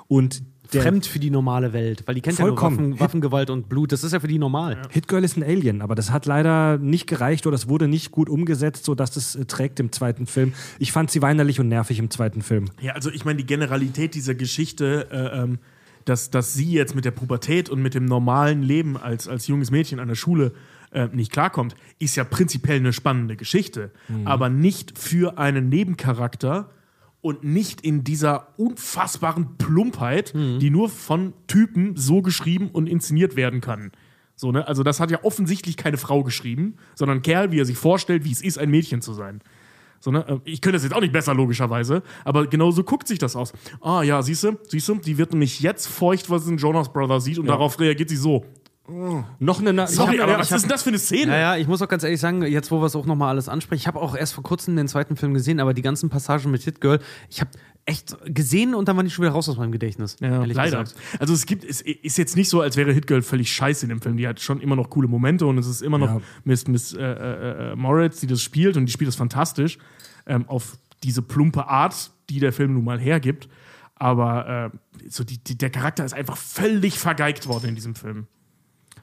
[0.07, 0.43] Und
[0.73, 2.77] der Fremd für die normale Welt, weil die kennt Vollkommen.
[2.77, 3.93] ja nur Waffen, Waffengewalt und Blut.
[3.93, 4.83] Das ist ja für die normal.
[4.91, 8.11] Hit Girl ist ein Alien, aber das hat leider nicht gereicht oder es wurde nicht
[8.11, 10.53] gut umgesetzt, sodass es äh, trägt im zweiten Film.
[10.79, 12.67] Ich fand sie weinerlich und nervig im zweiten Film.
[12.81, 15.59] Ja, also ich meine, die Generalität dieser Geschichte, äh, ähm,
[16.09, 19.71] dass, dass sie jetzt mit der Pubertät und mit dem normalen Leben als, als junges
[19.71, 20.53] Mädchen an der Schule
[20.91, 23.91] äh, nicht klarkommt, ist ja prinzipiell eine spannende Geschichte.
[24.25, 26.71] Aber nicht für einen Nebencharakter
[27.21, 33.61] und nicht in dieser unfassbaren Plumpheit, die nur von Typen so geschrieben und inszeniert werden
[33.61, 33.91] kann.
[34.37, 34.69] So, ne?
[34.69, 38.25] Also, das hat ja offensichtlich keine Frau geschrieben, sondern ein Kerl, wie er sich vorstellt,
[38.25, 39.41] wie es ist, ein Mädchen zu sein.
[40.01, 40.25] So, ne?
[40.29, 43.35] äh, Ich könnte das jetzt auch nicht besser, logischerweise, aber genau so guckt sich das
[43.37, 43.53] aus.
[43.81, 47.21] Ah ja, siehst du, siehst du, die wird nämlich jetzt feucht, was ein Jonas Brother
[47.21, 48.45] sieht und darauf reagiert sie so.
[49.39, 49.87] Noch eine.
[49.87, 51.27] Sorry, ich hab- aber was ist denn das für eine Szene?
[51.33, 53.81] Naja, ich muss auch ganz ehrlich sagen, jetzt wo wir es auch nochmal alles ansprechen,
[53.81, 56.63] ich habe auch erst vor kurzem den zweiten Film gesehen, aber die ganzen Passagen mit
[56.63, 57.51] Hit Girl, ich habe
[57.89, 60.17] echt gesehen und dann waren die schon wieder raus aus meinem Gedächtnis.
[60.21, 60.85] Ja, leider.
[60.85, 60.95] gesagt.
[61.19, 64.03] Also es gibt, es ist jetzt nicht so, als wäre Hitgirl völlig scheiße in dem
[64.03, 64.17] Film.
[64.19, 66.21] Die hat schon immer noch coole Momente und es ist immer noch Ja.
[66.45, 69.79] Miss, Miss äh, äh, äh, Moritz, die das spielt und die spielt das fantastisch
[70.27, 73.49] ähm, auf diese plumpe Art, die der Film nun mal hergibt.
[73.95, 78.27] Aber äh, so die, die, der Charakter ist einfach völlig vergeigt worden in diesem Film.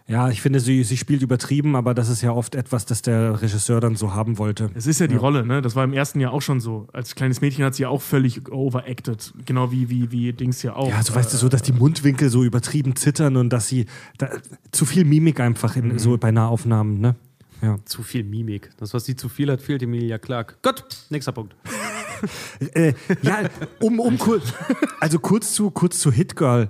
[0.07, 3.41] Ja, ich finde, sie, sie spielt übertrieben, aber das ist ja oft etwas, das der
[3.41, 4.69] Regisseur dann so haben wollte.
[4.75, 5.63] Es ist ja die Rolle, ne?
[5.63, 6.87] Das war im ersten Jahr auch schon so.
[6.93, 9.33] Als kleines Mädchen hat sie ja auch völlig overacted.
[9.45, 10.89] Genau wie, wie, wie Dings ja auch.
[10.89, 13.87] Ja, so weißt du, so, dass die Mundwinkel so übertrieben zittern und dass sie
[14.19, 14.29] da,
[14.71, 17.15] zu viel Mimik einfach in, so bei Nahaufnahmen, ne?
[17.63, 17.79] Ja.
[17.85, 18.69] Zu viel Mimik.
[18.77, 20.61] Das, was sie zu viel hat, fehlt Emilia Clark.
[20.61, 21.55] Gut, nächster Punkt.
[22.73, 22.93] äh,
[23.23, 23.39] ja,
[23.81, 24.53] um, um kurz,
[24.99, 26.69] also kurz zu, kurz zu Hit Girl.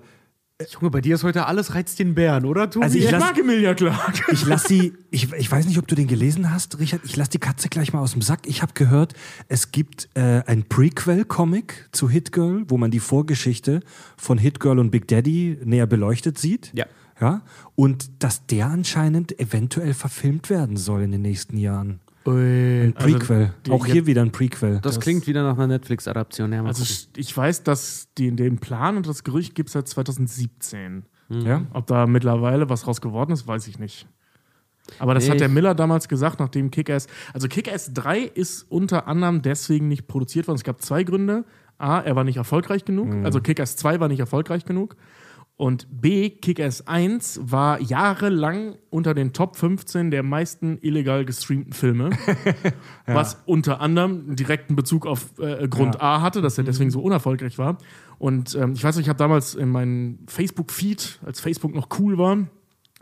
[0.72, 2.70] Junge, bei dir ist heute alles reizt den Bären, oder?
[2.70, 2.86] Tobi?
[2.86, 4.24] Also ich Ich lass- mag Emilia Clarke.
[4.32, 7.02] Ich lass die, ich, ich weiß nicht, ob du den gelesen hast, Richard.
[7.04, 8.48] Ich lass die Katze gleich mal aus dem Sack.
[8.48, 9.16] Ich habe gehört,
[9.50, 13.82] es gibt äh, ein Prequel-Comic zu Hit Girl, wo man die Vorgeschichte
[14.16, 16.72] von Hit Girl und Big Daddy näher beleuchtet sieht.
[16.74, 16.86] Ja.
[17.20, 17.42] Ja.
[17.76, 22.00] Und dass der anscheinend eventuell verfilmt werden soll in den nächsten Jahren.
[22.28, 22.92] Ui.
[22.94, 23.54] Prequel.
[23.66, 24.80] die- Auch hier wieder ein Prequel.
[24.82, 26.52] Das, klingt wieder nach einer Netflix-Adaption.
[26.54, 26.84] Ja, Also
[27.16, 31.04] ich weiß, dass den, den Plan und das Gerücht gibt es seit 2017.
[31.30, 31.62] ja.
[31.74, 34.08] Ob da mittlerweile was raus geworden ist, weiß ich nicht.
[35.00, 37.08] Aber das Nee, hat der Miller damals gesagt, nachdem Kick-Ass.
[37.34, 40.58] Also Kick-Ass 3 ist unter anderem deswegen nicht produziert worden.
[40.58, 41.44] Es gab zwei Gründe.
[41.80, 43.12] A, er war nicht erfolgreich genug.
[43.26, 44.96] Also Kick-Ass 2 war nicht erfolgreich genug.
[45.58, 52.10] Und B, Kick-Ass 1 war jahrelang unter den Top 15 der meisten illegal gestreamten Filme.
[53.06, 57.02] Was unter anderem einen direkten Bezug auf äh, Grund A hatte, dass er deswegen so
[57.02, 57.78] unerfolgreich war.
[58.18, 62.18] Und ähm, ich weiß noch, ich habe damals in meinem Facebook-Feed, als Facebook noch cool
[62.18, 62.38] war,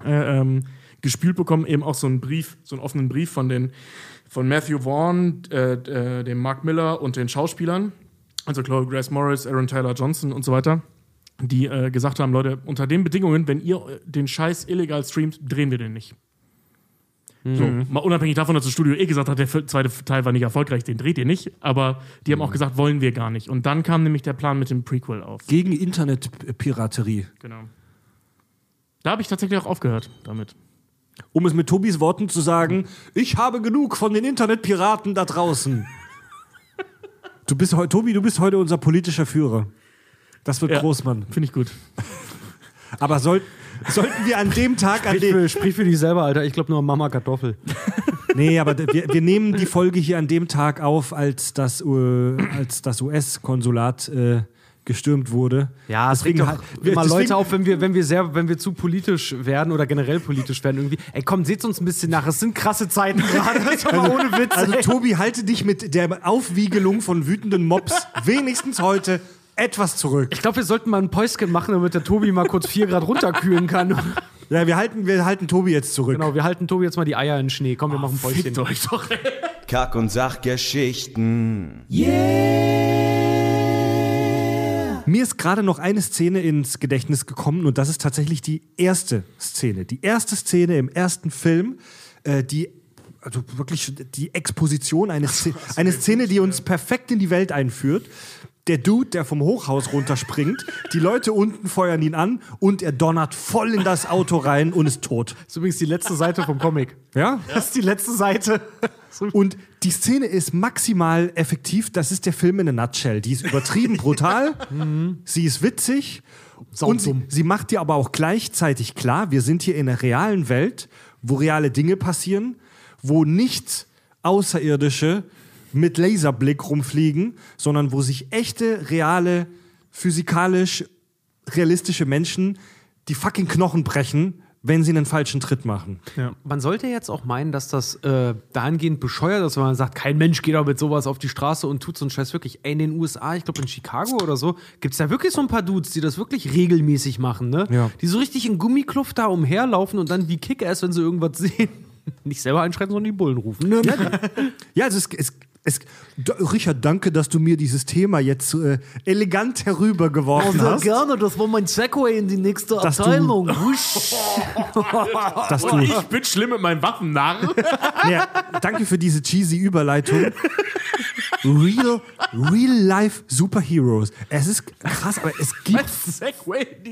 [0.06, 0.66] äh, ähm,
[1.01, 3.72] gespielt bekommen, eben auch so einen Brief, so einen offenen Brief von den
[4.30, 7.91] von Matthew Vaughn, äh, äh, dem Mark Miller und den Schauspielern,
[8.45, 10.82] also Chloe Grace Morris, Aaron Taylor Johnson und so weiter,
[11.47, 15.39] die äh, gesagt haben, Leute, unter den Bedingungen, wenn ihr äh, den Scheiß illegal streamt,
[15.43, 16.15] drehen wir den nicht.
[17.45, 20.43] So, mal unabhängig davon, dass das Studio eh gesagt hat, der zweite Teil war nicht
[20.43, 23.49] erfolgreich, den dreht ihr nicht, aber die haben auch gesagt, wollen wir gar nicht.
[23.49, 25.45] Und dann kam nämlich der Plan mit dem Prequel auf.
[25.47, 27.27] Gegen Internetpiraterie.
[27.41, 27.63] Genau.
[29.03, 30.55] Da habe ich tatsächlich auch aufgehört damit.
[31.33, 35.85] Um es mit Tobis Worten zu sagen, ich habe genug von den Internetpiraten da draußen.
[37.45, 39.67] Du bist Tobi, du bist heute unser politischer Führer.
[40.43, 40.79] Das wird Ja.
[40.79, 41.25] groß, Mann.
[41.29, 41.67] Finde ich gut.
[42.99, 43.41] Aber soll,
[43.89, 45.31] sollten wir an dem Tag, an Sprich dem.
[45.33, 46.43] für, sprich für dich selber, Alter.
[46.43, 47.55] Ich glaube nur Mama Kartoffel.
[48.35, 52.47] Nee, aber wir, wir nehmen die Folge hier an dem Tag auf, als das, äh,
[52.57, 54.41] als das US-Konsulat äh,
[54.85, 55.69] gestürmt wurde.
[55.87, 58.33] Ja, es regt Deswegen doch halt- wir- immer Leute auf, wenn wir, wenn wir sehr,
[58.33, 60.97] wenn wir zu politisch werden oder generell politisch werden irgendwie.
[61.11, 62.25] Ey, komm, seht's uns ein bisschen nach.
[62.25, 63.59] Es sind krasse Zeiten gerade.
[63.95, 64.57] Aber ohne Witz.
[64.57, 64.81] Also, ey.
[64.81, 69.21] Tobi, halte dich mit der Aufwiegelung von wütenden Mobs wenigstens heute
[69.56, 70.30] etwas zurück.
[70.32, 73.08] ich glaube, wir sollten mal ein Päuschen machen, damit der Tobi mal kurz 4 Grad
[73.08, 74.14] runterkühlen kann.
[74.49, 76.18] Ja, wir halten, wir halten Tobi jetzt zurück.
[76.18, 77.76] Genau, wir halten Tobi jetzt mal die Eier in den Schnee.
[77.76, 78.60] Komm, wir machen ein Päuschen.
[78.60, 79.18] Euch doch, ey.
[79.68, 81.86] Kack- und Sachgeschichten.
[85.06, 89.24] Mir ist gerade noch eine Szene ins Gedächtnis gekommen und das ist tatsächlich die erste
[89.39, 89.86] Szene.
[89.86, 91.80] Die erste Szene im ersten Film,
[92.24, 92.70] äh, die
[93.22, 98.06] also wirklich die Exposition eine, Szene, eine Szene, die uns perfekt in die Welt einführt.
[98.68, 103.36] Der Dude, der vom Hochhaus runterspringt, die Leute unten feuern ihn an und er donnert
[103.36, 105.32] voll in das Auto rein und ist tot.
[105.32, 106.95] Das ist übrigens die letzte Seite vom Comic.
[107.14, 107.41] Ja?
[107.53, 108.61] Das ist die letzte Seite.
[109.34, 111.91] Und die Szene ist maximal effektiv.
[111.91, 113.20] Das ist der Film in a nutshell.
[113.20, 114.55] Die ist übertrieben brutal.
[115.26, 116.24] sie ist witzig.
[116.80, 120.47] Und sie, sie macht dir aber auch gleichzeitig klar, wir sind hier in einer realen
[120.47, 120.88] Welt,
[121.22, 122.55] wo reale Dinge passieren,
[123.01, 123.88] wo nicht
[124.22, 125.24] Außerirdische
[125.74, 129.47] mit Laserblick rumfliegen, sondern wo sich echte, reale,
[129.91, 130.86] physikalisch
[131.49, 132.57] realistische Menschen
[133.09, 135.99] die fucking Knochen brechen, wenn sie einen falschen Tritt machen.
[136.45, 140.17] Man sollte jetzt auch meinen, dass das äh, dahingehend bescheuert ist, wenn man sagt, kein
[140.17, 142.59] Mensch geht auch mit sowas auf die Straße und tut so einen Scheiß wirklich.
[142.63, 145.41] Ey, in den USA, ich glaube in Chicago oder so, gibt es da wirklich so
[145.41, 147.67] ein paar Dudes, die das wirklich regelmäßig machen, ne?
[147.69, 147.91] Ja.
[147.99, 151.67] Die so richtig in Gummikluft da umherlaufen und dann wie Kick-Ass, wenn sie irgendwas sehen,
[152.24, 153.67] nicht selber einschreiten, sondern die Bullen rufen.
[153.67, 153.82] Ne?
[154.76, 155.34] Ja, also es, es,
[155.66, 155.80] es,
[156.51, 160.68] Richard, danke, dass du mir dieses Thema jetzt äh, elegant herübergeworfen hast.
[160.68, 163.49] Also gerne, das war mein Segway in die nächste Dass du- Abteilung.
[163.66, 164.14] Husch.
[165.49, 167.53] Dass du, ich bin schlimm mit meinen Waffen, Narr.
[168.09, 168.28] ja,
[168.61, 170.32] danke für diese cheesy Überleitung.
[171.45, 172.01] Real,
[172.34, 174.11] real life Superheroes.
[174.30, 175.86] Es ist krass, aber es gibt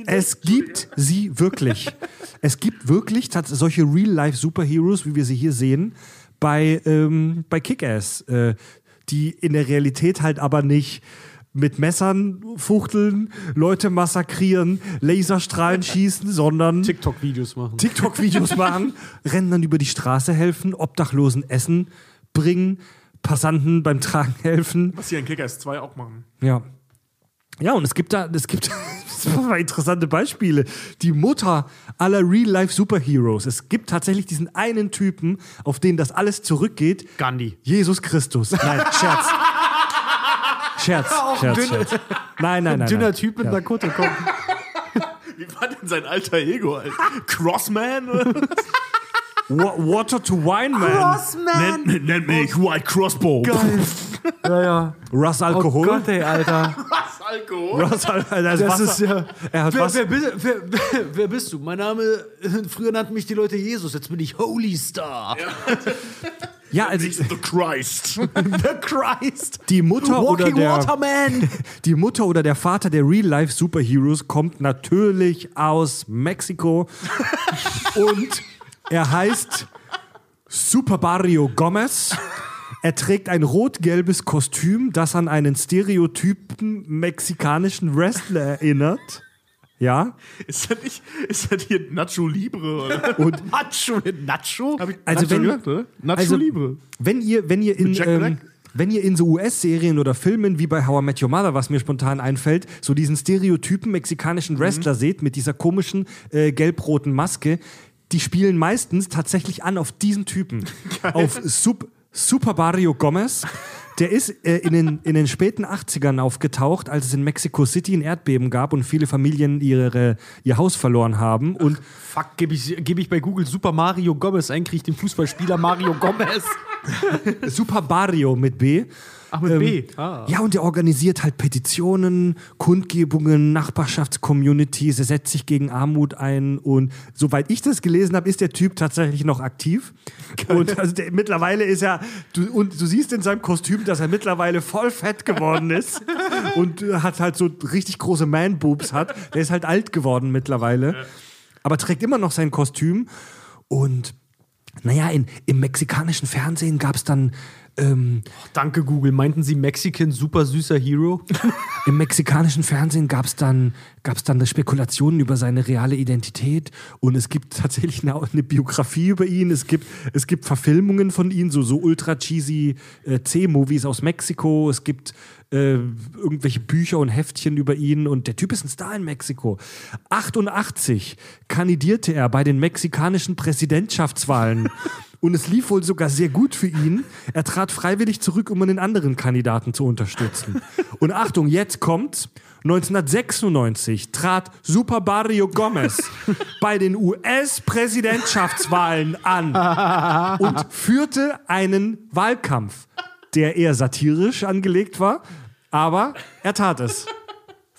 [0.07, 1.87] Es gibt sie wirklich.
[2.41, 5.93] Es gibt wirklich solche Real-Life-Superheroes, wie wir sie hier sehen,
[6.41, 8.55] bei, ähm, bei Kick-Ass, äh,
[9.07, 11.01] die in der Realität halt aber nicht
[11.53, 17.77] mit Messern fuchteln, Leute massakrieren, Laserstrahlen schießen, sondern TikTok-Videos machen.
[17.77, 18.93] TikTok-Videos machen,
[19.25, 21.87] Rennen dann über die Straße helfen, Obdachlosen Essen
[22.33, 22.79] bringen,
[23.21, 24.93] Passanten beim Tragen helfen.
[24.95, 26.25] Was hier in Kickers 2 auch machen.
[26.41, 26.63] Ja.
[27.61, 28.69] Ja, und es gibt da, es gibt
[29.57, 30.65] interessante Beispiele.
[31.03, 31.67] Die Mutter
[31.97, 33.45] aller Real-Life-Superheroes.
[33.45, 37.17] Es gibt tatsächlich diesen einen Typen, auf den das alles zurückgeht.
[37.17, 37.57] Gandhi.
[37.61, 38.51] Jesus Christus.
[38.51, 39.27] Nein, Scherz.
[40.79, 41.09] Scherz,
[41.39, 41.91] Scherz, dünne- Scherz.
[42.39, 42.87] Nein, nein, nein.
[42.87, 43.13] Dünner nein.
[43.13, 44.09] Typ in der Kutte kommt.
[45.37, 46.75] Wie war denn sein alter Ego?
[46.77, 46.95] Alter?
[47.27, 48.07] Crossman?
[49.49, 51.85] Wa- Water to Wine Man.
[51.85, 53.43] nennt, nennt mich White Crossbow.
[54.45, 54.95] Ja, ja.
[55.11, 55.87] Russ Oh Alkohol.
[55.87, 56.75] Gott, ey, Alter.
[57.27, 57.83] Alkohol.
[57.85, 58.83] Russ, Al- das, Das Wasser.
[58.83, 59.25] ist ja.
[59.51, 60.03] Er hat Wer, Wasser.
[60.07, 61.57] wer, wer, wer, wer bist du?
[61.57, 62.03] Mein Name,
[62.69, 65.37] früher nannten mich die Leute Jesus, jetzt bin ich Holy Star.
[66.71, 68.13] Ja, also The Christ.
[68.35, 69.59] The Christ.
[69.69, 71.49] die Mutter oder Walking der Waterman.
[71.83, 76.87] die Mutter oder der Vater der Real Life Superheroes kommt natürlich aus Mexiko
[77.95, 78.41] und
[78.91, 79.67] er heißt
[80.47, 82.15] Super Barrio Gomez.
[82.83, 89.23] Er trägt ein rot-gelbes Kostüm, das an einen stereotypen mexikanischen Wrestler erinnert.
[89.79, 90.15] Ja.
[90.47, 92.85] ist, das nicht, ist das hier Nacho Libre?
[92.85, 93.19] Oder?
[93.19, 94.77] Und Nacho mit Nacho?
[95.05, 95.85] Also Nacho wenn- gesagt, oder?
[96.01, 96.77] Nacho also, Libre.
[96.99, 98.37] Wenn ihr, wenn ihr in, ähm,
[98.73, 101.69] wenn ihr in so US-Serien oder Filmen wie bei How I Met Your Mother, was
[101.69, 107.59] mir spontan einfällt, so diesen stereotypen mexikanischen Wrestler seht mit dieser komischen äh, gelb-roten Maske,
[108.11, 110.65] die spielen meistens tatsächlich an auf diesen Typen.
[111.13, 113.43] Auf Sup Super Barrio Gomez.
[113.99, 117.93] Der ist äh, in, den, in den späten 80ern aufgetaucht, als es in Mexico City
[117.95, 121.55] ein Erdbeben gab und viele Familien ihre, ihr Haus verloren haben.
[121.55, 121.79] Und
[122.13, 125.57] Fuck, gebe ich, geb ich bei Google Super Mario Gomez ein, kriege ich den Fußballspieler
[125.57, 126.43] Mario Gomez.
[127.47, 128.85] Super Barrio mit B.
[129.31, 129.83] Ach, mit B.
[129.95, 130.25] Ah.
[130.27, 136.91] Ja, und er organisiert halt Petitionen, Kundgebungen, Nachbarschaftscommunities, er setzt sich gegen Armut ein und
[137.13, 139.93] soweit ich das gelesen habe, ist der Typ tatsächlich noch aktiv.
[140.49, 142.01] Und also der, mittlerweile ist er,
[142.33, 146.01] du, und du siehst in seinem Kostüm, dass er mittlerweile voll fett geworden ist
[146.55, 149.15] und äh, hat halt so richtig große Man-Boobs hat.
[149.33, 151.05] Der ist halt alt geworden mittlerweile,
[151.63, 153.07] aber trägt immer noch sein Kostüm
[153.69, 154.13] und
[154.83, 157.31] naja, in, im mexikanischen Fernsehen gab es dann
[157.77, 158.21] ähm,
[158.53, 159.11] Danke, Google.
[159.11, 161.21] Meinten Sie Mexican super süßer Hero?
[161.85, 163.73] Im mexikanischen Fernsehen gab es dann,
[164.03, 169.25] gab's dann Spekulationen über seine reale Identität und es gibt tatsächlich eine, eine Biografie über
[169.25, 169.51] ihn.
[169.51, 172.75] Es gibt, es gibt Verfilmungen von ihm, so, so ultra cheesy
[173.05, 174.69] äh, C-Movies aus Mexiko.
[174.69, 175.13] Es gibt
[175.51, 179.57] äh, irgendwelche Bücher und Heftchen über ihn und der Typ ist ein Star in Mexiko.
[180.09, 181.15] 88
[181.47, 184.69] kandidierte er bei den mexikanischen Präsidentschaftswahlen.
[185.21, 187.05] Und es lief wohl sogar sehr gut für ihn.
[187.33, 190.61] Er trat freiwillig zurück, um einen anderen Kandidaten zu unterstützen.
[190.99, 192.27] Und Achtung, jetzt kommt's.
[192.63, 196.11] 1996 trat Super Barrio Gomez
[196.61, 199.55] bei den US-Präsidentschaftswahlen an
[200.39, 202.85] und führte einen Wahlkampf,
[203.33, 205.23] der eher satirisch angelegt war,
[205.71, 207.07] aber er tat es.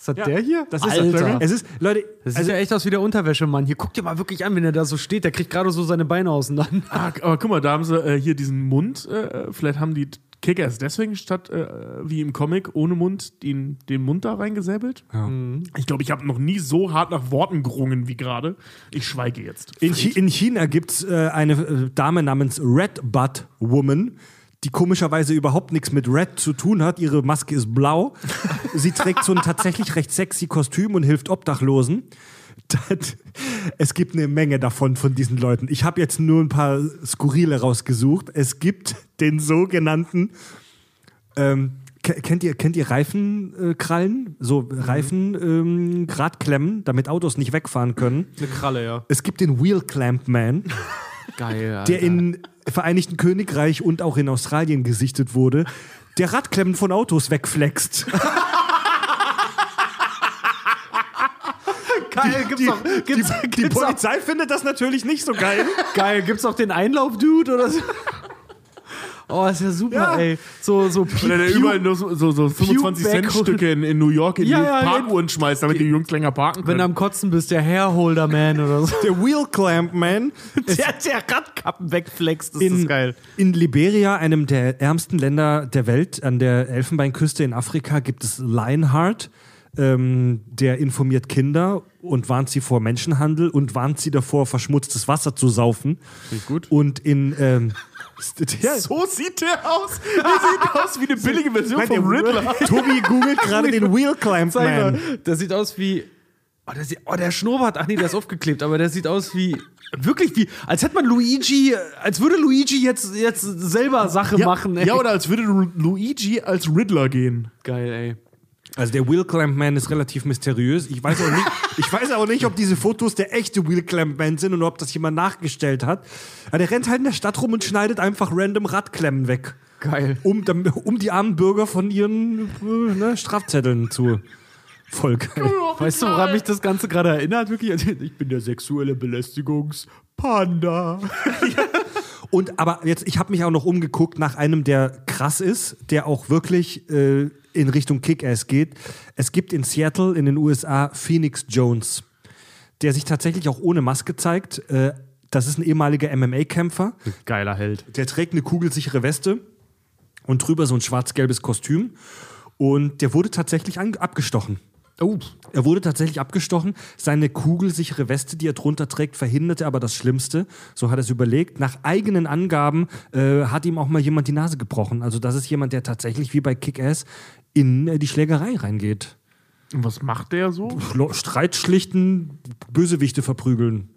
[0.03, 0.67] Was hat der hier?
[0.69, 1.39] Das ist Alter.
[1.41, 3.67] Es ist, Leute, Das sieht also, ja echt aus wie der Unterwäschemann.
[3.67, 5.23] Hier, guck dir mal wirklich an, wenn er da so steht.
[5.23, 6.83] Der kriegt gerade so seine Beine auseinander.
[6.91, 9.09] Ah, aber guck mal, da haben sie äh, hier diesen Mund.
[9.09, 10.09] Äh, vielleicht haben die
[10.41, 11.69] Kickers deswegen statt äh,
[12.03, 15.05] wie im Comic ohne Mund den, den Mund da reingesäbelt.
[15.77, 18.57] Ich glaube, ich habe noch nie so hart nach Worten gerungen wie gerade.
[18.91, 19.81] Ich schweige jetzt.
[19.81, 24.19] In, Chi in China gibt es äh, eine äh, Dame namens Red Butt Woman,
[24.65, 26.99] die komischerweise überhaupt nichts mit Red zu tun hat.
[27.01, 28.15] Ihre Maske ist blau.
[28.75, 32.05] Sie trägt so ein tatsächlich recht sexy Kostüm und hilft Obdachlosen.
[32.69, 33.17] Das-
[33.79, 35.67] Es gibt eine Menge davon, von diesen Leuten.
[35.71, 38.27] Ich habe jetzt nur ein paar Skurrile rausgesucht.
[38.35, 40.31] Es gibt den sogenannten,
[41.37, 41.73] ähm,
[42.03, 44.37] ke- kennt ihr, kennt ihr Reifenkrallen?
[44.39, 48.27] so Reifen ähm, damit Autos nicht wegfahren können.
[48.39, 49.05] Eine Kralle, ja.
[49.09, 50.65] Es gibt den Wheel Clamp Man,
[51.37, 52.39] Geil, der im
[52.69, 55.65] Vereinigten Königreich und auch in Australien gesichtet wurde,
[56.19, 58.07] der Radklemmen von Autos wegflext.
[62.11, 65.65] Geil, gibt's auch, gibt's, Die gibt's auch, Polizei findet das natürlich nicht so geil.
[65.95, 67.81] geil, gibt's auch den Einlauf-Dude oder so?
[69.33, 70.17] Oh, ist ja super, Ja.
[70.17, 70.39] ey.
[70.61, 73.99] So, so Oder der überall nur so, so, so 25 Cent Back- Stücke in, in
[73.99, 76.79] New York in Ja, die ja, Parkuhren schmeißt, damit die Jungs länger parken Wenn können.
[76.79, 78.95] du am Kotzen bist, der Hairholder Man oder so.
[79.03, 80.33] Der Wheel Clamp Man
[80.69, 83.15] Der, der Radkappen wegflext, ist in, das geil.
[83.37, 88.39] in Liberia, einem der ärmsten Länder der Welt, an der Elfenbeinküste in Afrika, gibt es
[88.39, 89.31] Lionheart.
[89.79, 95.35] Ähm, der informiert Kinder und warnt sie vor Menschenhandel und warnt sie davor, verschmutztes Wasser
[95.35, 95.97] zu saufen.
[96.47, 96.67] gut.
[96.71, 97.73] Und in ähm,
[98.61, 100.01] ja, so sieht der aus.
[100.17, 102.55] Der sieht aus wie eine billige Version Nein, vom der- Riddler.
[102.67, 104.93] Tobi googelt gerade den Wheel Clamp Zeig Man.
[104.93, 106.05] mal, der sieht aus wie.
[106.67, 109.35] Oh, der, sieht, oh, der Schnurrbart, ach nee, der ist aufgeklebt, aber der sieht aus
[109.35, 109.57] wie.
[109.99, 110.49] Wirklich wie.
[110.67, 111.75] Als hätte man Luigi.
[112.01, 114.87] Als würde Luigi jetzt, jetzt selber Sache machen, ey.
[114.87, 117.49] ja, oder als würde Lu- Luigi als Riddler gehen.
[117.65, 118.17] Geil, ey.
[118.77, 120.89] Also der Wheel Clamp Man ist relativ mysteriös.
[120.89, 121.47] Ich weiß auch nicht,
[121.77, 124.79] ich weiß auch nicht ob diese Fotos der echte Wheel Clamp Man sind und ob
[124.79, 126.07] das jemand nachgestellt hat.
[126.49, 129.55] Aber der rennt halt in der Stadt rum und schneidet einfach random Radklemmen weg.
[129.81, 130.17] Geil.
[130.23, 130.45] Um,
[130.85, 134.21] um die armen Bürger von ihren äh, ne, Strafzetteln zu
[134.93, 135.51] voll geil.
[135.79, 137.51] Weißt du, woran mich das Ganze gerade erinnert?
[137.51, 137.73] Wirklich?
[137.73, 141.01] Also, Ich bin der sexuelle Belästigungspanda.
[142.33, 146.07] Und aber jetzt, ich habe mich auch noch umgeguckt nach einem, der krass ist, der
[146.07, 148.75] auch wirklich äh, in Richtung Kick-Ass geht.
[149.17, 152.05] Es gibt in Seattle in den USA Phoenix Jones,
[152.81, 154.61] der sich tatsächlich auch ohne Maske zeigt.
[154.71, 154.95] Äh,
[155.31, 156.95] das ist ein ehemaliger MMA-Kämpfer.
[157.27, 157.85] Geiler Held.
[157.99, 159.41] Der trägt eine kugelsichere Weste
[160.27, 161.97] und drüber so ein schwarz-gelbes Kostüm.
[162.57, 164.59] Und der wurde tatsächlich abgestochen.
[165.01, 165.19] Oh.
[165.53, 166.75] Er wurde tatsächlich abgestochen.
[166.97, 170.47] Seine kugelsichere Weste, die er drunter trägt, verhinderte aber das Schlimmste.
[170.75, 171.59] So hat er es überlegt.
[171.61, 175.03] Nach eigenen Angaben äh, hat ihm auch mal jemand die Nase gebrochen.
[175.03, 177.05] Also das ist jemand, der tatsächlich wie bei Kick-Ass
[177.55, 179.17] in äh, die Schlägerei reingeht.
[179.75, 180.69] Und was macht der so?
[180.93, 182.39] Schlo- Streit schlichten,
[182.71, 183.89] Bösewichte verprügeln.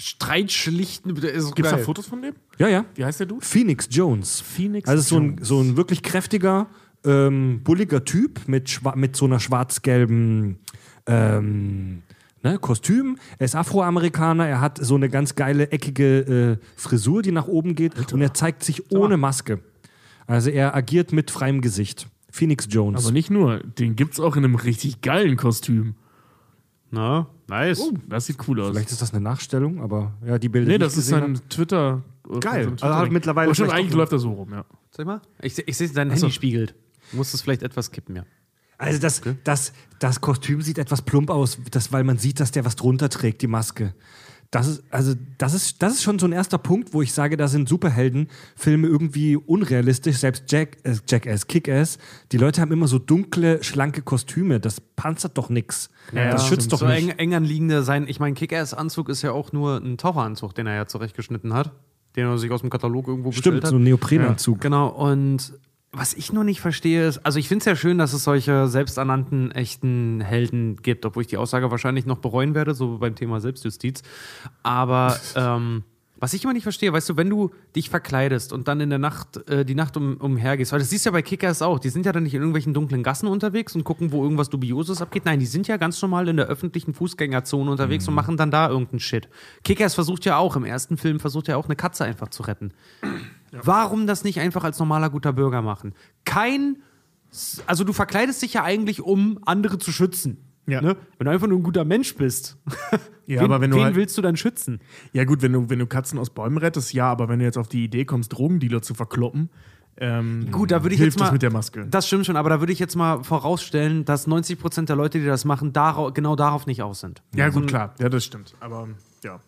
[0.00, 1.12] Streitschlichten.
[1.14, 2.34] Gibt es da Fotos von dem?
[2.58, 2.84] Ja, ja.
[2.94, 3.44] Wie heißt der Dude?
[3.44, 4.40] Phoenix Jones.
[4.40, 6.68] Phoenix Also so ein, so ein wirklich kräftiger,
[7.04, 10.58] ähm, bulliger Typ mit, mit so einer schwarz-gelben
[11.06, 12.02] ähm,
[12.42, 13.18] ne, Kostüm.
[13.38, 17.74] Er ist Afroamerikaner, er hat so eine ganz geile, eckige äh, Frisur, die nach oben
[17.74, 19.60] geht und er zeigt sich ohne Maske.
[20.26, 22.08] Also er agiert mit freiem Gesicht.
[22.30, 23.04] Phoenix Jones.
[23.04, 25.94] Aber nicht nur, den gibt's auch in einem richtig geilen Kostüm.
[26.90, 27.80] Na, nice.
[27.80, 28.70] Oh, das sieht cool aus.
[28.70, 30.70] Vielleicht ist das eine Nachstellung, aber ja, die Bilder.
[30.70, 32.02] Nee, das ist sein Twitter.
[32.26, 32.64] oder Geil.
[32.64, 34.64] sein Also hat mittlerweile vielleicht eigentlich läuft er so rum, ja.
[34.90, 35.20] Sag mal.
[35.40, 36.16] Ich, ich sehe, dein so.
[36.16, 36.74] Handy spiegelt.
[37.10, 38.24] Du musst es vielleicht etwas kippen, ja.
[38.78, 42.64] Also das, das, das Kostüm sieht etwas plump aus, das, weil man sieht, dass der
[42.64, 43.92] was drunter trägt, die Maske.
[44.50, 47.36] Das ist, also, das ist, das ist schon so ein erster Punkt, wo ich sage,
[47.36, 50.16] da sind Superheldenfilme irgendwie unrealistisch.
[50.16, 51.98] Selbst Jack, äh, Jackass, Kick-Ass,
[52.32, 54.58] die Leute haben immer so dunkle, schlanke Kostüme.
[54.58, 55.90] Das panzert doch nix.
[56.14, 56.72] das schützt stimmt.
[56.72, 57.10] doch so nicht.
[57.10, 58.08] eng, eng anliegende sein.
[58.08, 61.72] Ich meine, Kick-Ass-Anzug ist ja auch nur ein Taucheranzug, den er ja zurechtgeschnitten hat.
[62.16, 63.70] Den er sich aus dem Katalog irgendwo bestellt Stimmt, hat.
[63.70, 64.62] so ein Neoprenanzug.
[64.62, 65.52] Genau, und
[65.92, 68.68] was ich nur nicht verstehe ist, also ich finde es ja schön, dass es solche
[68.68, 73.40] selbsternannten, echten Helden gibt, obwohl ich die Aussage wahrscheinlich noch bereuen werde, so beim Thema
[73.40, 74.02] Selbstjustiz.
[74.62, 75.84] Aber ähm,
[76.20, 78.98] was ich immer nicht verstehe, weißt du, wenn du dich verkleidest und dann in der
[78.98, 81.90] Nacht, äh, die Nacht um, umhergehst, weil das siehst du ja bei Kickers auch, die
[81.90, 85.24] sind ja dann nicht in irgendwelchen dunklen Gassen unterwegs und gucken, wo irgendwas Dubioses abgeht.
[85.24, 88.68] Nein, die sind ja ganz normal in der öffentlichen Fußgängerzone unterwegs und machen dann da
[88.68, 89.28] irgendeinen Shit.
[89.62, 92.72] Kickers versucht ja auch, im ersten Film versucht ja auch eine Katze einfach zu retten.
[93.52, 95.94] Warum das nicht einfach als normaler guter Bürger machen?
[96.24, 96.76] Kein,
[97.66, 100.44] also du verkleidest dich ja eigentlich, um andere zu schützen.
[100.66, 100.82] Ja.
[100.82, 100.96] Ne?
[101.16, 102.58] Wenn du einfach nur ein guter Mensch bist,
[103.26, 104.80] Ja, wen, aber wenn du wen halt- willst du dann schützen?
[105.12, 107.56] Ja, gut, wenn du, wenn du Katzen aus Bäumen rettest, ja, aber wenn du jetzt
[107.56, 109.48] auf die Idee kommst, Drogendealer zu verkloppen,
[110.00, 111.24] ähm, Gut, da würde ich hilft jetzt mal.
[111.26, 111.86] das mit der Maske.
[111.90, 115.24] Das stimmt schon, aber da würde ich jetzt mal vorausstellen, dass 90% der Leute, die
[115.26, 117.20] das machen, darau genau darauf nicht aus sind.
[117.34, 117.94] Ja, gut, klar.
[117.98, 118.54] Ja, das stimmt.
[118.60, 118.88] Aber
[119.24, 119.40] ja.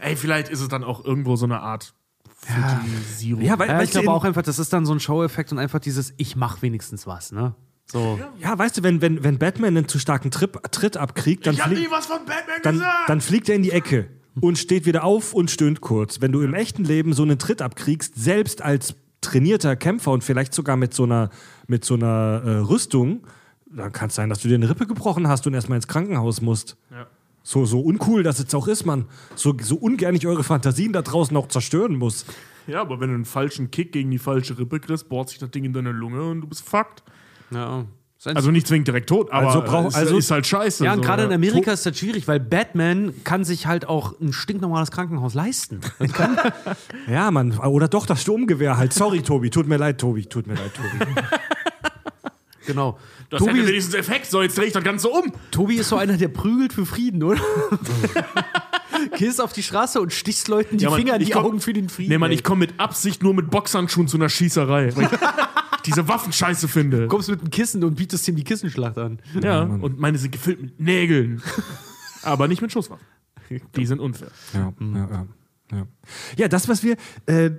[0.00, 1.94] Ey, vielleicht ist es dann auch irgendwo so eine Art
[2.46, 3.42] Futilisierung.
[3.42, 5.52] Ja, weil, Ja, ich weißt du, glaube auch einfach, das ist dann so ein Show-Effekt
[5.52, 7.54] und einfach dieses, ich mach wenigstens was, ne?
[7.86, 8.18] So.
[8.40, 11.60] Ja, weißt du, wenn, wenn, wenn Batman einen zu starken Trip, Tritt abkriegt, dann, ich
[11.60, 13.08] hab fliegt- nie was von Batman dann, gesagt!
[13.08, 14.08] dann fliegt er in die Ecke
[14.40, 16.20] und steht wieder auf und stöhnt kurz.
[16.22, 20.54] Wenn du im echten Leben so einen Tritt abkriegst, selbst als trainierter Kämpfer und vielleicht
[20.54, 21.30] sogar mit so einer,
[21.66, 23.26] mit so einer äh, Rüstung,
[23.66, 26.40] dann kann es sein, dass du dir eine Rippe gebrochen hast und erstmal ins Krankenhaus
[26.40, 26.76] musst.
[26.90, 27.06] Ja.
[27.46, 29.04] So, so uncool das jetzt auch ist, Mann.
[29.36, 32.24] So, so ungern ich eure Fantasien da draußen auch zerstören muss.
[32.66, 35.50] ja, aber wenn du einen falschen Kick gegen die falsche Rippe kriegst, bohrt sich das
[35.50, 37.02] Ding in deine Lunge und du bist fucked.
[37.50, 37.84] Ja.
[38.16, 40.82] Ist Also nicht zwingend direkt tot, aber Also brauch- es also- ist halt scheiße.
[40.86, 41.32] Ja, und so, gerade in.
[41.32, 45.80] Amerika ist das schwierig, weil Batman kann sich halt auch ein stinknormales Krankenhaus leisten.
[47.06, 47.58] Ja, Mann.
[47.58, 48.94] Oder doch das Sturmgewehr halt.
[48.94, 49.50] Sorry, Tobi.
[49.50, 50.24] Tut mir leid, Tobi.
[50.24, 51.04] Tut mir leid, Tobi.
[52.66, 52.98] genau.
[53.30, 55.32] Das hätte Tobi, wenigstens Effekt, so jetzt drehe ich das Ganze um.
[55.50, 57.40] Tobi ist so einer, der prügelt für Frieden, oder?
[59.18, 61.60] Gehst auf die Straße und stichst Leuten die Ja, Mann, Finger in die komm- Augen
[61.60, 62.10] für den Frieden.
[62.10, 62.36] Nee, Mann, ey.
[62.36, 64.94] ich komme mit Absicht nur mit Boxhandschuhen zu einer Schießerei.
[64.96, 65.10] Weil ich
[65.86, 67.02] diese Waffen scheiße finde.
[67.02, 69.20] Du kommst mit einem Kissen und bietest ihm die Kissenschlacht an.
[69.42, 71.42] Ja, und meine sind gefüllt mit Nägeln.
[72.22, 73.04] aber nicht mit Schusswaffen.
[73.76, 74.30] Die sind unfair.
[74.54, 75.26] Ja, ja, ja,
[75.72, 75.86] ja.
[76.38, 76.96] ja, das, was wir,
[77.26, 77.50] äh,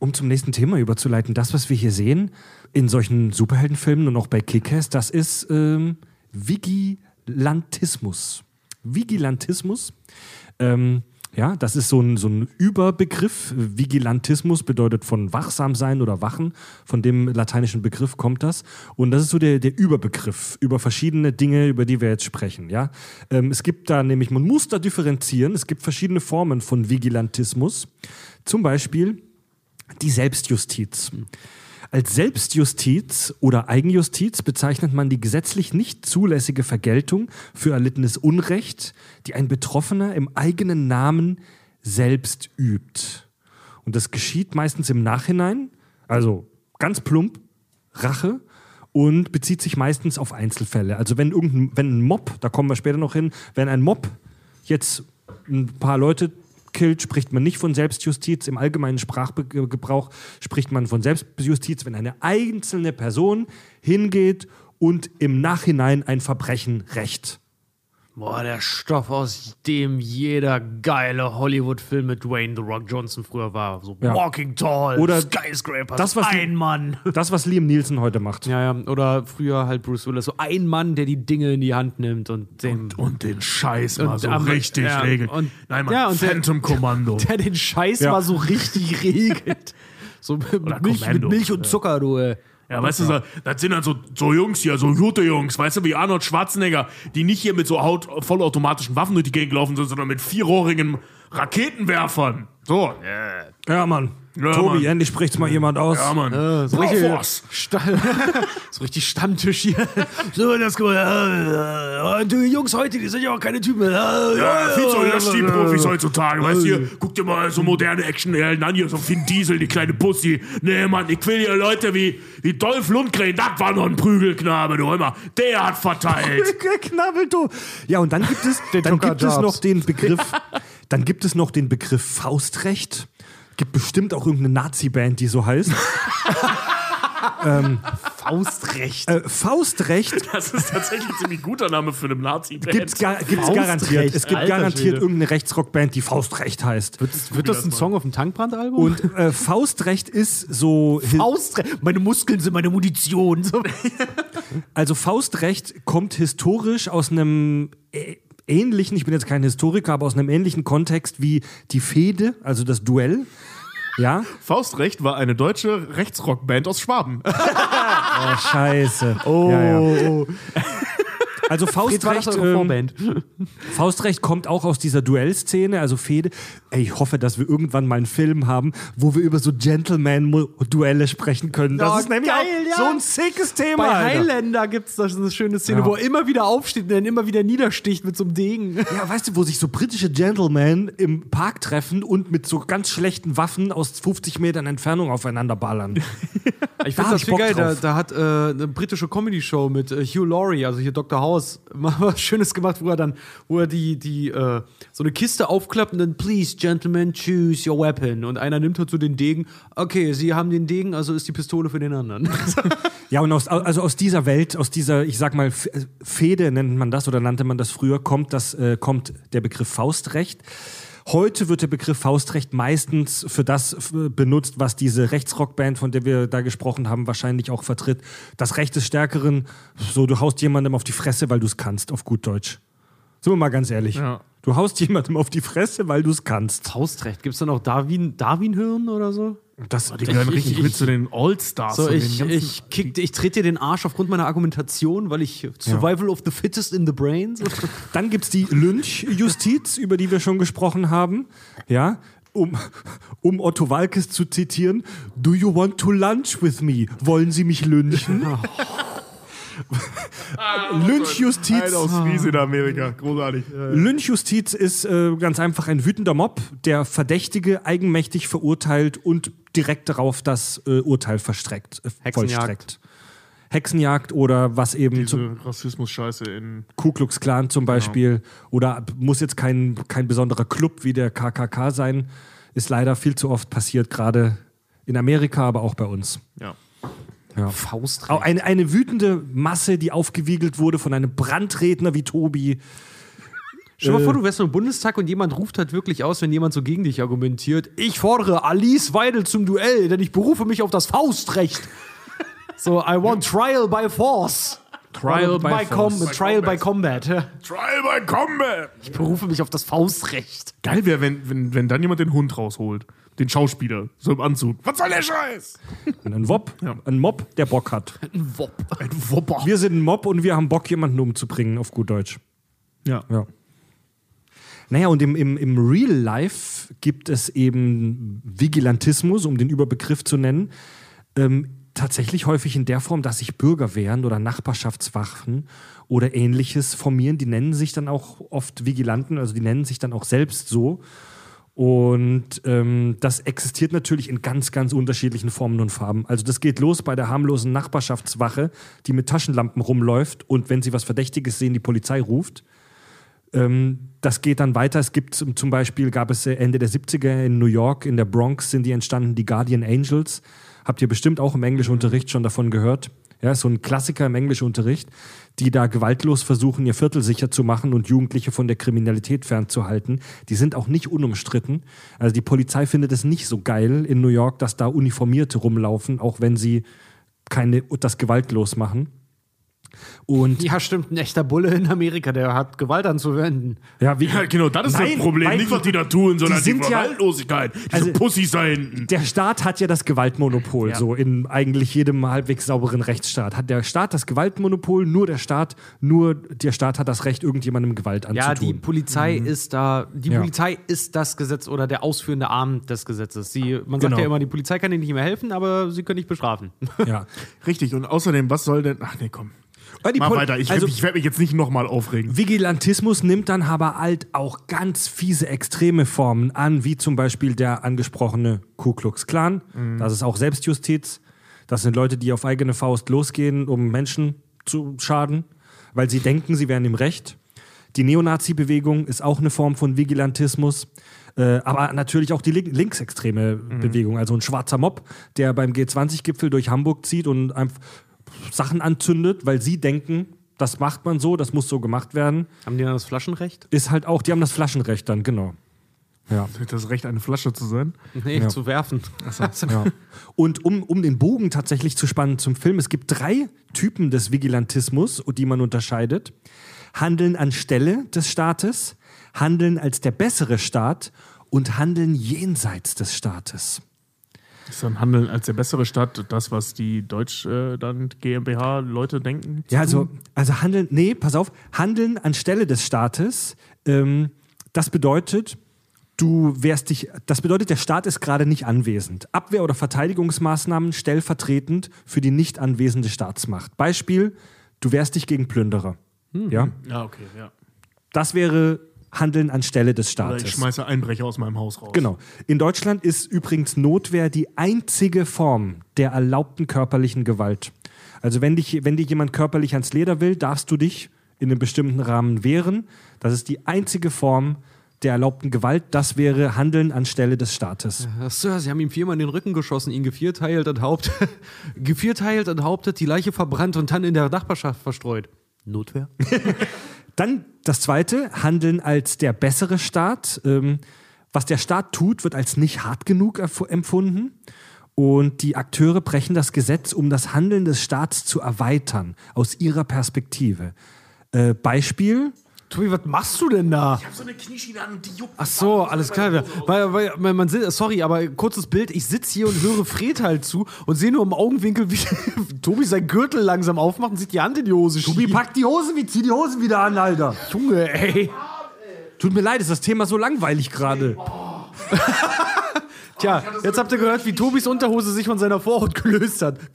[0.00, 2.32] um zum nächsten Thema überzuleiten, das, was wir hier sehen
[2.72, 5.98] in solchen Superheldenfilmen und auch bei Kick-Ass, das ist ähm,
[6.32, 8.42] Vigilantismus.
[8.82, 9.92] Vigilantismus.
[10.58, 11.02] Ähm,
[11.36, 13.54] ja, das ist so ein, so ein Überbegriff.
[13.56, 16.54] Vigilantismus bedeutet von wachsam sein oder wachen.
[16.84, 18.64] Von dem lateinischen Begriff kommt das.
[18.96, 22.68] Und das ist so der, der Überbegriff über verschiedene Dinge, über die wir jetzt sprechen.
[22.68, 22.90] Ja?
[23.30, 25.52] Ähm, es gibt da nämlich, man muss da differenzieren.
[25.52, 27.86] Es gibt verschiedene Formen von Vigilantismus.
[28.44, 29.22] Zum Beispiel
[30.02, 31.10] die Selbstjustiz.
[31.92, 38.94] Als Selbstjustiz oder Eigenjustiz bezeichnet man die gesetzlich nicht zulässige Vergeltung für erlittenes Unrecht,
[39.26, 41.40] die ein Betroffener im eigenen Namen
[41.82, 43.24] selbst übt.
[43.84, 45.70] Und das geschieht meistens im Nachhinein,
[46.06, 46.46] also
[46.78, 47.40] ganz plump,
[47.92, 48.40] Rache
[48.92, 50.96] und bezieht sich meistens auf Einzelfälle.
[50.96, 54.08] Also wenn irgendein, wenn ein Mob, da kommen wir später noch hin, wenn ein Mob
[54.64, 55.04] jetzt
[55.48, 56.30] ein paar Leute
[56.72, 58.48] killt, spricht man nicht von Selbstjustiz.
[58.48, 60.10] Im allgemeinen Sprachgebrauch
[60.40, 63.46] spricht man von Selbstjustiz, wenn eine einzelne Person
[63.80, 64.48] hingeht
[64.78, 67.40] und im Nachhinein ein Verbrechen rächt.
[68.16, 73.82] Boah, der Stoff, aus dem jeder geile Hollywood-Film mit Dwayne The Rock Johnson früher war.
[73.82, 74.12] So Ja.
[74.14, 76.98] Walking Tall, Oder Skyscraper, das, was ein Mann.
[77.14, 78.46] Das, was Liam Nielsen heute macht.
[78.46, 81.72] Ja, ja, oder früher halt Bruce Willis, so ein Mann, der die Dinge in die
[81.72, 85.30] Hand nimmt und den, Und den Scheiß mal Und so am- richtig ja, regelt.
[85.30, 87.16] und- Nein, Mann, ja, und der- Phantom Kommando.
[87.28, 89.74] der den Scheiß mal so richtig regelt.
[90.20, 91.28] So mit Milch, mit.
[91.28, 92.18] Milch und Zucker, du.
[92.18, 92.36] ey.
[92.70, 95.84] Ja, weißt du, das sind dann so, so Jungs hier, so gute Jungs, weißt du,
[95.84, 99.74] wie Arnold Schwarzenegger, die nicht hier mit so haut, vollautomatischen Waffen durch die Gegend laufen
[99.74, 100.98] sind, sondern mit vierrohrigen
[101.32, 102.46] Raketenwerfern.
[102.62, 102.94] So,
[103.68, 104.12] Ja, Mann.
[104.36, 104.84] Ja, Tobi, Mann.
[104.84, 105.98] endlich spricht's mal jemand aus.
[105.98, 106.68] ja, Mann.
[106.68, 107.42] so Force.
[107.50, 107.80] Sta
[108.70, 109.76] so richtig Stammtisch hier.
[110.32, 113.82] So, das guck mal, äh, die Jungs heute, die sind ja auch keine Typen.
[113.82, 117.62] Äh, Ja, viel zu das die Profis heutzutage, weißt du, hier, guck dir mal so
[117.62, 120.40] moderne Actionhelden an, hier so Finn Diesel, die kleine Pussy.
[120.62, 124.76] Nee, Mann, ich will hier Leute wie, wie Dolph Lundgren, das war noch ein Prügelknabe,
[124.76, 126.56] du immer, der hat verteilt.
[126.60, 127.48] Geknabbelt, du.
[127.88, 130.20] Ja, und dann gibt es, dann gibt es noch den Begriff,
[130.88, 133.08] dann gibt es noch den Begriff Faustrecht.
[133.60, 135.70] Gibt bestimmt auch irgendeine Nazi-Band, die so heißt.
[138.16, 139.10] Faustrecht.
[139.10, 142.72] Äh, Faustrecht Das ist tatsächlich ein ziemlich guter Name für eine Nazi-Band.
[142.72, 144.14] gibt's, gar, gibt's garantiert.
[144.14, 144.96] Es gibt alter garantiert Schwede.
[144.96, 147.02] irgendeine Rechtsrockband, die Faustrecht heißt.
[147.02, 148.78] Wird, wird das ein Song auf dem Tankbrand-Album?
[148.78, 151.02] Und äh, Faustrecht ist so.
[151.18, 151.82] Faustrecht.
[151.82, 153.44] Meine Muskeln sind meine Munition.
[153.44, 153.62] So.
[154.72, 158.16] Also Faustrecht kommt historisch aus einem äh,
[158.50, 162.64] ähnlichen, ich bin jetzt kein Historiker, aber aus einem ähnlichen Kontext wie die Fehde, also
[162.64, 163.26] das Duell.
[163.98, 164.24] Ja?
[164.40, 167.22] Faustrecht war eine deutsche Rechtsrockband aus Schwaben.
[168.22, 169.16] Oh, scheiße.
[169.24, 169.50] Oh.
[169.50, 170.26] Ja, ja.
[171.50, 172.86] Also Faustrecht, ähm.
[173.72, 176.30] Faustrecht kommt auch aus dieser Duellszene, also Fehde.
[176.70, 181.08] Ey, ich hoffe, dass wir irgendwann mal einen Film haben, wo wir über so Gentleman-Duelle
[181.08, 181.76] sprechen können.
[181.76, 182.76] Das Ja, ist nämlich geil, auch ja.
[182.76, 183.78] so ein sickes Thema.
[183.78, 184.20] Bei Alter.
[184.20, 185.84] Highlander gibt es da so eine schöne Szene, Ja.
[185.86, 188.76] wo er immer wieder aufsteht und dann immer wieder niedersticht mit so einem Degen.
[188.76, 192.90] Ja, weißt du, wo sich so britische Gentlemen im Park treffen und mit so ganz
[192.90, 196.00] schlechten Waffen aus 50 Metern Entfernung aufeinander ballern.
[196.86, 197.52] Ich Da finde das viel geil.
[197.54, 201.20] Da, da hat äh, eine britische Comedy-Show mit äh, Hugh Laurie, also hier Dr.
[201.20, 201.39] House,
[201.74, 203.14] mal was Schönes gemacht, wo er dann,
[203.48, 204.62] wo er die, die, äh,
[204.92, 208.24] so eine Kiste aufklappt und dann, please, gentlemen, choose your weapon.
[208.24, 209.46] Und einer nimmt halt so den Degen.
[209.76, 212.28] Okay, sie haben den Degen, also ist die Pistole für den anderen.
[213.10, 216.92] Ja, und aus, also aus dieser Welt, aus dieser, ich sag mal, Fehde nennt man
[216.92, 220.44] das oder nannte man das früher, kommt, das, äh, kommt der Begriff Faustrecht.
[221.12, 226.04] Heute wird der Begriff Faustrecht meistens für das f- benutzt, was diese Rechtsrockband, von der
[226.04, 228.02] wir da gesprochen haben, wahrscheinlich auch vertritt.
[228.36, 229.46] Das Recht des Stärkeren,
[229.76, 232.60] so du haust jemandem auf die Fresse, weil du es kannst, auf gut Deutsch.
[233.20, 233.96] Sind wir mal ganz ehrlich.
[233.96, 234.20] Ja.
[234.42, 236.68] Du haust jemandem auf die Fresse, weil du es kannst.
[236.68, 237.22] Faustrecht.
[237.22, 239.36] Gibt es dann auch Darwin, Darwin-Hirn oder so?
[239.68, 241.76] Das, Die gehören Ich- richtig ich- mit zu den All-Stars.
[241.76, 246.08] So, ich, ich, kick, ich trete dir den Arsch aufgrund meiner Argumentation, weil ich Survival
[246.08, 247.36] of the Fittest in the Brain.
[247.36, 247.44] So.
[247.92, 251.26] Dann gibt es die Lynchjustiz, über die wir schon gesprochen haben.
[251.68, 251.98] Ja,
[252.32, 252.56] um,
[253.22, 254.82] um Otto Walkes zu zitieren:
[255.16, 256.86] Do you want to lunch with me?
[257.00, 258.24] Wollen Sie mich lynchen?
[260.86, 261.62] Lynchjustiz.
[261.62, 262.90] Ein aus Wies in Amerika.
[262.90, 263.44] Großartig.
[263.52, 270.22] Lynchjustiz ist äh, ganz einfach ein wütender Mob, der Verdächtige eigenmächtig verurteilt und direkt darauf
[270.22, 272.14] das äh, Urteil verstreckt, äh, Hexenjagd.
[272.14, 272.80] vollstreckt.
[273.52, 276.64] Hexenjagd oder was eben Diese Rassismus-Scheiße in.
[276.76, 278.22] Ku Klux Klan zum Beispiel.
[278.50, 282.08] Oder muss jetzt kein, kein besonderer Club wie der KKK sein.
[282.54, 284.38] Ist leider viel zu oft passiert, gerade
[284.86, 286.20] in Amerika, aber auch bei uns.
[286.40, 286.54] Ja.
[287.48, 288.10] Faustrecht.
[288.10, 292.58] Auch eine, eine wütende Masse, die aufgewiegelt wurde von einem Brandredner wie Tobi.
[293.82, 294.18] Stell dir mal vor, Äh.
[294.18, 296.84] du wärst so im Bundestag und jemand ruft halt wirklich aus, wenn jemand so gegen
[296.84, 297.70] dich argumentiert.
[297.76, 301.62] Ich fordere Alice Weidel zum Duell, denn ich berufe mich auf das Faustrecht.
[302.58, 304.60] so, I want trial by force.
[304.92, 305.98] Trial by by com.
[306.12, 307.04] Trial by combat.
[307.04, 308.70] Trial by Combat!
[308.82, 310.52] Ich berufe mich auf das Faustrecht.
[310.64, 312.86] Geil wäre, wenn, wenn, wenn dann jemand den Hund rausholt.
[313.18, 313.88] Den Schauspieler.
[313.98, 314.56] So im Anzug.
[314.64, 315.58] Was soll der Scheiß?
[316.04, 316.74] Ein Wop, Ja.
[316.86, 317.94] ein Mob, der Bock hat.
[318.12, 318.52] Ein Wop.
[318.78, 319.42] Ein Wopper.
[319.46, 322.18] Wir sind ein Mob und wir haben Bock, jemanden umzubringen, auf gut Deutsch.
[322.86, 323.04] Ja.
[323.08, 323.26] Ja.
[324.70, 330.16] Naja, und im, im, im Real Life gibt es eben Vigilantismus, um den Überbegriff zu
[330.16, 330.50] nennen.
[331.16, 335.48] Ähm, tatsächlich häufig in der Form, dass sich Bürgerwehren oder Nachbarschaftswachen
[335.88, 337.18] oder ähnliches formieren.
[337.18, 340.80] Die nennen sich dann auch oft Vigilanten, also die nennen sich dann auch selbst so.
[341.54, 346.06] Und ähm, das existiert natürlich in ganz, ganz unterschiedlichen Formen und Farben.
[346.06, 348.52] Also das geht los bei der harmlosen Nachbarschaftswache,
[348.86, 352.44] die mit Taschenlampen rumläuft und wenn sie was Verdächtiges sehen, die Polizei ruft
[353.32, 354.80] Ähm, das geht dann weiter.
[354.80, 358.04] Es gibt zum Beispiel, gab es äh, Ende der 70er in New York, in der
[358.04, 360.22] Bronx sind die entstanden, die Guardian Angels.
[360.64, 362.90] Habt ihr bestimmt auch im Englischunterricht schon davon gehört.
[363.22, 364.88] Ja, so ein Klassiker im Englischunterricht,
[365.38, 370.00] die da gewaltlos versuchen, ihr Viertel sicher zu machen und Jugendliche von der Kriminalität fernzuhalten.
[370.30, 371.62] Die sind auch nicht unumstritten.
[371.98, 376.00] Also die Polizei findet es nicht so geil in New York, dass da Uniformierte rumlaufen,
[376.00, 376.62] auch wenn sie
[377.28, 378.88] keine, das gewaltlos machen.
[380.06, 380.90] Und Ja, stimmt.
[380.90, 383.58] Ein echter Bulle in Amerika, der hat Gewalt anzuwenden.
[383.80, 385.30] ja, wie, Ja, genau, das ist Nein, das Problem.
[385.36, 387.54] Nicht, was die da tun, sondern die, ja- Gewaltlosigkeit.
[387.54, 388.86] Diese Also- Pussys da hinten.
[388.88, 390.74] der Staat hat ja das Gewaltmonopol, Ja.
[390.76, 393.36] so in eigentlich jedem halbwegs sauberen Rechtsstaat.
[393.36, 397.74] Hat der Staat das Gewaltmonopol, nur der Staat, nur der Staat hat das Recht, irgendjemandem
[397.74, 398.28] Gewalt anzutun.
[398.28, 400.20] Ja, die Polizei ist da, die Ja.
[400.20, 403.32] Polizei ist das Gesetz oder der ausführende Arm des Gesetzes.
[403.32, 403.98] Sie, man sagt Genau.
[403.98, 406.50] ja immer, die Polizei kann ihnen nicht mehr helfen, aber sie können nicht bestrafen.
[406.86, 407.06] ja.
[407.46, 408.78] Richtig, und außerdem, was soll denn.
[408.80, 409.30] Ach nee, komm.
[410.08, 410.38] Pol- weiter.
[410.38, 412.16] Ich, also, ich werde mich jetzt nicht nochmal aufregen.
[412.16, 417.64] Vigilantismus nimmt dann aber halt auch ganz fiese extreme Formen an, wie zum Beispiel der
[417.64, 419.42] angesprochene Ku Klux Klan.
[419.78, 421.00] Das ist auch Selbstjustiz.
[421.46, 425.24] Das sind Leute, die auf eigene Faust losgehen, um Menschen zu schaden,
[425.74, 427.16] weil sie denken, sie wären im Recht.
[427.76, 430.68] Die Neonazi-Bewegung ist auch eine Form von Vigilantismus.
[431.16, 434.82] Äh, aber natürlich auch die link linksextreme Bewegung, also ein schwarzer Mob,
[435.16, 437.58] der beim G20-Gipfel durch Hamburg zieht und einfach
[438.30, 440.06] Sachen anzündet, weil sie denken,
[440.38, 443.46] das macht man so, das muss so gemacht werden, Haben die dann das Flaschenrecht?
[443.50, 445.34] ist halt auch, die haben das Flaschenrecht dann, genau.
[446.08, 446.28] Ja.
[446.48, 447.74] Das Recht, eine Flasche zu sein.
[448.04, 448.28] Nee, Ja.
[448.28, 448.80] zu werfen.
[449.48, 449.64] ja.
[450.16, 454.10] Und um, um den Bogen tatsächlich zu spannen zum Film, es gibt drei Typen des
[454.10, 456.12] Vigilantismus, die man unterscheidet.
[456.74, 458.76] Handeln anstelle des Staates,
[459.14, 460.90] Handeln als der bessere Staat
[461.28, 463.62] und Handeln jenseits des Staates.
[464.50, 469.44] Ist dann Handeln als der bessere Staat das, was die Deutsch äh, dann GmbH-Leute denken?
[469.48, 474.10] Ja, also, also handeln, nee, pass auf, handeln anstelle des Staates, ähm,
[474.52, 475.38] das bedeutet,
[475.96, 479.12] du wärst dich, das bedeutet, der Staat ist gerade nicht anwesend.
[479.14, 483.56] Abwehr- oder Verteidigungsmaßnahmen stellvertretend für die nicht anwesende Staatsmacht.
[483.56, 484.16] Beispiel,
[484.60, 485.76] du wehrst dich gegen Plünderer.
[486.12, 487.30] Ja, Ja, okay, ja.
[487.92, 488.58] das wäre
[488.92, 490.22] Handeln anstelle des Oder Staates.
[490.24, 491.70] ich schmeiße Einbrecher aus meinem Haus raus.
[491.72, 491.98] Genau.
[492.26, 497.52] In Deutschland ist übrigens Notwehr die einzige Form der erlaubten körperlichen Gewalt.
[498.02, 501.38] Also wenn dich, wenn dir jemand körperlich ans Leder will, darfst du dich in einem
[501.38, 502.66] bestimmten Rahmen wehren.
[502.98, 504.36] Das ist die einzige Form
[504.82, 505.64] der erlaubten Gewalt.
[505.70, 507.86] Das wäre Handeln anstelle des Staates.
[508.08, 510.92] Sir, sie haben ihm viermal in den Rücken geschossen, ihn gevierteilt, enthauptet,
[511.56, 515.08] gevierteilt, enthauptet, die Leiche verbrannt und dann in der Nachbarschaft verstreut.
[515.44, 515.88] Notwehr?
[516.96, 520.20] Dann das zweite, Handeln als der bessere Staat.
[520.24, 520.58] Ähm,
[521.12, 524.12] was der Staat tut, wird als nicht hart genug empfunden.
[524.74, 529.64] Und die Akteure brechen das Gesetz, um das Handeln des Staats zu erweitern, aus ihrer
[529.64, 530.54] Perspektive.
[531.12, 532.12] Äh, Beispiel,
[532.50, 533.80] Tobi, was machst du denn da?
[533.92, 535.14] So eine Knieschiene an und die juckt.
[535.16, 536.24] Ach so, alles klar.
[536.46, 538.72] Weil, weil, weil man, sorry, aber kurzes Bild.
[538.72, 541.78] Ich sitze hier und höre Fred halt zu und sehe nur im Augenwinkel, wie
[542.42, 545.12] Tobi sein Gürtel langsam aufmacht und sich die Hand in die Hose schiebt.
[545.12, 547.14] pack die Hosen, wie zieh die Hosen wieder an, Alter.
[547.32, 548.10] Junge, ey.
[548.98, 550.96] Tut mir leid, ist das Thema so langweilig gerade.
[552.98, 556.38] Tja, jetzt habt ihr gehört, wie Tobis Unterhose sich von seiner Vorhaut gelöst hat.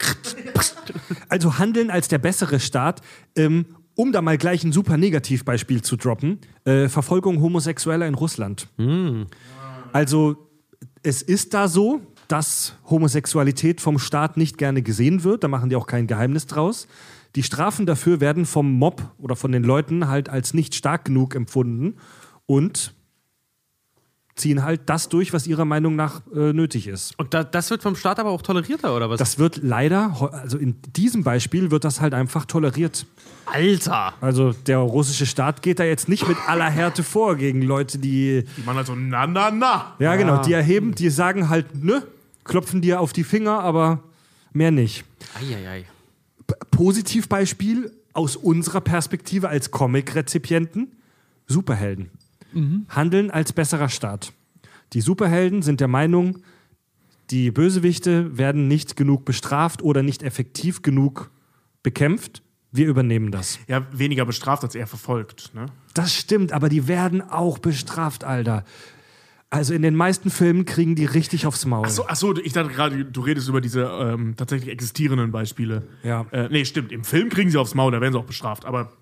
[1.28, 3.00] Also Handeln als der bessere Staat,
[3.34, 3.66] ähm,
[3.96, 8.68] um da mal gleich ein super Negativbeispiel zu droppen, äh, Verfolgung Homosexueller in Russland.
[9.92, 10.36] Also
[11.02, 15.76] es ist da so, dass Homosexualität vom Staat nicht gerne gesehen wird, da machen die
[15.76, 16.86] auch kein Geheimnis draus.
[17.34, 21.34] Die Strafen dafür werden vom Mob oder von den Leuten halt als nicht stark genug
[21.34, 21.96] empfunden
[22.46, 22.94] und
[24.36, 27.18] ziehen halt das durch, was ihrer Meinung nach äh, nötig ist.
[27.18, 29.18] Und da, das wird vom Staat aber auch tolerierter, oder was?
[29.18, 33.06] Das wird leider, also in diesem Beispiel wird das halt einfach toleriert.
[33.46, 34.12] Alter!
[34.20, 38.44] Also der russische Staat geht da jetzt nicht mit aller Härte vor gegen Leute, die,
[38.56, 39.94] Die machen halt so, na, na, na.
[39.98, 42.00] ja genau, die erheben, die sagen halt, nö,
[42.44, 44.02] klopfen dir auf die Finger, aber
[44.52, 45.04] mehr nicht.
[45.40, 45.86] Eieiei.
[46.70, 50.92] Positivbeispiel aus unserer Perspektive als Comic-Rezipienten,
[51.46, 52.10] Superhelden.
[52.88, 54.32] Handeln als besserer Staat.
[54.92, 56.38] Die Superhelden sind der Meinung,
[57.30, 61.30] die Bösewichte werden nicht genug bestraft oder nicht effektiv genug
[61.82, 62.42] bekämpft.
[62.72, 63.58] Wir übernehmen das.
[63.68, 65.52] Ja, weniger bestraft als eher verfolgt.
[65.54, 65.66] Ne?
[65.94, 68.64] Das stimmt, aber die werden auch bestraft, Alter.
[69.48, 71.86] Also in den meisten Filmen kriegen die richtig aufs Maul.
[71.86, 75.86] Achso, ach so, ich dachte gerade, du redest über diese ähm, tatsächlich existierenden Beispiele.
[76.02, 76.26] Ja.
[76.32, 76.92] Äh, nee, stimmt.
[76.92, 78.64] Im Film kriegen sie aufs Maul, da werden sie auch bestraft.
[78.64, 78.92] Aber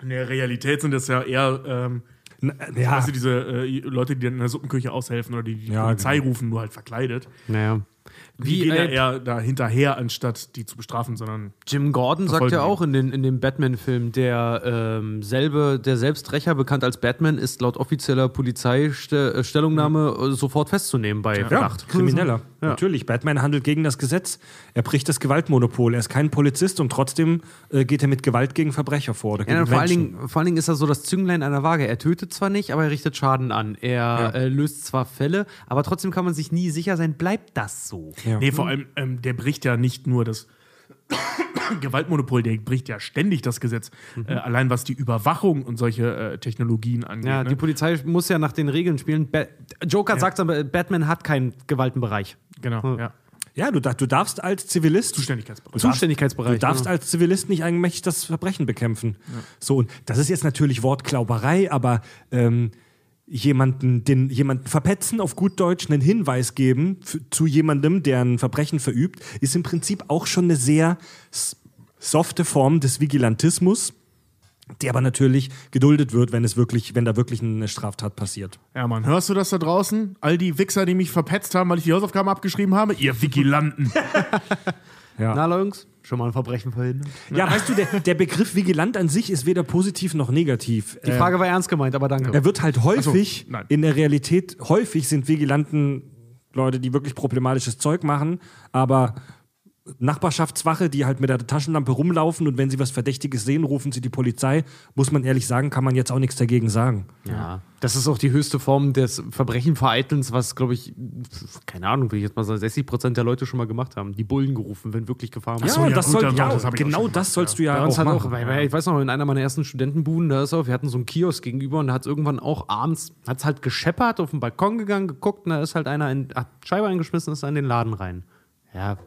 [0.00, 2.02] in der Realität sind das ja eher, ähm,
[2.42, 5.56] N- ja, weißt du, diese äh, Leute, die dann in der Suppenküche aushelfen oder die
[5.56, 6.28] die Ja, Polizei genau.
[6.28, 7.28] rufen, nur halt verkleidet.
[7.48, 7.80] Naja.
[8.40, 12.28] Die Wie gehen ja äh, eher da hinterher, anstatt die zu bestrafen, sondern Jim Gordon
[12.28, 16.98] sagt ja auch in, den, in dem Batman-Film, der ähm, selbe, der Selbsträcher, bekannt als
[16.98, 21.88] Batman, ist laut offizieller Polizeistellungnahme äh, sofort festzunehmen bei Verdacht.
[21.88, 22.40] Krimineller.
[22.60, 24.38] Natürlich, Batman handelt gegen das Gesetz.
[24.74, 25.94] Er bricht das Gewaltmonopol.
[25.94, 27.40] Er ist kein Polizist und trotzdem
[27.70, 29.34] äh, geht er mit Gewalt gegen Verbrecher vor.
[29.34, 29.88] Oder Ja, vor, allen.
[29.88, 31.86] Dingen, vor allen Dingen ist er so das Zünglein der Waage.
[31.86, 33.76] Er tötet zwar nicht, aber er richtet Schaden an.
[33.80, 37.88] Er äh, löst zwar Fälle, aber trotzdem kann man sich nie sicher sein, bleibt das
[37.88, 38.12] so?
[38.30, 38.38] Ja.
[38.38, 40.46] Nee, vor allem, ähm, der bricht ja nicht nur das
[41.80, 43.90] Gewaltmonopol, der bricht ja ständig das Gesetz.
[44.26, 47.28] Äh, allein was die Überwachung und solche äh, Technologien angeht.
[47.28, 47.50] Ja, ne?
[47.50, 49.30] die Polizei muss ja nach den Regeln spielen.
[49.30, 49.46] Ba
[49.86, 52.36] Joker sagt aber, Batman hat keinen Gewaltenbereich.
[52.60, 53.12] Genau, ja.
[53.54, 55.16] Ja, du, du darfst als Zivilist.
[55.16, 55.82] Zuständigkeitsbereich.
[55.82, 56.52] Zuständigkeitsbereich.
[56.52, 56.92] Du darfst genau.
[56.92, 59.16] als Zivilist nicht eigenmächtig das Verbrechen bekämpfen.
[59.58, 62.00] So, und das ist jetzt natürlich Wortklauberei, aber
[62.30, 62.70] ähm,
[63.30, 66.98] jemanden, den, jemanden verpetzen, auf gut Deutsch einen Hinweis geben
[67.30, 70.98] zu jemandem, der ein Verbrechen verübt, ist im Prinzip auch schon eine sehr
[71.98, 73.92] softe Form des Vigilantismus,
[74.82, 78.58] die aber natürlich geduldet wird, wenn es wirklich, wenn da wirklich eine Straftat passiert.
[78.74, 80.16] Ja, Mann, hörst du das da draußen?
[80.20, 82.94] All die Wichser, die mich verpetzt haben, weil ich die Hausaufgaben abgeschrieben habe?
[82.94, 83.92] Ihr Vigilanten.
[85.20, 87.08] Na, Jungs, schon mal ein Verbrechen verhindern.
[87.34, 90.98] Ja, weißt du, der, der Begriff Vigilant an sich ist weder positiv noch negativ.
[91.06, 92.32] Die Frage war ernst gemeint, aber danke.
[92.32, 93.64] Er wird halt häufig, nein.
[93.68, 96.02] in der Realität, häufig sind Vigilanten
[96.52, 98.40] Leute, die wirklich problematisches Zeug machen,
[98.72, 99.14] aber
[99.98, 104.00] Nachbarschaftswache, die halt mit der Taschenlampe rumlaufen und wenn sie was Verdächtiges sehen, rufen sie
[104.00, 107.06] die Polizei, muss man ehrlich sagen, kann man jetzt auch nichts dagegen sagen.
[107.26, 110.94] Ja, das ist auch die höchste Form des Verbrechenvereitelns, was, glaube ich,
[111.64, 114.12] keine Ahnung, will ich jetzt mal sagen, 60 Prozent der Leute schon mal gemacht haben.
[114.12, 115.66] Die Bullen gerufen, wenn wirklich Gefahr war.
[115.66, 117.78] Ja, so, ja, das gut, soll, ja, das ich auch genau das sollst du ja
[117.78, 118.18] Bei uns auch machen.
[118.18, 120.74] auch, weil, weil ich weiß noch, in einer meiner ersten Studentenbuden, da ist auch, wir
[120.74, 123.62] hatten so einen Kiosk gegenüber und da hat es irgendwann auch abends, hat es halt
[123.62, 127.30] gescheppert, auf den Balkon gegangen, geguckt und da ist halt einer, in, hat Scheibe eingeschmissen
[127.30, 128.24] und ist in den Laden rein.
[128.74, 128.98] Ja,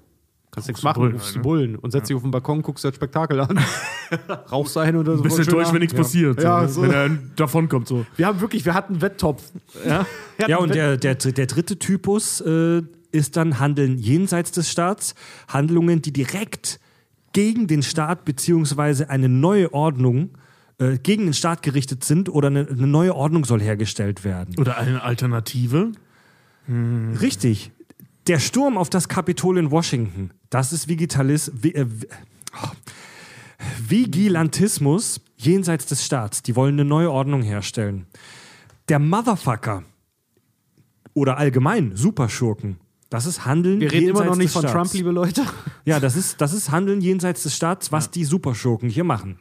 [0.53, 1.43] kannst nichts machen, Bullen rufst die ne?
[1.43, 3.59] Bullen und setzt dich auf den Balkon, guckst dir das Spektakel an.
[4.51, 5.23] Rauchst ein oder so.
[5.23, 6.39] Bist enttäuscht, wenn nichts passiert.
[6.39, 6.69] so, Ja, ne?
[6.69, 6.81] so.
[6.84, 7.88] Wenn er davonkommt.
[7.88, 8.05] So.
[8.15, 9.43] Wir haben wirklich, wir hatten einen Wetttopf.
[9.88, 10.05] Ja,
[10.47, 12.81] Ja, und Wett- der, der, der dritte Typus äh,
[13.11, 15.15] ist dann Handeln jenseits des Staats.
[15.47, 16.80] Handlungen, die direkt
[17.34, 20.30] gegen den Staat beziehungsweise eine neue Ordnung
[20.77, 24.55] äh, gegen den Staat gerichtet sind oder eine, eine neue Ordnung soll hergestellt werden.
[24.59, 25.91] Oder eine Alternative.
[27.21, 27.71] Richtig.
[28.27, 31.85] Der Sturm auf das Kapitol in Washington, das ist Vigitalis, vi, äh,
[32.61, 32.67] oh.
[33.87, 36.41] Vigilantismus jenseits des Staats.
[36.41, 38.07] Die wollen eine neue Ordnung herstellen.
[38.89, 39.83] Der Motherfucker
[41.13, 42.77] oder allgemein Superschurken,
[43.09, 44.73] das ist Handeln wir reden immer jenseits noch nicht des von Staats.
[44.73, 45.43] Trump, liebe Leute.
[45.85, 49.37] Ja, das ist, das ist Handeln jenseits des Staats, was die Superschurken hier machen.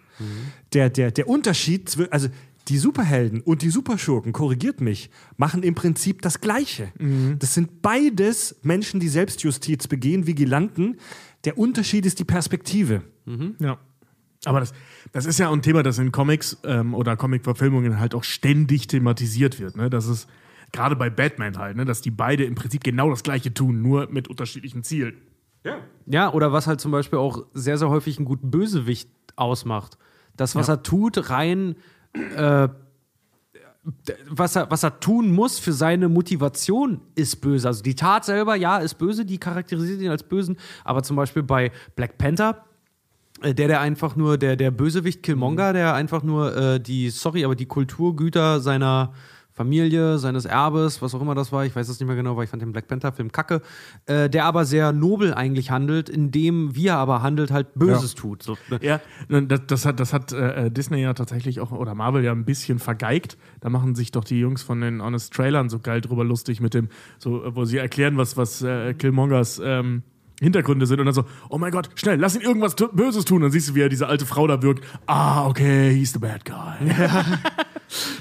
[0.72, 2.28] Der, der, der Unterschied, also
[2.68, 6.92] die Superhelden und die Superschurken, korrigiert mich, machen im Prinzip das Gleiche.
[7.38, 10.96] Das sind beides Menschen, die Selbstjustiz begehen, Vigilanten.
[11.44, 13.02] Der Unterschied ist die Perspektive.
[13.58, 13.78] Ja.
[14.44, 14.72] Aber das,
[15.12, 19.60] das ist ja ein Thema, das in Comics ähm, oder Comic-Verfilmungen halt auch ständig thematisiert
[19.60, 19.76] wird.
[19.76, 19.88] Ne?
[19.88, 20.28] Das ist
[20.72, 21.84] gerade bei Batman halt, ne?
[21.84, 25.14] dass die beide im Prinzip genau das Gleiche tun, nur mit unterschiedlichen Zielen.
[26.06, 29.96] Ja, oder was halt zum Beispiel auch sehr, sehr häufig einen guten Bösewicht ausmacht.
[30.36, 30.74] Das, was Ja.
[30.74, 31.76] er tut, rein.
[32.14, 32.68] Äh,
[34.28, 37.66] was er, was er tun muss für seine Motivation ist böse.
[37.66, 40.56] Also die Tat selber, ja, ist böse, die charakterisiert ihn als Bösen.
[40.84, 42.64] Aber zum Beispiel bei Black Panther,
[43.42, 47.44] äh, der, der einfach nur, der, der Bösewicht Killmonger, der einfach nur äh, die, sorry,
[47.44, 49.12] aber die Kulturgüter seiner
[49.52, 52.44] Familie, seines Erbes, was auch immer das war, ich weiß es nicht mehr genau, weil
[52.44, 53.60] ich fand den Black Panther-Film kacke,
[54.06, 58.42] äh, der aber sehr nobel eigentlich handelt, indem wie er aber handelt, halt Böses tut.
[58.42, 58.78] So, ne?
[58.82, 62.44] Ja, das, das hat, das hat äh, Disney ja tatsächlich auch, oder Marvel ja ein
[62.44, 63.36] bisschen vergeigt.
[63.60, 66.72] Da machen sich doch die Jungs von den Honest Trailern so geil drüber lustig mit
[66.72, 66.88] dem,
[67.18, 70.02] so, äh, wo sie erklären, was, was äh, Killmongers ähm,
[70.40, 73.42] Hintergründe sind und dann so, oh mein Gott, schnell, lass ihn irgendwas Böses tun.
[73.42, 74.84] Dann siehst du, wie er diese alte Frau da wirkt.
[75.06, 76.74] Ah, okay, he's the bad guy.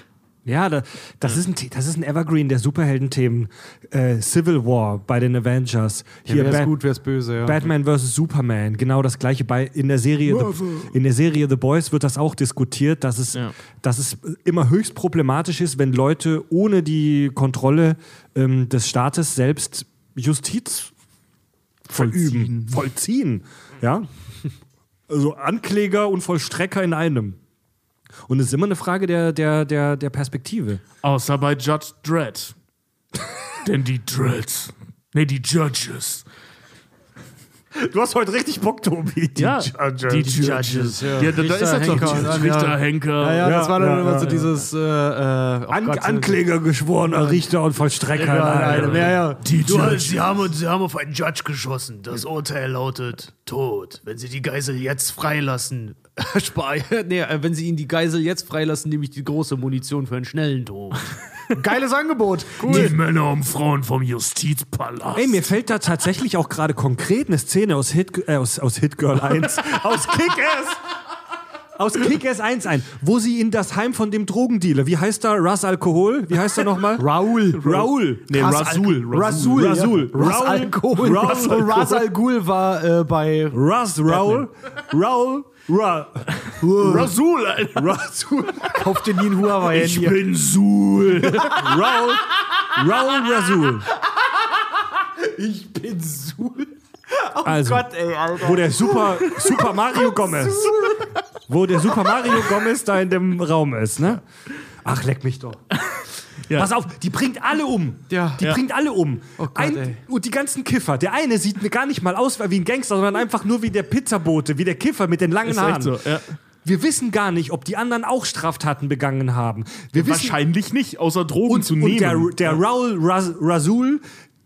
[0.43, 0.81] Ja, da,
[1.19, 3.47] das, Ist ein, das ist ein Evergreen der Superheldenthemen.
[3.91, 6.03] Äh, Civil War bei den Avengers.
[6.25, 7.45] Ja, Hier wer ist Bat- gut, wer ist böse, ja.
[7.45, 8.15] Batman vs.
[8.15, 9.43] Superman, genau das gleiche.
[9.43, 13.19] Bei, in, der Serie The, in der Serie The Boys wird das auch diskutiert, dass
[13.19, 13.51] es, Ja.
[13.83, 17.95] dass es immer höchst problematisch ist, wenn Leute ohne die Kontrolle
[18.33, 19.85] ähm, des Staates selbst
[20.15, 20.91] Justiz
[21.87, 23.43] verüben, vollziehen.
[23.81, 24.03] Ja?
[25.07, 27.35] Also Ankläger und Vollstrecker in einem.
[28.27, 30.79] Und es ist immer eine Frage der, der, der, der Perspektive.
[31.01, 32.55] Außer bei Judge Dredd.
[33.67, 34.73] Denn die Dreads,
[35.13, 36.25] nee, die Judges,
[37.93, 39.29] Du hast heute richtig Bock, Tobi.
[39.29, 40.25] Die Ja, Judges.
[40.35, 41.01] die Judges.
[41.01, 41.21] ja.
[41.21, 42.01] Ja, da, da ist er doch.
[42.01, 42.77] Henker Richter.
[42.77, 43.21] Henker.
[43.23, 44.31] Ja, ja, das war dann ja, immer ja, so ja.
[44.31, 48.25] dieses äh, äh, oh An Gott, Ankläger geschworener Richter und Vollstrecker.
[48.93, 49.33] Ja, ja.
[49.35, 50.09] Die Du, Judges.
[50.09, 52.01] sie, haben, sie haben auf einen Judge geschossen.
[52.03, 54.01] Das Urteil lautet Tod.
[54.03, 55.95] Wenn sie die Geisel jetzt freilassen,
[56.43, 56.75] Spar
[57.07, 60.15] nee, äh, wenn sie ihn die Geisel jetzt freilassen, nehme ich die große Munition für
[60.17, 60.93] einen schnellen Tod.
[61.55, 62.45] Geiles Angebot.
[62.61, 65.17] Die Männer und Frauen vom Justizpalast.
[65.17, 68.77] Ey, mir fällt da tatsächlich auch gerade konkret eine Szene aus Hit, äh, aus, aus
[68.77, 70.67] Hit Girl 1, aus Kick-Ass,
[71.77, 75.43] aus Kick-Ass 1 ein, wo sie in das Heim von dem Drogendealer, wie heißt er,
[75.43, 76.95] Ras Alkohol, wie heißt er nochmal?
[76.95, 77.59] Raul.
[77.65, 78.19] Raul.
[78.29, 79.03] Nee, Rasul.
[79.07, 79.65] Rasul.
[79.67, 80.11] Rasul.
[80.13, 80.47] Ras Raul.
[80.47, 81.17] Al Ghul.
[81.17, 81.71] Ras Al Ghul.
[81.71, 83.49] Ras Al Ghul war äh, bei.
[83.53, 84.49] Ras Raul,
[84.93, 86.07] Raul, Ra,
[86.61, 87.83] Rasul, Alter.
[87.85, 88.45] Rasul,
[88.83, 89.83] Kauf dir nie ein Huawei.
[89.83, 91.21] Ich bin Sul.
[91.23, 92.13] Raul,
[92.89, 93.81] Raul Rasul.
[95.37, 96.67] Ich bin Sul.
[97.45, 98.47] Also, ey, Alter.
[98.47, 100.53] wo der Super, Super Mario Gomez,
[101.47, 104.21] wo der Super Mario Gomez da in dem Raum ist, ne?
[104.83, 105.53] Ach, leck mich doch.
[106.59, 107.95] Pass auf, die bringt alle um.
[108.09, 108.35] Ja.
[108.39, 108.53] Die Ja.
[108.53, 109.21] bringt alle um.
[109.37, 110.97] Oh Gott, Ein, und die ganzen Kiffer.
[110.97, 113.83] Der eine sieht gar nicht mal aus wie ein Gangster, sondern einfach nur wie der
[113.83, 115.73] Pizzabote, wie der Kiffer mit den langen Ist Haaren.
[115.75, 116.19] echt so, ja.
[116.63, 119.65] Wir wissen gar nicht, ob die anderen auch Straftaten begangen haben.
[119.93, 121.97] Wir wissen, Wahrscheinlich nicht, außer Drogen und, zu und nehmen.
[121.97, 123.99] der, der Raul Ras, Rasul,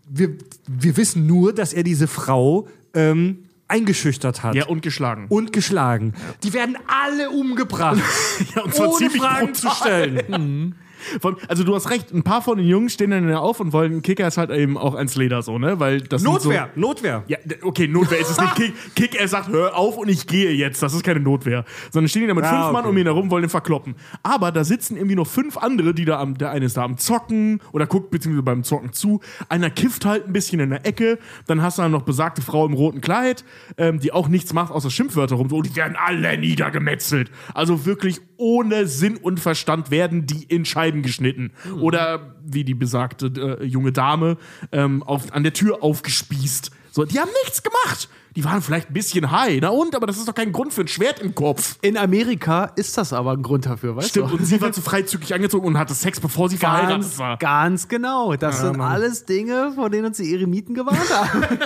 [0.08, 0.30] wir,
[0.66, 4.54] wir wissen nur, dass er diese Frau ähm, eingeschüchtert hat.
[4.54, 5.26] ja, und geschlagen.
[5.28, 6.14] Und geschlagen.
[6.42, 8.00] Die werden alle umgebracht.
[8.54, 9.54] Ja, und ohne Fragen brutal.
[9.54, 10.74] zu stellen.
[11.20, 14.02] Von, also du hast recht, ein paar von den Jungs stehen dann auf und wollen
[14.02, 15.78] Kicker ist halt eben auch ans Leder so, ne?
[15.80, 17.24] Weil das Notwehr, So, Notwehr.
[17.28, 18.54] ja, okay, Notwehr ist es nicht.
[18.56, 20.82] Kick, Kick, er sagt, hör auf und ich gehe jetzt.
[20.82, 21.64] Das ist keine Notwehr.
[21.90, 22.72] Sondern stehen die da mit Ah, fünf okay.
[22.72, 23.94] Mann um ihn herum, wollen ihn verkloppen.
[24.22, 26.96] Aber da sitzen irgendwie noch fünf andere, die da am, der eine ist da am
[26.98, 29.20] Zocken oder guckt beziehungsweise beim Zocken zu.
[29.48, 31.18] Einer kifft halt ein bisschen in der Ecke.
[31.46, 33.44] Dann hast du dann noch besagte Frau im roten Kleid,
[33.78, 35.48] ähm, die auch nichts macht, außer Schimpfwörter rum.
[35.48, 37.30] So, die werden alle niedergemetzelt.
[37.54, 41.52] Also wirklich ohne Sinn und Verstand werden die in Scheiben geschnitten.
[41.80, 44.36] Oder wie die besagte äh, junge Dame
[44.72, 46.70] ähm, auf, an der Tür aufgespießt.
[46.90, 48.08] So, die haben nichts gemacht.
[48.36, 49.94] Die waren vielleicht ein bisschen high, na und?
[49.94, 51.78] Aber das ist doch kein Grund für ein Schwert im Kopf.
[51.80, 54.36] In Amerika ist das aber ein Grund dafür, weißt Stimmt, du?
[54.36, 57.36] und sie war zu freizügig angezogen und hatte Sex, bevor sie verheiratet Ganz, war.
[57.38, 58.34] ganz genau.
[58.36, 61.42] Das sind alles Dinge, vor denen uns die Eremiten gewarnt haben.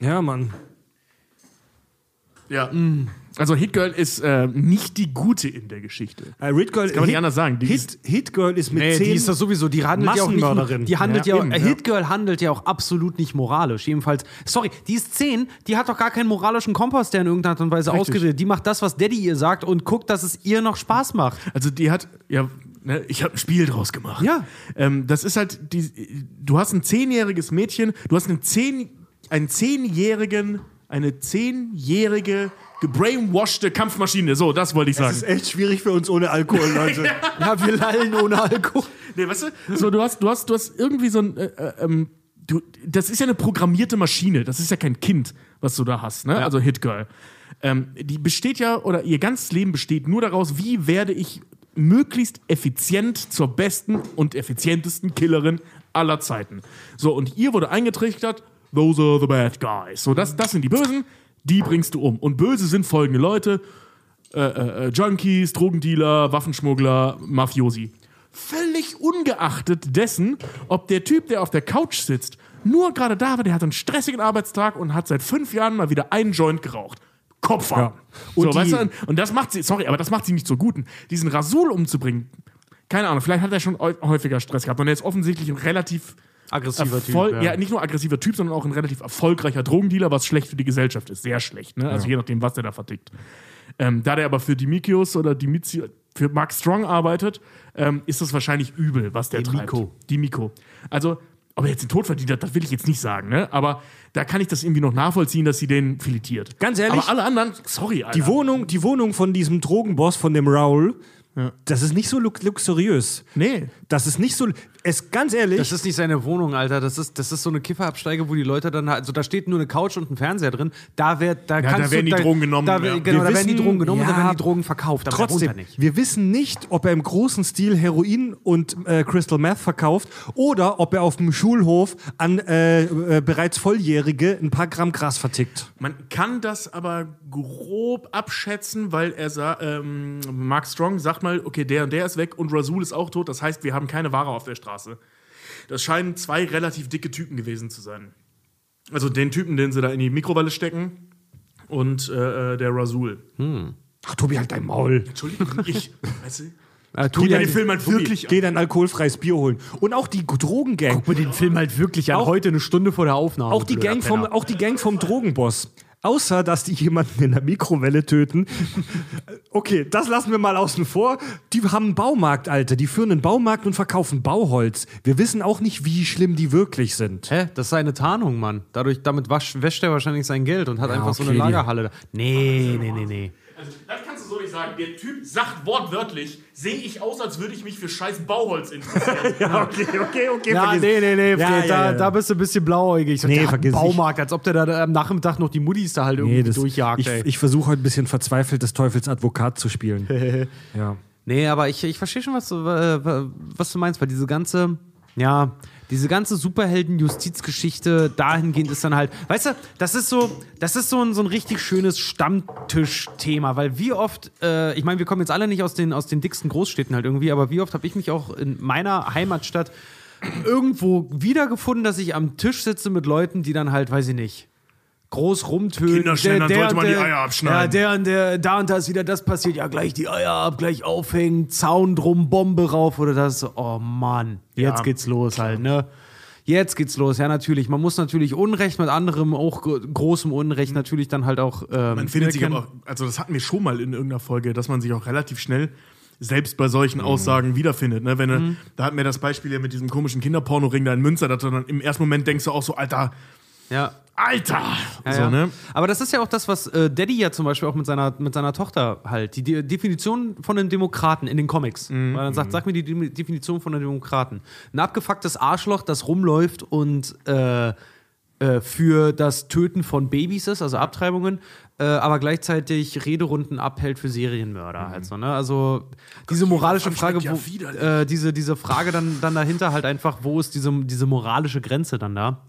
[0.00, 0.54] Ja, Mann.
[2.48, 2.70] Ja.
[3.38, 6.24] Also Hitgirl ist äh, nicht die gute in der Geschichte.
[6.40, 7.58] Äh, Hit Girl, kann man nicht anders sagen.
[7.60, 9.68] Die Hit, Hit Girl ist mit Nee, zehn die ist das sowieso.
[9.68, 10.40] Die handelt ja auch nicht.
[10.40, 10.84] Massenmörderin.
[10.84, 11.64] Die handelt Ja, ja, eben, äh, ja.
[11.64, 13.86] Hitgirl handelt ja auch absolut nicht moralisch.
[13.86, 17.52] Jedenfalls, sorry, die ist 10, die hat doch gar keinen moralischen Kompass, der in irgendeiner
[17.52, 18.38] Art und Weise ausgeredet.
[18.40, 21.38] Die macht das, was Daddy ihr sagt und guckt, dass es ihr noch Spaß macht.
[21.54, 22.48] Also die hat, ja,
[22.82, 24.22] ne, ich habe ein Spiel draus gemacht.
[24.22, 24.44] Ja.
[24.74, 28.90] Ähm, das ist halt, die, du hast ein zehnjähriges Mädchen, du hast einen, zehn,
[29.30, 34.36] einen zehnjährigen, eine zehnjährige gebrainwashte Kampfmaschine.
[34.36, 35.08] So, das wollte ich sagen.
[35.08, 37.04] Das ist echt schwierig für uns ohne Alkohol, Leute.
[37.40, 38.88] Ja, wir lallen ohne Alkohol.
[39.16, 41.36] Nee, weißt du, so, du, hast, du, hast, du hast irgendwie so ein.
[41.36, 42.10] Äh, äh, ähm,
[42.46, 44.44] du, das ist ja eine programmierte Maschine.
[44.44, 46.42] Das ist ja kein Kind, was du da hast, ne?
[46.42, 47.06] Also Hitgirl.
[47.62, 51.40] Ähm, die besteht ja, oder ihr ganzes Leben besteht nur daraus, wie werde ich
[51.74, 55.60] möglichst effizient zur besten und effizientesten Killerin
[55.92, 56.60] aller Zeiten.
[56.96, 58.42] So, und ihr wurde eingetrichtert,
[58.74, 60.02] those are the bad guys.
[60.02, 61.04] So, das, das sind die Bösen,
[61.48, 62.18] die bringst du um.
[62.18, 63.60] Und böse sind folgende Leute:
[64.34, 67.92] äh, äh, äh, Junkies, Drogendealer, Waffenschmuggler, Mafiosi.
[68.30, 70.36] Völlig ungeachtet dessen,
[70.68, 73.72] ob der Typ, der auf der Couch sitzt, nur gerade da war, der hat einen
[73.72, 77.00] stressigen Arbeitstag und hat seit fünf Jahren mal wieder einen Joint geraucht.
[77.40, 77.78] Kopf ab.
[77.78, 78.20] Ja.
[78.34, 80.58] Und, so, weißt du, und das macht sie, sorry, aber das macht sie nicht zur
[80.58, 80.86] Guten.
[81.10, 82.28] Diesen Rasul umzubringen,
[82.88, 86.16] keine Ahnung, vielleicht hat er schon häu- häufiger Stress gehabt und er ist offensichtlich relativ
[86.50, 87.14] Aggressiver Typ.
[87.14, 87.42] Erfol- ja.
[87.42, 87.56] ja.
[87.56, 91.10] nicht nur aggressiver Typ, sondern auch ein relativ erfolgreicher Drogendealer, was schlecht für die Gesellschaft
[91.10, 91.22] ist.
[91.22, 91.88] Sehr schlecht, ne?
[91.88, 93.10] Also je nachdem, was der da vertickt.
[93.78, 95.84] Ähm, da der aber für Dimikios oder Dimitri,
[96.16, 97.40] für Mark Strong arbeitet,
[97.76, 99.76] ähm, ist das wahrscheinlich übel, was der Dimiko.
[99.76, 100.10] treibt.
[100.10, 100.50] Dimiko.
[100.90, 101.18] Also,
[101.54, 103.52] ob er jetzt den Tod verdient hat, das will ich jetzt nicht sagen, ne?
[103.52, 106.58] Aber da kann ich das irgendwie noch nachvollziehen, dass sie den filetiert.
[106.58, 107.02] Ganz ehrlich?
[107.02, 108.18] Aber alle anderen, sorry, Alter.
[108.18, 110.94] Die Wohnung, die Wohnung von diesem Drogenboss, von dem Raul,
[111.66, 113.24] das ist nicht so lux luxuriös.
[113.36, 113.66] Nee.
[113.88, 114.48] Das ist nicht so.
[114.88, 116.80] Es, ganz ehrlich, Das ist nicht seine Wohnung, Alter.
[116.80, 119.58] Das ist, das ist so eine Kifferabsteige, wo die Leute dann also da steht nur
[119.58, 120.72] eine Couch und ein Fernseher drin.
[120.96, 122.98] Da, wird, da, kannst werden du, die Drogen genommen, Da, ja.
[122.98, 125.06] Genau, Wir da werden die Drogen genommen und ja, da werden die Drogen verkauft.
[125.08, 125.80] Aber Trotzdem, da nicht.
[125.80, 130.80] wir wissen nicht, ob er im großen Stil Heroin und äh, Crystal Meth verkauft oder
[130.80, 135.70] ob er auf dem Schulhof an äh, äh, bereits Volljährige ein paar Gramm Gras vertickt.
[135.78, 141.64] Man kann das aber grob abschätzen, weil er sa ähm, Mark Strong sagt mal, okay,
[141.64, 143.28] der und der ist weg und Rasul ist auch tot.
[143.28, 144.77] Das heißt, wir haben keine Ware auf der Straße.
[145.68, 148.14] Das scheinen zwei relativ dicke Typen gewesen zu sein.
[148.92, 151.10] Also den Typen, den sie da in die Mikrowelle stecken.
[151.68, 153.18] Und äh, äh, der Rasul.
[154.06, 155.04] Ach, Tobi, halt dein Maul.
[155.06, 155.92] Entschuldigung, ich.
[156.22, 156.44] Weißt du?
[156.96, 159.58] Äh, Geh dir den Film halt wirklich Geh dein alkoholfreies Bier holen.
[159.78, 160.94] Und auch die Drogengang.
[160.94, 163.52] Guck mir den Film halt wirklich an, Auch- heute eine Stunde vor der Aufnahme.
[163.54, 165.70] Auch die, Gang vom, auch die Gang vom Drogenboss.
[166.02, 168.46] Außer, dass die jemanden in der Mikrowelle töten.
[169.50, 171.18] Okay, das lassen wir mal außen vor.
[171.52, 172.76] Die haben einen Baumarkt, Alter.
[172.76, 174.86] Die führen einen Baumarkt und verkaufen Bauholz.
[175.02, 177.30] Wir wissen auch nicht, wie schlimm die wirklich sind.
[177.30, 177.48] Hä?
[177.54, 178.62] Das ist seine Tarnung, Mann.
[178.72, 181.82] Dadurch, damit wasch, wäscht er wahrscheinlich sein Geld und hat einfach so eine okay, Lagerhalle.
[181.84, 181.90] da.
[182.12, 183.32] Nee, nee, nee, nee.
[183.58, 184.72] Also, das kannst du so nicht sagen.
[184.78, 189.34] Der Typ sagt wortwörtlich, sehe ich aus, als würde ich mich für scheiß Bauholz interessieren.
[189.40, 190.52] Ja, okay, okay, okay.
[190.54, 191.92] Ja, vergiss- nee, nee, nee, Ja, Fred, ja, da, ja.
[191.92, 193.22] da bist du ein bisschen blauäugig.
[193.24, 193.78] Nee, vergiss ich.
[193.80, 196.54] Baumarkt, als ob der da am Nachmittag noch die Muttis da halt irgendwie Nee, das,
[196.56, 200.06] durchjagt, ich ich versuche heute ein bisschen verzweifelt des Teufels Advokat zu spielen.
[200.74, 200.96] ja.
[201.24, 203.00] Nee, aber ich, ich verstehe schon, was du, äh,
[203.56, 204.78] was du meinst, weil diese ganze,
[205.16, 205.52] ja,
[205.90, 211.02] diese ganze Superhelden-Justizgeschichte dahingehend ist dann halt, weißt du, das ist so, das ist so
[211.02, 215.30] ein, so ein richtig schönes Stammtischthema, weil wie oft, äh, ich meine, wir kommen jetzt
[215.30, 217.94] alle nicht aus den, aus den dicksten Großstädten halt irgendwie, aber wie oft habe ich
[217.94, 219.72] mich auch in meiner Heimatstadt
[220.44, 224.48] irgendwo wiedergefunden, dass ich am Tisch sitze mit Leuten, die dann halt, weiß ich nicht,
[225.10, 225.94] groß rumtönen.
[225.96, 227.60] Kinderschändern sollte und man die Eier abschneiden.
[227.60, 229.56] Ja, der und der, da und da ist wieder das passiert.
[229.56, 233.44] Ja, gleich die Eier ab, gleich aufhängen, Zaun drum, Bombe rauf oder das.
[233.56, 234.82] Oh Mann, jetzt Ja.
[234.84, 235.86] geht's los halt, ne?
[236.44, 237.68] Jetzt geht's los, ja natürlich.
[237.68, 241.62] Man muss natürlich Unrecht mit anderem, auch gro- großem Unrecht natürlich dann halt auch.
[241.70, 244.54] Ähm, Man findet sich aber, auch- also das hatten wir schon mal in irgendeiner Folge,
[244.54, 245.70] dass man sich auch relativ schnell
[246.20, 248.02] selbst bei solchen Aussagen wiederfindet.
[248.02, 248.16] Ne?
[248.18, 251.28] Wenn du, Da hatten wir das Beispiel ja mit diesem komischen Kinderpornoring da in Münster,
[251.28, 253.12] dass du dann im ersten Moment denkst du auch so, Alter,
[253.70, 253.92] Ja.
[254.18, 254.62] Alter!
[255.04, 255.30] Ja, so, ja.
[255.30, 255.50] ne?
[255.74, 258.12] Aber das ist ja auch das, was äh, Daddy ja zum Beispiel auch mit seiner,
[258.18, 261.88] mit seiner Tochter halt, die, De Definition von einem Demokraten in den Comics.
[261.88, 262.14] Mhm.
[262.14, 264.40] Weil er sagt, sag mir die De Definition von einem Demokraten.
[264.72, 267.68] Ein abgefucktes Arschloch, das rumläuft und äh,
[268.40, 271.40] äh, für das Töten von Babys ist, also Abtreibungen,
[271.78, 274.90] äh, aber gleichzeitig Rederunden abhält für Serienmörder.
[274.90, 275.32] Halt so, ne?
[275.32, 275.88] Also
[276.30, 280.54] diese moralische Frage, wo, äh, diese, diese Frage dann, dann dahinter halt einfach, wo ist
[280.54, 282.42] diese, diese moralische Grenze dann da?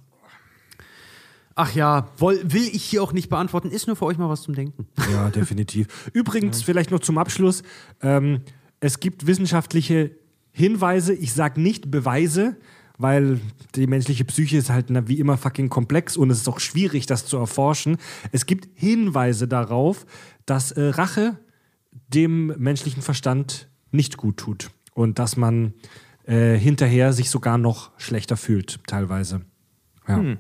[1.61, 4.44] Ach ja, woll, will ich hier auch nicht beantworten, ist nur für euch mal was
[4.44, 4.88] zum Denken.
[5.11, 6.10] Ja, definitiv.
[6.14, 7.64] Übrigens, vielleicht noch zum Abschluss:
[8.02, 8.44] ähm,
[8.80, 10.11] Es gibt wissenschaftliche
[10.52, 12.56] Hinweise, ich sage nicht Beweise,
[12.98, 13.41] weil
[13.76, 17.07] die menschliche Psyche ist halt na, wie immer fucking komplex und es ist auch schwierig,
[17.07, 17.98] das zu erforschen.
[18.31, 20.06] Es gibt Hinweise darauf,
[20.45, 21.40] dass äh, Rache
[22.07, 25.73] dem menschlichen Verstand nicht gut tut und dass man
[26.23, 29.41] äh, hinterher sich sogar noch schlechter fühlt, teilweise.
[30.07, 30.38] Ja.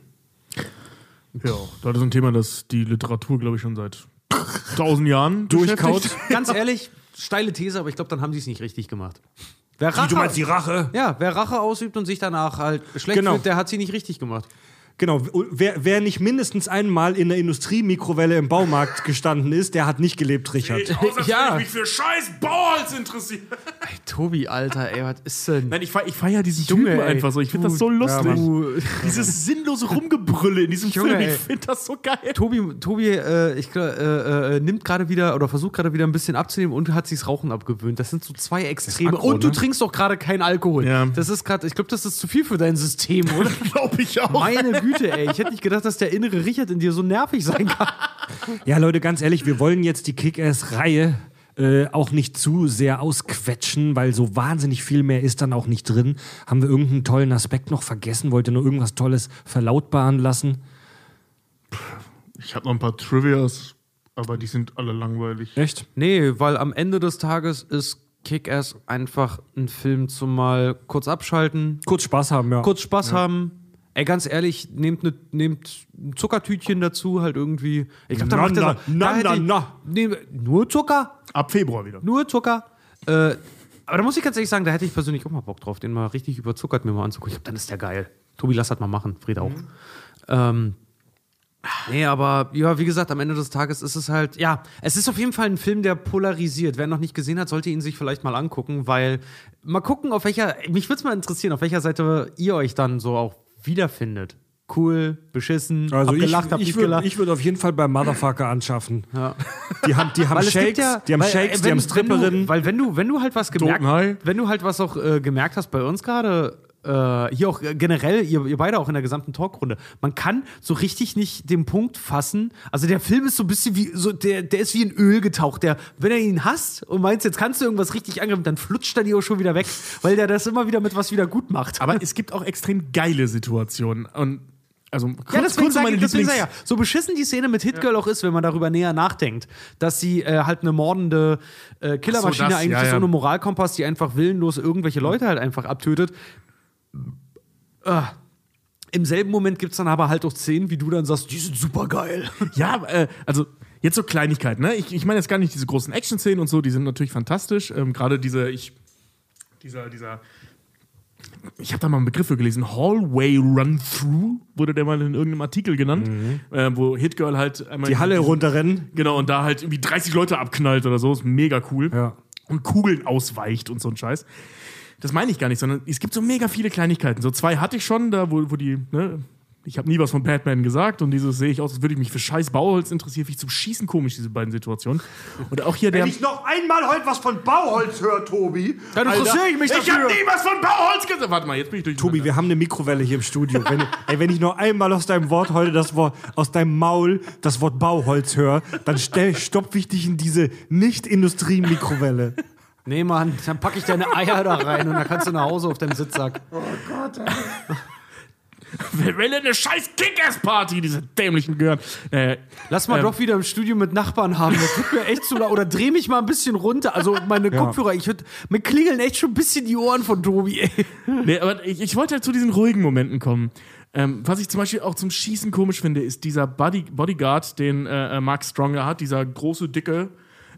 [1.43, 1.53] Ja,
[1.83, 4.07] das ist ein Thema, das die Literatur, glaube ich, schon seit
[4.75, 6.03] tausend Jahren Durchkaut.
[6.29, 9.21] Ganz ehrlich, steile These, aber ich glaube, dann haben sie es nicht richtig gemacht.
[9.77, 10.89] Wer Rache, Du meinst die Rache?
[10.93, 13.33] ja, wer Rache ausübt und sich danach halt schlecht Genau.
[13.33, 14.45] fühlt, der hat sie nicht richtig gemacht.
[14.99, 15.21] Genau,
[15.51, 20.17] wer, wer nicht mindestens einmal in der Industriemikrowelle im Baumarkt gestanden ist, der hat nicht
[20.17, 20.85] gelebt, Richard.
[20.85, 21.51] Sieht aus, als Ja.
[21.53, 23.43] würde ich mich für scheiß Balls interessieren.
[23.81, 25.69] Ey, Tobi, Alter, ey, was ist denn?
[25.69, 27.07] Nein, ich feiere ich feier diesen Junge, Typen ey.
[27.07, 27.39] einfach so.
[27.39, 28.25] Ich finde das so lustig.
[28.25, 28.81] Ja.
[29.05, 32.17] Dieses sinnlose Rumgebrülle in diesem Junge, Film, ich finde das so geil.
[32.33, 36.11] Tobi, Tobi äh, ich, glaub, äh, äh, nimmt gerade wieder oder versucht gerade wieder ein
[36.11, 37.99] bisschen abzunehmen und hat sich das Rauchen abgewöhnt.
[37.99, 39.11] Das sind so zwei Extreme.
[39.11, 39.53] aggro, und du ne?
[39.53, 40.85] trinkst doch gerade keinen Alkohol.
[40.85, 41.05] Ja.
[41.05, 43.49] Das ist gerade, ich glaube, das ist zu viel für dein System, oder?
[43.71, 44.29] Glaube ich auch.
[44.31, 45.29] Meine Güte, ey.
[45.31, 47.87] Ich hätte nicht gedacht, dass der innere Richard in dir so nervig sein kann.
[48.65, 51.15] Ja, Leute, ganz ehrlich, wir wollen jetzt die Kick-Ass-Reihe
[51.57, 55.83] äh, auch nicht zu sehr ausquetschen, weil so wahnsinnig viel mehr ist dann auch nicht
[55.83, 56.15] drin.
[56.47, 58.31] Haben wir irgendeinen tollen Aspekt noch vergessen?
[58.31, 60.59] Wollt ihr nur irgendwas Tolles verlautbaren lassen?
[62.37, 63.75] Ich habe noch ein paar Trivias,
[64.15, 65.57] aber die sind alle langweilig.
[65.57, 65.85] Echt?
[65.95, 71.79] Nee, weil am Ende des Tages ist Kick-Ass einfach ein Film zum mal kurz abschalten,
[71.85, 72.61] Kurz Spaß haben, ja.
[72.61, 73.51] kurz Spaß haben.
[73.99, 77.87] Ey, ganz ehrlich, nehmt, ne, nehmt ein Zuckertütchen dazu, halt irgendwie.
[78.07, 79.73] Ich glaube, da Na, macht er so- na, na, ich- na.
[79.85, 81.19] Nee, nur Zucker?
[81.33, 81.99] Ab Februar wieder.
[82.01, 82.65] Nur Zucker?
[83.05, 83.35] Äh,
[83.85, 85.81] aber da muss ich ganz ehrlich sagen, da hätte ich persönlich auch mal Bock drauf,
[85.81, 87.31] den mal richtig überzuckert mir mal anzugucken.
[87.33, 88.09] Ich glaube, dann ist der geil.
[88.37, 89.51] Tobi, lass das mal machen, Fried auch.
[90.29, 90.75] Ähm,
[91.89, 95.09] nee, aber ja, wie gesagt, am Ende des Tages ist es halt, ja, es ist
[95.09, 96.77] auf jeden Fall ein Film, der polarisiert.
[96.77, 99.19] Wer noch nicht gesehen hat, sollte ihn sich vielleicht mal angucken, weil
[99.63, 102.99] mal gucken, auf welcher, mich würde es mal interessieren, auf welcher Seite ihr euch dann
[103.01, 104.35] so auch wiederfindet.
[104.75, 107.91] Cool, beschissen, Also hab ich, gelacht, hab ich nicht würde würd auf jeden Fall beim
[107.91, 109.07] Motherfucker anschaffen.
[109.15, 109.33] Ja.
[109.87, 112.33] Die haben, die haben Shakes, ja, die haben weil, Shakes, äh, die haben wenn- Stripperinnen.
[112.41, 113.83] Wenn weil wenn du, wenn du halt was gemerkt,
[114.23, 117.75] wenn du halt was auch äh, gemerkt hast bei uns gerade, äh, hier auch äh,
[117.75, 121.65] generell, ihr, ihr beide auch in der gesamten Talkrunde, man kann so richtig nicht den
[121.65, 122.53] Punkt fassen.
[122.71, 125.21] Also der Film ist so ein bisschen wie, so, der, der ist wie in Öl
[125.21, 125.63] getaucht.
[125.63, 128.95] Der, wenn er ihn hasst und meinst, jetzt kannst du irgendwas richtig angreifen, dann flutscht
[128.97, 129.67] er dir auch schon wieder weg,
[130.01, 131.81] weil der das immer wieder mit was wieder gut macht.
[131.81, 134.05] Aber es gibt auch extrem geile Situationen.
[134.05, 134.41] Und
[134.91, 136.39] Also kurz, Ja, deswegen kurz sage meine deswegen Lieblings...
[136.39, 138.93] sag ich ja, so beschissen die Szene mit Hitgirl auch ist, wenn man darüber näher
[138.93, 139.47] nachdenkt,
[139.79, 141.39] dass sie äh, halt eine mordende
[141.81, 142.97] äh, Killermaschine so, das, eigentlich ja, ist, ja.
[142.97, 146.13] ohne Moralkompass, die einfach willenlos irgendwelche Leute halt einfach abtötet.
[147.83, 148.13] Ah.
[148.91, 151.37] Im selben Moment gibt es dann aber halt auch Szenen, wie du dann sagst, die
[151.37, 152.29] sind super geil.
[152.55, 153.45] Ja, äh, also
[153.81, 154.75] jetzt so Kleinigkeiten, ne?
[154.75, 157.71] Ich, ich meine jetzt gar nicht diese großen Action-Szenen und so, die sind natürlich fantastisch.
[157.71, 158.73] Ähm, Gerade diese, ich,
[159.61, 160.21] dieser, dieser,
[161.57, 165.41] ich habe da mal einen Begriff für gelesen, Hallway Run-Through, wurde der mal in irgendeinem
[165.41, 166.09] Artikel genannt,
[166.51, 168.89] äh, wo Hitgirl halt einmal Die Halle runterrennen.
[168.95, 171.11] Genau, und da halt irgendwie 30 Leute abknallt oder so.
[171.11, 171.91] Ist mega cool.
[171.93, 172.17] Ja.
[172.47, 174.25] Und Kugeln ausweicht und so ein Scheiß.
[174.99, 177.21] Das meine ich gar nicht, sondern es gibt so mega viele Kleinigkeiten.
[177.21, 179.19] So zwei hatte ich schon, da wo, wo die, ne,
[179.65, 181.99] ich habe nie was von Batman gesagt und dieses sehe ich aus, als würde ich
[181.99, 183.25] mich für scheiß Bauholz interessieren.
[183.25, 185.01] Finde ich zum Schießen komisch, diese beiden Situationen.
[185.49, 186.03] Und auch hier der.
[186.03, 188.79] Wenn ich noch einmal heute was von Bauholz höre, Tobi.
[188.95, 191.29] Dann interessiere ich mich ich habe nie was von Bauholz gesagt.
[191.29, 191.97] Warte mal, jetzt bin ich durch.
[191.97, 193.61] Tobi, wir haben eine Mikrowelle hier im Studio.
[193.69, 197.21] Wenn, ey, wenn ich noch einmal aus deinem Wort heute das Wort, aus deinem Maul
[197.41, 202.33] das Wort Bauholz höre, dann stell, stopf ich dich in diese Nicht-Industrie-Mikrowelle.
[202.89, 205.67] Nee, Mann, dann packe ich deine Eier da rein und dann kannst du nach Hause
[205.67, 206.41] auf deinem Sitzsack.
[208.93, 211.77] Wir wollen eine scheiß Kick-Ass-Party, diese dämlichen gehören.
[212.09, 212.37] Äh,
[212.71, 213.03] Lass mal Ähm.
[213.03, 214.55] doch wieder im Studio mit Nachbarn haben.
[214.55, 215.51] Das tut mir echt zu laut.
[215.51, 216.95] Oder dreh mich mal ein bisschen runter.
[216.95, 220.59] Also meine Kopfhörer, ich würd, mir klingeln echt schon ein bisschen die Ohren von Tobi,
[220.61, 220.71] ey.
[221.25, 223.51] Nee, aber ich, ich wollte halt zu diesen ruhigen Momenten kommen.
[223.93, 227.85] Ähm, was ich zum Beispiel auch zum Schießen komisch finde, ist dieser Body, Bodyguard, den
[227.85, 230.09] äh, äh, Mark Stronger hat, dieser große, dicke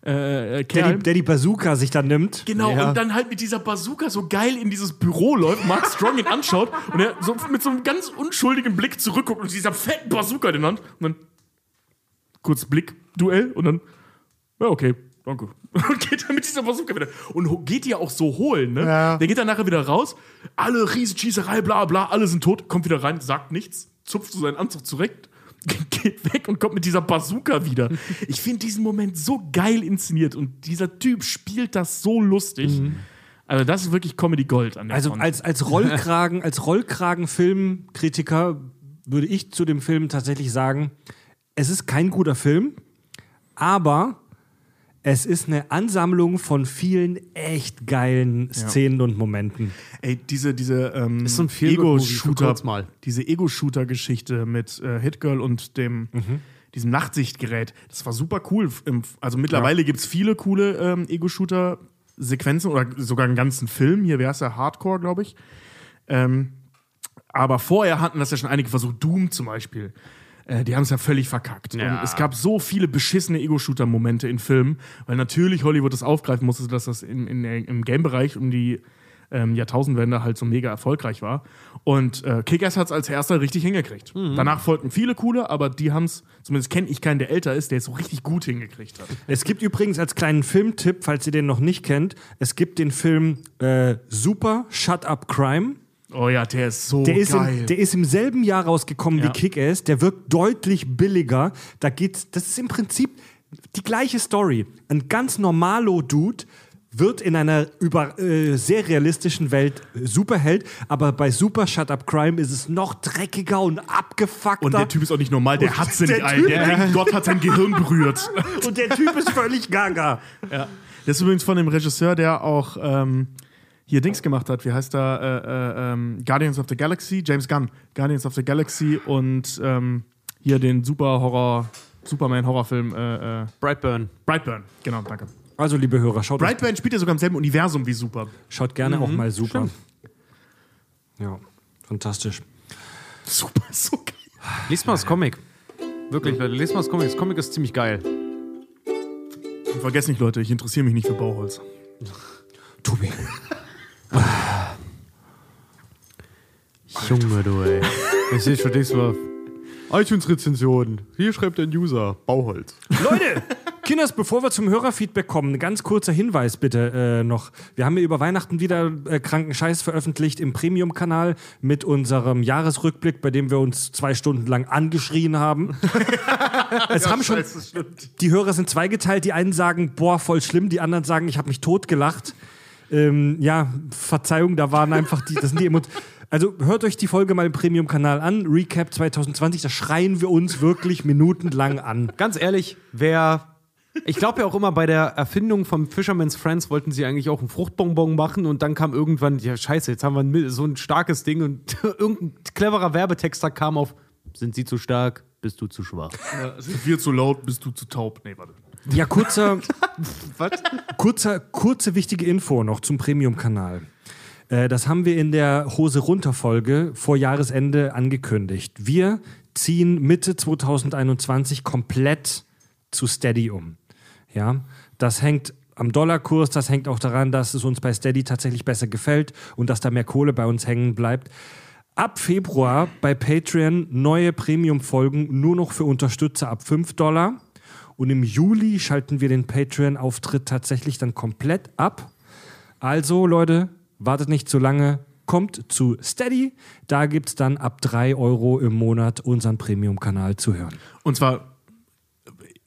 [0.06, 0.98] äh, äh, Der Kerl.
[0.98, 2.44] die, der die Bazooka sich dann nimmt.
[2.46, 2.90] Genau, Ja.
[2.90, 6.28] und dann halt mit dieser Bazooka so geil in dieses Büro läuft, Mark Strong ihn
[6.28, 10.50] anschaut und er so mit so einem ganz unschuldigen Blick zurückguckt und dieser fetten Bazooka
[10.50, 11.16] in der Hand und dann
[12.42, 13.82] kurz Blick, Duell und dann,
[14.60, 14.96] ja, okay,
[15.26, 15.50] danke.
[15.74, 17.08] Und geht dann mit dieser Bazooka wieder.
[17.34, 18.82] Und geht die ja auch so holen, ne?
[18.86, 19.18] Ja.
[19.18, 20.18] Der geht dann nachher wieder raus,
[20.58, 24.58] alle Riesenschießerei, bla bla, alle sind tot, kommt wieder rein, sagt nichts, zupft so seinen
[24.58, 25.30] Anzug zurecht,
[25.90, 27.90] geht weg und kommt mit dieser Bazooka wieder.
[28.28, 32.82] Ich finde diesen Moment so geil inszeniert und dieser Typ spielt das so lustig.
[33.48, 35.22] Also, das ist wirklich Comedy Gold an der Also Front.
[35.22, 38.62] als, als Rollkragen, als Rollkragen-Filmkritiker
[39.06, 40.92] würde ich zu dem Film tatsächlich sagen,
[41.56, 42.76] es ist kein guter Film,
[43.56, 44.20] aber
[45.04, 49.72] es ist eine Ansammlung von vielen echt geilen Szenen und Momenten.
[50.02, 52.88] Ey, diese, diese ähm, Ist so ein Feel-Good-Movie für Ego-Shooter, mal.
[53.04, 56.10] diese Ego-Shooter-Geschichte mit äh, Hitgirl und dem
[56.76, 58.70] diesem Nachtsichtgerät, das war super cool.
[58.86, 64.04] Im- Also mittlerweile gibt es viele coole ähm, Ego-Shooter-Sequenzen oder sogar einen ganzen Film.
[64.04, 65.36] Hier wäre es ja Hardcore, glaube ich.
[66.08, 66.54] Ähm,
[67.30, 69.04] aber vorher hatten das ja schon einige versucht.
[69.04, 69.94] Doom zum Beispiel.
[70.46, 71.76] Äh, die haben es ja völlig verkackt.
[71.76, 71.98] Ja.
[71.98, 76.68] Und es gab so viele beschissene Ego-Shooter-Momente in Filmen, weil natürlich Hollywood das aufgreifen musste,
[76.68, 78.82] dass das in, in, im Game-Bereich um die
[79.32, 81.44] ähm, Jahrtausendwende halt so mega erfolgreich war.
[81.84, 84.14] Und äh, Kick-Ass hat es als erster richtig hingekriegt.
[84.14, 87.72] Danach folgten viele coole, aber die haben es, zumindest kenne ich keinen, der älter ist,
[87.72, 89.08] der es so richtig gut hingekriegt hat.
[89.28, 92.92] Es gibt übrigens als kleinen Filmtipp, falls ihr den noch nicht kennt, es gibt den
[92.92, 95.76] Film äh, Super Shut Up Crime.
[96.14, 97.60] Oh ja, der ist so Der ist, geil.
[97.60, 99.26] im, der ist im selben Jahr rausgekommen Ja.
[99.26, 99.84] wie Kick-Ass.
[99.84, 101.54] Der wirkt deutlich billiger.
[101.80, 103.12] Da geht's, das ist im Prinzip
[103.76, 104.66] die gleiche Story.
[104.90, 106.46] Ein ganz normalo Dude
[106.94, 112.40] wird in einer über, äh, sehr realistischen Welt Superheld, aber bei Super Shut Up Crime
[112.42, 114.66] ist es noch dreckiger und abgefuckter.
[114.66, 116.46] und der Typ ist auch nicht normal, der hat sie nicht ein.
[116.46, 118.30] Der Gott hat sein Gehirn berührt.
[118.68, 120.20] und der Typ ist völlig gaga.
[120.52, 120.68] Ja.
[121.06, 123.28] Das ist übrigens von dem Regisseur, der auch ähm,
[123.92, 124.64] hier Dings gemacht hat.
[124.64, 125.20] Wie heißt er?
[125.22, 127.70] Äh, äh, ähm, Guardians of the Galaxy, James Gunn.
[127.94, 130.04] Guardians of the Galaxy und ähm,
[130.40, 131.70] hier den Super Horror,
[132.06, 134.10] Superman-Horrorfilm äh, äh, Brightburn.
[134.26, 134.64] Brightburn.
[134.84, 135.28] Genau, danke.
[135.58, 138.28] Also, liebe Hörer, schaut, Brightburn spielt ja sogar im selben Universum wie Super.
[138.48, 139.68] schaut gerne auch mal Super.
[141.20, 141.38] Ja,
[141.84, 142.42] fantastisch.
[143.26, 144.16] Super, ist so geil.
[144.70, 145.38] Lies mal das Comic.
[146.12, 147.08] Wirklich, Leute, lest mal das Comic.
[147.08, 148.00] Das Comic ist ziemlich geil.
[149.74, 151.60] Und vergesst nicht, Leute, ich interessiere mich nicht für Bauholz.
[152.84, 153.10] Tobi.
[157.10, 157.82] Junge, du, ey.
[158.36, 159.14] Ich sehe schon nichts mehr.
[159.92, 161.02] iTunes-Rezension.
[161.18, 162.16] Hier schreibt ein User.
[162.26, 162.76] Bauholz.
[163.04, 163.44] Leute,
[163.84, 167.52] Kinders, bevor wir zum Hörerfeedback kommen, ein ganz kurzer Hinweis bitte äh, noch.
[167.76, 173.22] Wir haben ja über Weihnachten wieder äh, kranken Scheiß veröffentlicht im Premium-Kanal mit unserem Jahresrückblick,
[173.22, 175.76] bei dem wir uns zwei Stunden lang angeschrien haben.
[176.90, 177.44] es haben schon,
[178.22, 179.26] die Hörer sind zweigeteilt.
[179.26, 180.70] Die einen sagen, boah, voll schlimm.
[180.70, 182.34] Die anderen sagen, ich habe mich totgelacht.
[182.92, 185.96] Ähm, ja, Verzeihung, da waren einfach die, das sind die Emotionen.
[186.30, 188.46] Also hört euch die Folge mal im Premium-Kanal an.
[188.48, 192.12] Recap 2020, da schreien wir uns wirklich minutenlang an.
[192.16, 193.48] Ganz ehrlich, wer.
[194.06, 197.40] Ich glaube ja auch immer, bei der Erfindung vom Fisherman's Friends wollten sie eigentlich auch
[197.40, 201.26] einen Fruchtbonbon machen und dann kam irgendwann, ja, scheiße, jetzt haben wir so ein starkes
[201.26, 203.94] Ding und irgendein cleverer Werbetexter kam auf
[204.34, 206.12] Sind sie zu stark, bist du zu schwach.
[206.60, 208.22] Sind wir zu laut, bist du zu taub?
[208.24, 208.54] Nee, warte.
[208.90, 209.60] Ja, kurzer,
[210.98, 213.82] kurzer, kurze wichtige Info noch zum Premium-Kanal.
[214.50, 218.74] Äh, Das haben wir in der Hose runter Folge vor Jahresende angekündigt.
[218.80, 219.20] Wir
[219.54, 222.46] ziehen Mitte 2021 komplett
[222.92, 223.78] zu Steady um.
[224.34, 224.62] Ja,
[224.98, 228.88] das hängt am Dollarkurs, das hängt auch daran, dass es uns bei Steady tatsächlich besser
[228.88, 231.30] gefällt und dass da mehr Kohle bei uns hängen bleibt.
[231.96, 237.42] Ab Februar bei Patreon neue Premium-Folgen nur noch für Unterstützer ab 5 Dollar.
[238.02, 242.12] Und im Juli schalten wir den Patreon-Auftritt tatsächlich dann komplett ab.
[242.80, 243.70] Also, Leute,
[244.00, 245.06] wartet nicht zu lange.
[245.28, 246.54] Kommt zu Steady.
[246.88, 250.74] Da gibt es dann ab 3 Euro im Monat unseren Premium-Kanal zu hören.
[251.04, 251.60] Und zwar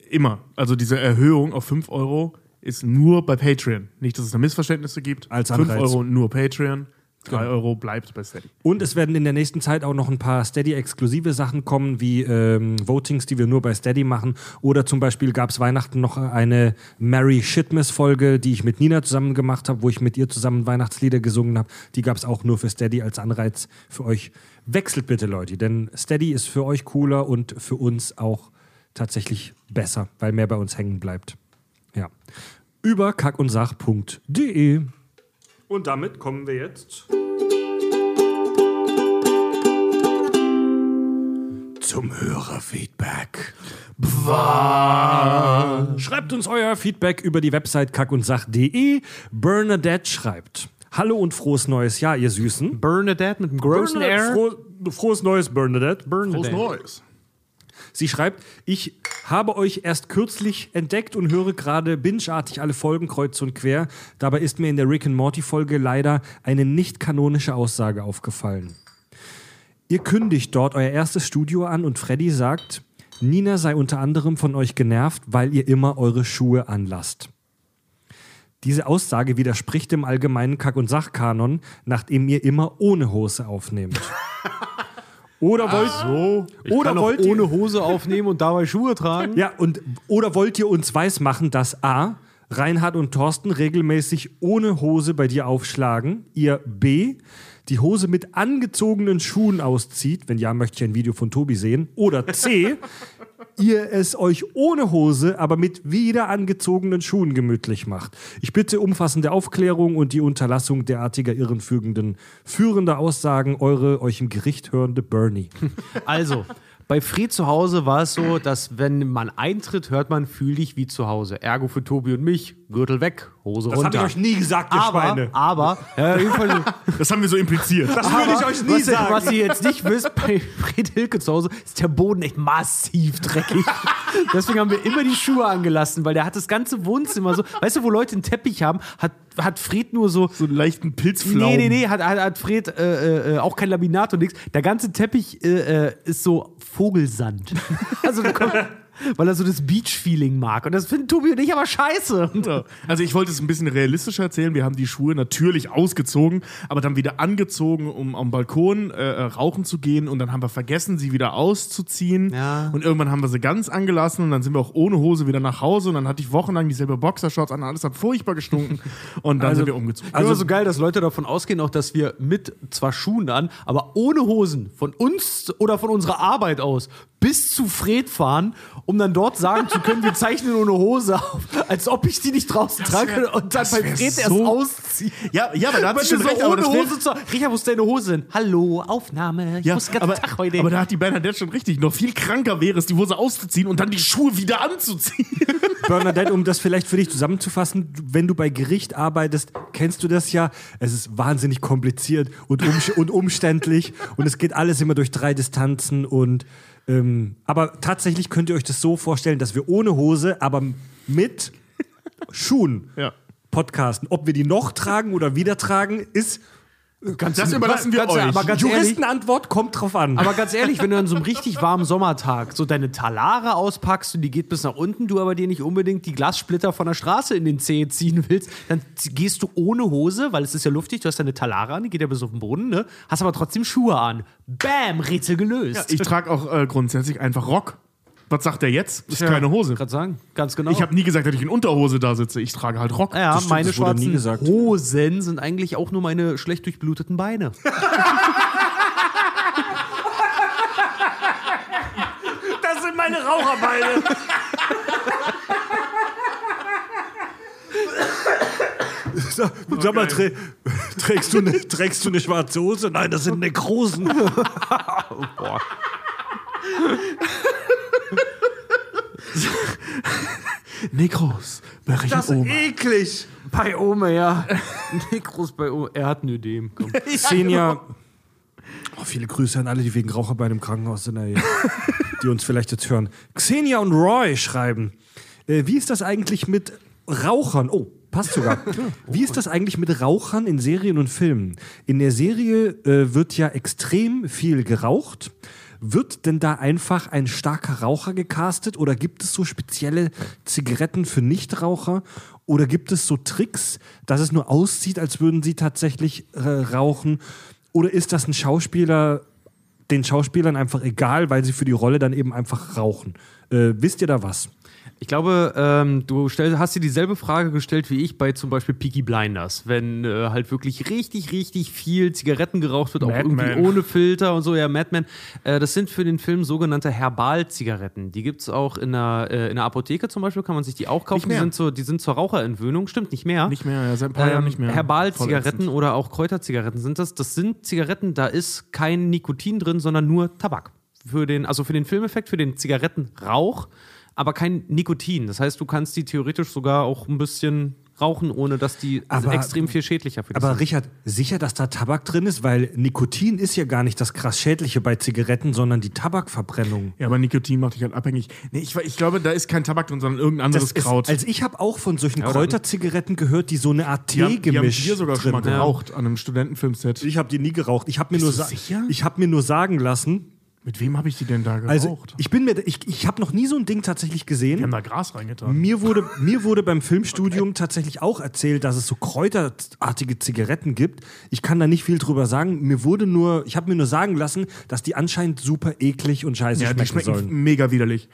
[0.08, 0.38] immer.
[0.54, 3.88] Also diese Erhöhung auf 5 Euro ist nur bei Patreon.
[3.98, 5.32] Nicht, dass es da Missverständnisse gibt.
[5.32, 5.80] Als 5 Anreiz.
[5.80, 6.86] Euro nur Patreon,
[7.24, 8.48] 3 Euro bleibt bei Steady.
[8.62, 12.22] Und es werden in der nächsten Zeit auch noch ein paar Steady-exklusive Sachen kommen, wie
[12.22, 14.34] ähm, Votings, die wir nur bei Steady machen.
[14.60, 19.34] Oder zum Beispiel gab es Weihnachten noch eine Mary Shitmas-Folge, die ich mit Nina zusammen
[19.34, 21.68] gemacht habe, wo ich mit ihr zusammen Weihnachtslieder gesungen habe.
[21.94, 24.30] Die gab es auch nur für Steady als Anreiz für euch.
[24.66, 28.50] Wechselt bitte, Leute, denn Steady ist für euch cooler und für uns auch
[28.94, 31.36] tatsächlich besser, weil mehr bei uns hängen bleibt.
[31.94, 32.08] Ja.
[32.82, 34.82] Über kackundsach.de.
[35.74, 37.08] Und damit kommen wir jetzt
[41.80, 43.54] zum Hörerfeedback.
[45.98, 49.00] Schreibt uns euer Feedback über die Website kackundsach.de.
[49.32, 52.80] Bernadette schreibt: Hallo und frohes neues Jahr, ihr Süßen.
[52.80, 54.32] Bernadette mit einem großen Bernadette, R.
[54.32, 56.08] Froh, frohes neues, Bernadette.
[56.08, 57.02] Frohes Neues.
[57.96, 63.40] Sie schreibt, ich habe euch erst kürzlich entdeckt und höre gerade bingeartig alle Folgen kreuz
[63.40, 63.86] und quer.
[64.18, 68.74] Dabei ist mir in der Rick and Morty Folge leider eine nicht kanonische Aussage aufgefallen.
[69.88, 72.82] Ihr kündigt dort euer erstes Studio an und Freddy sagt,
[73.20, 77.28] Nina sei unter anderem von euch genervt, weil ihr immer eure Schuhe anlasst.
[78.64, 84.00] Diese Aussage widerspricht dem allgemeinen Kack- und Sachkanon, nachdem ihr immer ohne Hose aufnehmt.
[85.40, 86.46] Oder wollt, so.
[86.74, 89.36] oder Kann auch wollt ihr, ohne Hose aufnehmen und dabei Schuhe tragen.
[89.36, 92.16] ja, und oder wollt ihr uns weismachen, dass A.
[92.50, 97.16] Reinhard und Thorsten regelmäßig ohne Hose bei dir aufschlagen, ihr B.
[97.68, 101.88] die Hose mit angezogenen Schuhen auszieht, wenn ja, möchte ich ein Video von Tobi sehen,
[101.96, 102.76] oder C.
[103.58, 108.16] ihr es euch ohne Hose, aber mit wieder angezogenen Schuhen gemütlich macht.
[108.40, 114.72] Ich bitte umfassende Aufklärung und die Unterlassung derartiger irrenführenden, führender Aussagen, eure euch im Gericht
[114.72, 115.48] hörende Bernie.
[116.06, 116.44] Also,
[116.86, 120.76] bei Fred zu Hause war es so, dass wenn man eintritt, hört man, fühl dich
[120.76, 121.40] wie zu Hause.
[121.40, 123.98] Ergo für Tobi und mich, Gürtel weg, Hose Das habe runter.
[124.00, 125.28] ich euch nie gesagt, ihr aber, Schweine.
[125.32, 126.16] aber, ja,
[126.98, 127.88] Das haben wir so impliziert.
[127.94, 129.14] Das würde ich euch nie was, ihr- sagen.
[129.14, 133.20] was ihr jetzt nicht wisst, bei Fred Hilke zu Hause ist der Boden echt massiv
[133.20, 133.64] dreckig.
[134.32, 137.76] Deswegen haben wir immer die Schuhe angelassen, weil der hat das ganze Wohnzimmer so, weißt
[137.76, 141.36] du, wo Leute einen Teppich haben, hat, hat Fred nur so, so einen leichten Pilzflaum.
[141.50, 144.38] Nee, nee, nee, hat, hat, hat Fred äh, äh, auch kein Laminat und nichts.
[144.52, 147.52] Der ganze Teppich äh, äh, ist so Vogelsand.
[148.02, 148.52] also, da kommt,
[149.16, 150.66] weil er so das Beach-Feeling mag.
[150.66, 152.30] Und das finden Tobi und ich aber scheiße.
[152.44, 152.64] Ja.
[152.88, 154.54] Also ich wollte es ein bisschen realistischer erzählen.
[154.54, 159.22] Wir haben die Schuhe natürlich ausgezogen, aber dann wieder angezogen, um am Balkon äh, äh,
[159.22, 160.08] rauchen zu gehen.
[160.08, 162.32] Und dann haben wir vergessen, sie wieder auszuziehen.
[162.32, 162.70] Ja.
[162.72, 165.40] Und irgendwann haben wir sie ganz angelassen und dann sind wir auch ohne Hose wieder
[165.40, 165.90] nach Hause.
[165.90, 167.62] Und dann hatte ich wochenlang dieselbe Boxershorts an.
[167.62, 168.80] Alles hat furchtbar gestunken.
[169.22, 170.12] Und dann sind wir umgezogen.
[170.14, 173.96] Also so geil, dass Leute davon ausgehen, auch dass wir mit zwar Schuhen an, aber
[173.96, 176.88] ohne Hosen von uns oder von unserer Arbeit aus
[177.24, 181.40] bis zu Fred fahren, um dann dort sagen zu können, wir zeichnen ohne Hose auf,
[181.68, 185.10] als ob ich die nicht draußen trage und dann das bei Fred erst so- ausziehen.
[185.32, 186.36] Ja, ja, aber da hat Weil sie schon recht.
[186.40, 188.26] so Aber ohne das Hose zu Richard, wo ist deine Hose hin?
[188.30, 189.60] Hallo, Aufnahme.
[189.60, 190.58] Ich Ja, muss den ganzen aber, Tag heute.
[190.60, 191.80] aber da hat die Bernadette schon richtig.
[191.80, 195.26] Noch viel kranker wäre es, die Hose auszuziehen und dann die Schuhe wieder anzuziehen.
[195.88, 200.30] Bernadette, um das vielleicht für dich zusammenzufassen, wenn du bei Gericht arbeitest, kennst du das
[200.32, 200.50] ja.
[200.78, 205.32] Es ist wahnsinnig kompliziert und, umsch und umständlich und es geht alles immer durch drei
[205.32, 206.44] Distanzen und
[206.88, 210.62] ähm, aber tatsächlich könnt ihr euch das so vorstellen, dass wir ohne Hose, aber
[211.06, 211.52] mit
[212.30, 213.12] Schuhen Ja.
[213.50, 214.08] podcasten.
[214.10, 216.40] Ob wir die noch tragen oder wieder tragen, ist
[217.16, 218.22] ganz, Das überlassen wir ganz, euch.
[218.22, 220.18] Aber ganz ehrlich, Juristenantwort kommt drauf an.
[220.18, 224.14] aber ganz ehrlich, wenn du an so einem richtig warmen Sommertag so deine Talare auspackst
[224.14, 226.94] und die geht bis nach unten, du aber dir nicht unbedingt die Glassplitter von der
[226.94, 230.70] Straße in den Zeh ziehen willst, dann gehst du ohne Hose, weil es ist ja
[230.70, 232.86] luftig, du hast deine Talare an, die geht ja bis auf den Boden, ne?
[233.08, 234.24] Hast aber trotzdem Schuhe an.
[234.46, 235.92] Bam, Rätsel gelöst.
[235.92, 237.78] Ich trage auch äh, grundsätzlich einfach Rock.
[238.30, 239.04] Was sagt er jetzt?
[239.08, 239.74] Das ist keine Hose.
[239.74, 240.70] gerade sagen, ganz genau.
[240.70, 242.40] Ich habe nie gesagt, dass ich in Unterhose da sitze.
[242.40, 243.14] Ich trage halt Rock.
[243.14, 244.42] ja, stimmt, meine das wurde nie schwarzen gesagt.
[244.42, 247.52] Hosen sind eigentlich auch nur meine schlecht durchbluteten Beine.
[253.04, 254.02] meine Raucherbeine.
[259.30, 260.32] Sag, sag mal, trä
[260.98, 262.90] trägst, du eine, trägst du eine schwarze Hose?
[262.90, 264.08] Nein, das sind Nekrosen.
[270.92, 271.62] Nekros.
[271.84, 272.52] Berechnet Das ist Oma.
[272.54, 273.26] eklig.
[273.50, 274.46] Bei Ome, ja.
[275.12, 275.90] Nekros bei Ome.
[275.94, 276.70] Er hat ein Ödem.
[276.74, 276.92] Komm.
[277.06, 277.80] Xenia.
[278.96, 281.34] Oh, viele Grüße an alle, die wegen Raucherbein im Krankenhaus sind, ey,
[282.22, 283.08] die uns vielleicht jetzt hören.
[283.34, 284.92] Xenia und Roy schreiben.
[285.46, 286.72] Äh, wie ist das eigentlich mit
[287.08, 287.68] Rauchern?
[287.70, 288.58] Oh, passt sogar.
[289.06, 291.56] Wie ist das eigentlich mit Rauchern in Serien und Filmen?
[291.86, 295.32] In der Serie äh, wird ja extrem viel geraucht.
[295.80, 300.10] Wird denn da einfach ein starker Raucher gecastet oder gibt es so spezielle
[300.44, 302.02] Zigaretten für Nichtraucher?
[302.46, 307.18] Oder gibt es so Tricks, dass es nur aussieht, als würden sie tatsächlich äh, rauchen?
[307.72, 309.22] Oder ist das ein Schauspieler,
[309.90, 313.14] den Schauspielern einfach egal, weil sie für die Rolle dann eben einfach rauchen?
[313.50, 314.50] Äh, wisst ihr da was?
[315.04, 318.74] Ich glaube, ähm, du stell, hast dir dieselbe Frage gestellt wie ich bei zum Beispiel
[318.74, 319.66] Peaky Blinders.
[319.66, 323.66] Wenn äh, halt wirklich richtig, richtig viel Zigaretten geraucht wird, auch irgendwie Madman.
[323.66, 325.04] ohne Filter und so, ja, Madman.
[325.42, 328.12] Äh, das sind für den Film sogenannte Herbal-Zigaretten.
[328.12, 330.74] Die gibt es auch in der, äh, in der Apotheke zum Beispiel, kann man sich
[330.74, 331.28] die auch kaufen.
[331.28, 333.48] Die sind, so, die sind zur Raucherentwöhnung, stimmt nicht mehr.
[333.48, 334.72] Nicht mehr, ja, seit ein paar Jahren Ähm, nicht mehr.
[334.74, 337.12] Herbal-Zigaretten oder auch Kräuterzigaretten sind das.
[337.14, 340.70] Das sind Zigaretten, da ist kein Nikotin drin, sondern nur Tabak.
[341.04, 343.68] Für den, also für den Filmeffekt, für den Zigarettenrauch,
[344.16, 345.26] aber kein Nikotin.
[345.26, 349.32] Das heißt, du kannst die theoretisch sogar auch ein bisschen rauchen, ohne dass die Aber-
[349.32, 350.60] extrem viel schädlicher für dich Aber sind.
[350.62, 352.42] Richard, sicher, dass da Tabak drin ist?
[352.42, 356.92] Weil Nikotin ist ja gar nicht das krass Schädliche bei Zigaretten, sondern die Tabakverbrennung.
[356.98, 358.26] Ja, aber Nikotin macht dich halt abhängig.
[358.50, 361.08] Nee, ich, ich glaube, da ist kein Tabak drin, sondern irgendein anderes ist, Kraut.
[361.08, 364.42] also ich habe auch von solchen Kräuterzigaretten gehört, die so eine Art haben, die haben
[364.42, 367.02] Teegemisch wir sogar schon mal drin geraucht an einem Studentenfilmset.
[367.04, 367.88] Ich habe die nie geraucht.
[367.88, 368.82] Ich habe mir, Bist nur du sa- sicher?
[368.88, 370.32] ich hab mir nur sagen lassen,
[370.66, 371.70] Mit wem habe ich die denn da geraucht?
[371.70, 374.60] also ich bin mir, ich, ich habe noch nie so ein Ding tatsächlich wir haben
[374.60, 374.70] gesehen.
[374.70, 375.54] da Gras reingetan.
[375.54, 381.04] Mir wurde, mir wurde beim Filmstudium tatsächlich auch erzählt, dass es so kräuterartige Zigaretten gibt.
[381.28, 382.62] Ich kann da nicht viel drüber sagen.
[382.62, 386.38] Mir wurde nur, ich habe mir nur sagen lassen, dass die anscheinend super eklig und
[386.38, 387.42] scheiße Ja, die schmecken schmecken sollen.
[387.42, 388.08] mega widerlich.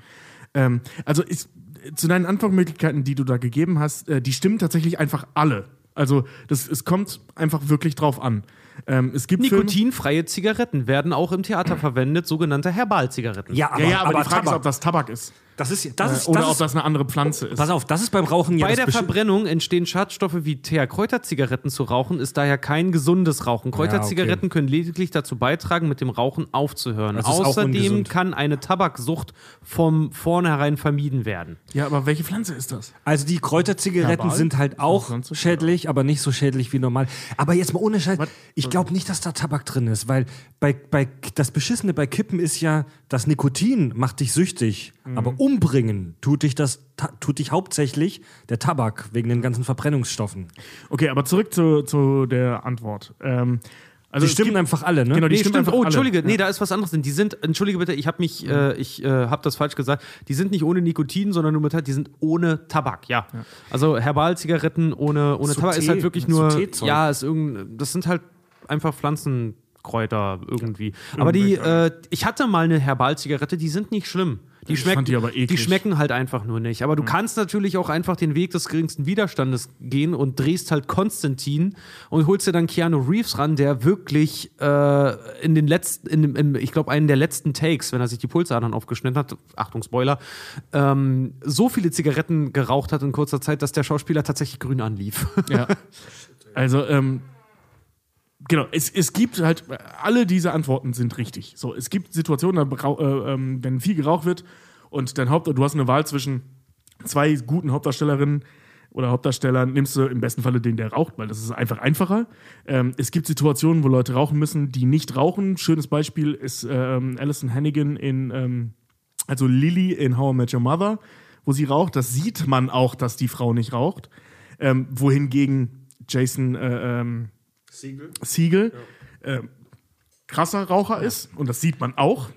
[0.53, 1.49] Ähm, also ist,
[1.95, 5.69] zu deinen Antwortmöglichkeiten, die du da gegeben hast, äh, die stimmen tatsächlich einfach alle.
[5.95, 8.43] Also das, es kommt einfach wirklich drauf an.
[8.87, 13.55] Ähm, es gibt Nikotinfreie Zigaretten werden auch im Theater verwendet, sogenannte Herbal-Zigaretten.
[13.55, 14.57] Ja, aber, ja, ja, aber, aber die Frage ist, Tabak.
[14.57, 15.33] ob das Tabak ist.
[15.61, 17.59] Das ist, das ist, Oder das ob ist, das eine andere Pflanze ist.
[17.59, 20.87] pass auf, das ist beim Rauchen ja Bei der Verbrennung entstehen Schadstoffe wie Teer.
[20.87, 23.71] Kräuterzigaretten zu rauchen ist daher kein gesundes Rauchen.
[23.71, 27.19] Kräuterzigaretten können lediglich dazu beitragen, mit dem Rauchen aufzuhören.
[27.19, 31.59] Außerdem kann eine Tabaksucht vom vornherein vermieden werden.
[31.75, 32.95] Ja, aber welche Pflanze ist das?
[33.05, 34.37] Also die Kräuterzigaretten Herbal?
[34.37, 37.07] sind halt auch schädlich, aber nicht so schädlich wie normal.
[37.37, 38.19] Aber jetzt mal ohne Scheiß,
[38.55, 40.25] ich glaube nicht, dass da Tabak drin ist, weil
[40.59, 45.19] bei, bei, das Beschissene bei Kippen ist ja, das Nikotin macht dich süchtig, Mhm.
[45.19, 46.83] aber umbringen tut dich das
[47.21, 50.49] tut dich hauptsächlich der Tabak wegen den ganzen Verbrennungsstoffen.
[50.91, 53.15] Okay, aber zurück zu, zu der Antwort.
[53.23, 53.61] Ähm,
[54.13, 55.15] also Die stimmen gibt- einfach alle, ne?
[55.15, 55.85] Genau, die Nee, stimmen einfach Oh, alle.
[55.87, 57.03] Entschuldige, nee, da ist was anderes drin.
[57.03, 60.03] Die sind, entschuldige bitte, ich habe mich, äh, ich äh, habe das falsch gesagt.
[60.27, 63.27] Die sind nicht ohne Nikotin, sondern nur mit, die sind ohne Tabak, ja.
[63.71, 66.51] Also Herbal-Zigaretten ohne, ohne Zu Tabak ist Tee- halt wirklich nur,
[66.83, 68.21] ja, ist irgend, das sind halt
[68.67, 70.93] einfach Pflanzenkräuter irgendwie.
[71.17, 74.41] Aber die, äh, ich hatte mal eine Herbal-Zigarette, die sind nicht schlimm.
[74.71, 75.63] Die, Ich schmecken, fand die aber eklig.
[75.63, 76.83] schmecken halt einfach nur nicht.
[76.83, 80.89] Aber du kannst natürlich auch einfach den Weg des geringsten Widerstandes gehen und drehst halt
[80.89, 81.75] Konstantin
[82.09, 86.37] und holst dir dann Keanu Reeves ran, der wirklich äh, in den letzten, in dem,
[86.37, 89.83] im, ich glaube, einen der letzten Takes, wenn er sich die Pulsadern aufgeschnitten hat, Achtung,
[89.83, 90.19] Spoiler,
[90.73, 95.27] ähm, so viele Zigaretten geraucht hat in kurzer Zeit, dass der Schauspieler tatsächlich grün anlief.
[95.49, 95.67] Ja.
[96.53, 97.21] Also, ähm,
[98.51, 99.65] genau, es, es gibt halt,
[100.03, 101.55] alle diese Antworten sind richtig.
[101.57, 104.45] So, es gibt Situationen, da äh, ähm, wenn viel geraucht wird
[104.91, 106.43] und dein Haupt, du hast eine Wahl zwischen
[107.05, 108.45] zwei guten Hauptdarstellerinnen
[108.91, 112.27] oder Hauptdarstellern, nimmst du im besten Falle den, der raucht, weil das ist einfach einfacher.
[112.67, 115.57] Ähm, es gibt Situationen, wo Leute rauchen müssen, die nicht rauchen.
[115.57, 118.73] Schönes Beispiel ist ähm, Alison Hannigan in, ähm,
[119.29, 120.99] also Lily in How I Met Your Mother,
[121.45, 121.95] wo sie raucht.
[121.95, 124.11] Das sieht man auch, dass die Frau nicht raucht.
[124.59, 127.29] Ähm, wohingegen Jason äh, ähm,
[127.81, 128.73] Siegel,
[129.23, 129.39] äh,
[130.27, 131.31] krasser Raucher ist.
[131.37, 132.29] Und das sieht man auch.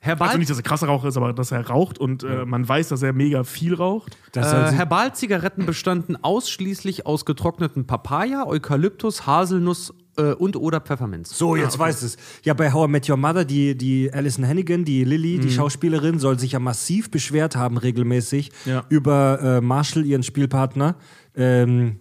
[0.00, 2.68] Herbal Also nicht, dass er krasser Raucher ist, aber dass er raucht und äh, man
[2.68, 4.16] weiß, dass er mega viel raucht.
[4.36, 11.36] Äh, sie- Herbalzigaretten bestanden ausschließlich aus getrockneten Papaya, Eukalyptus, Haselnuss äh, und oder Pfefferminz.
[11.36, 12.16] so, jetzt weißt es.
[12.44, 15.40] Ja, bei How I Met Your Mother, die, die Alison Hannigan, die Lily, Mhm.
[15.40, 18.84] die Schauspielerin, soll sich ja massiv beschwert haben, regelmäßig, Ja.
[18.90, 20.94] über äh, Marshall, ihren Spielpartner,
[21.34, 21.98] ähm,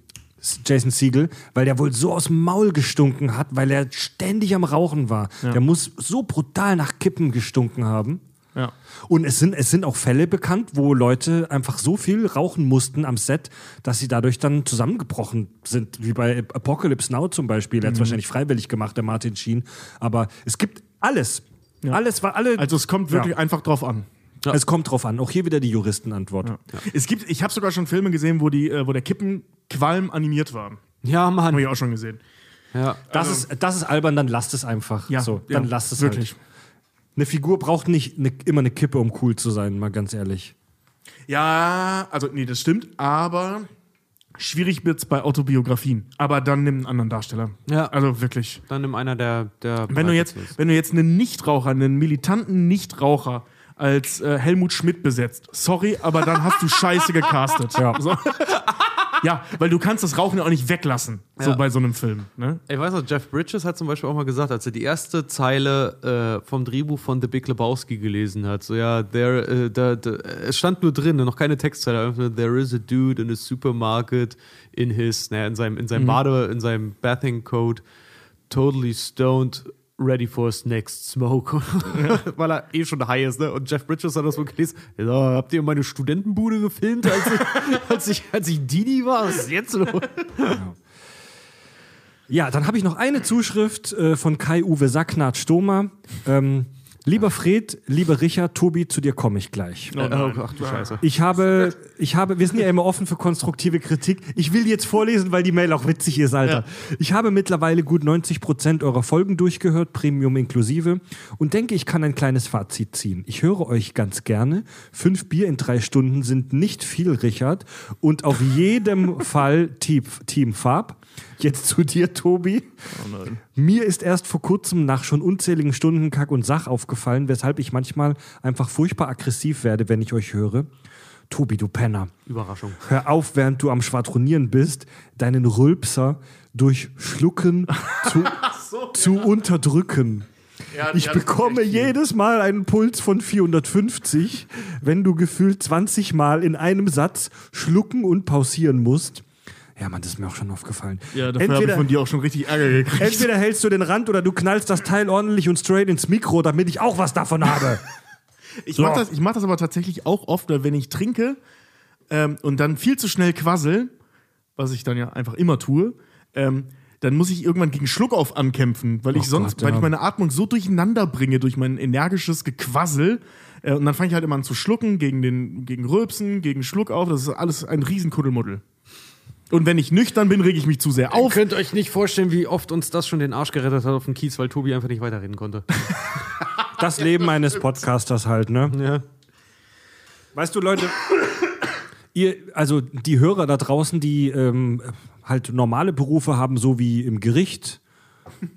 [0.66, 4.64] Jason Siegel, weil der wohl so aus dem Maul gestunken hat, weil er ständig am
[4.64, 5.30] Rauchen war.
[5.42, 8.22] Der muss so brutal nach Kippen gestunken haben.
[8.56, 8.72] Ja.
[9.08, 13.06] Und es sind, es sind auch Fälle bekannt, wo Leute einfach so viel rauchen mussten
[13.06, 13.52] am Set,
[13.84, 16.04] dass sie dadurch dann zusammengebrochen sind.
[16.04, 17.82] Wie bei Apocalypse Now zum Beispiel.
[17.82, 19.64] Der hat es wahrscheinlich freiwillig gemacht, der Martin Sheen.
[20.00, 21.44] Aber es gibt alles.
[21.88, 22.58] Alles war alle.
[22.58, 23.38] Also es kommt wirklich Ja.
[23.38, 24.06] einfach drauf an.
[24.54, 25.20] Es kommt drauf an.
[25.20, 26.60] Auch hier wieder die Juristenantwort.
[26.94, 30.54] Es gibt, ich habe sogar schon Filme gesehen, wo, die, äh, wo der Kippenqualm animiert
[30.54, 30.78] war.
[31.04, 31.58] Ja, Habe Mann.
[31.58, 32.20] ich auch schon gesehen.
[32.74, 32.96] Ja.
[33.12, 35.10] Das, ist, das ist albern, dann lasst es einfach.
[35.10, 36.32] Ja, so, dann ja, lasst es wirklich.
[36.32, 36.42] Halt.
[37.16, 40.56] Eine Figur braucht nicht eine, immer eine Kippe, um cool zu sein, mal ganz ehrlich.
[41.26, 43.62] Ja, also nee, das stimmt, aber
[44.38, 46.06] schwierig wird's bei Autobiografien.
[46.18, 47.50] Aber dann nimm einen anderen Darsteller.
[47.70, 47.88] Ja.
[47.88, 48.62] Also wirklich.
[48.68, 49.50] Dann nimm einer der.
[49.64, 53.46] der Wenn du jetzt, wenn du jetzt einen Nichtraucher, einen militanten Nichtraucher
[53.78, 57.74] als äh, Helmut Schmidt besetzt, sorry, aber dann hast du Scheiße gecastet.
[57.78, 57.94] Ja.
[58.00, 58.16] So.
[59.24, 61.56] ja, weil du kannst das Rauchen ja auch nicht weglassen, so Ja.
[61.56, 62.26] bei so einem Film.
[62.38, 62.60] Ne?
[62.68, 65.28] Ich weiß noch, Jeff Bridges hat zum Beispiel auch mal gesagt, als er die erste
[65.28, 69.96] Zeile äh, vom Drehbuch von The Big Lebowski gelesen hat, so ja, there, äh, da,
[69.96, 70.12] da,
[70.48, 73.36] es stand nur drin, noch keine Textzeile, einfach nur, there is a dude in a
[73.36, 74.38] supermarket
[74.72, 77.82] in his, naja, in seinem, in seinem Bade, in seinem Bathing Coat,
[78.50, 79.66] totally stoned,
[80.00, 81.54] ready for his next smoke.
[82.38, 83.52] Weil er eh schon high ist, ne?
[83.52, 84.78] Und Jeff Bridges hat das wohl gelesen.
[84.98, 89.26] Ja, habt ihr meine Studentenbude gefilmt, als ich, als ich, als ich Didi war?
[89.26, 89.90] Was ist jetzt los?
[92.30, 95.92] Ja, dann habe ich noch eine Zuschrift äh, von Kai-Uwe Sacknat-Stoma.
[96.28, 96.66] Ähm,
[97.08, 99.92] lieber Fred, lieber Richard, Tobi, zu dir komme ich gleich.
[99.96, 101.00] Oh, ach du Scheiße.
[101.02, 104.20] Ich habe, ich habe, wir sind ja immer offen für konstruktive Kritik.
[104.36, 106.66] Ich will die jetzt vorlesen, weil die Mail auch witzig ist, Alter.
[107.00, 111.00] Ich habe mittlerweile gut 90 Prozent eurer Folgen durchgehört, Premium inklusive,
[111.38, 113.24] und denke, ich kann ein kleines Fazit ziehen.
[113.26, 114.64] Ich höre euch ganz gerne.
[114.92, 117.66] Fünf Bier in drei Stunden sind nicht viel, Richard,
[118.02, 120.98] und auf jedem Fall Team, Team Farb.
[121.40, 122.64] Jetzt zu dir, Tobi.
[123.56, 127.74] Mir ist erst vor kurzem nach schon unzähligen Stunden Kack und Sach aufgefallen, weshalb ich
[127.74, 130.66] manchmal einfach furchtbar aggressiv werde, wenn ich euch höre.
[131.30, 132.08] Tobi, du Penner.
[132.26, 132.72] Überraschung.
[132.88, 134.86] Hör auf, während du am Schwadronieren bist,
[135.18, 136.20] deinen Rülpser
[136.54, 137.68] durch Schlucken
[138.12, 138.24] zu,
[138.94, 140.26] zu unterdrücken.
[140.94, 144.48] Ich bekomme jedes Mal einen Puls von 450,
[144.82, 149.24] wenn du gefühlt 20 Mal in einem Satz schlucken und pausieren musst.
[149.80, 151.00] Ja, Mann, das ist mir auch schon aufgefallen.
[151.14, 153.02] Ja, dafür habe ich entweder, von dir auch schon richtig Ärger gekriegt.
[153.02, 156.42] entweder hältst du den Rand oder du knallst das Teil ordentlich und straight ins Mikro,
[156.42, 157.80] damit ich auch was davon habe.
[158.66, 161.38] Ich mache das, ich mach das aber tatsächlich auch oft, weil wenn ich trinke
[162.10, 163.90] ähm, und dann viel zu schnell quassel,
[164.56, 165.94] was ich dann ja einfach immer tue,
[166.34, 166.66] ähm,
[167.00, 169.76] dann muss ich irgendwann gegen Schluckauf ankämpfen, weil ich Oh sonst, Gott, weil ja.
[169.76, 173.22] ich meine Atmung so durcheinander bringe durch mein energisches Gequassel.
[173.62, 176.64] Äh, und dann fange ich halt immer an zu schlucken, gegen den, gegen Rülpsen, gegen
[176.64, 177.08] Schluckauf.
[177.10, 178.62] Das ist alles ein Riesenkuddelmuddel.
[179.52, 181.34] Und wenn ich nüchtern bin, rege ich mich zu sehr Ihr auf.
[181.34, 184.14] könnt euch nicht vorstellen, wie oft uns das schon den Arsch gerettet hat auf dem
[184.14, 185.64] Kiez, weil Tobi einfach nicht weiterreden konnte.
[186.80, 188.72] Das Leben eines Podcasters halt, ne?
[188.80, 189.02] ja.
[190.36, 190.86] Weißt du, Leute,
[192.14, 194.84] ihr, also die Hörer da draußen, die ähm,
[195.24, 197.82] halt normale Berufe haben, so wie im Gericht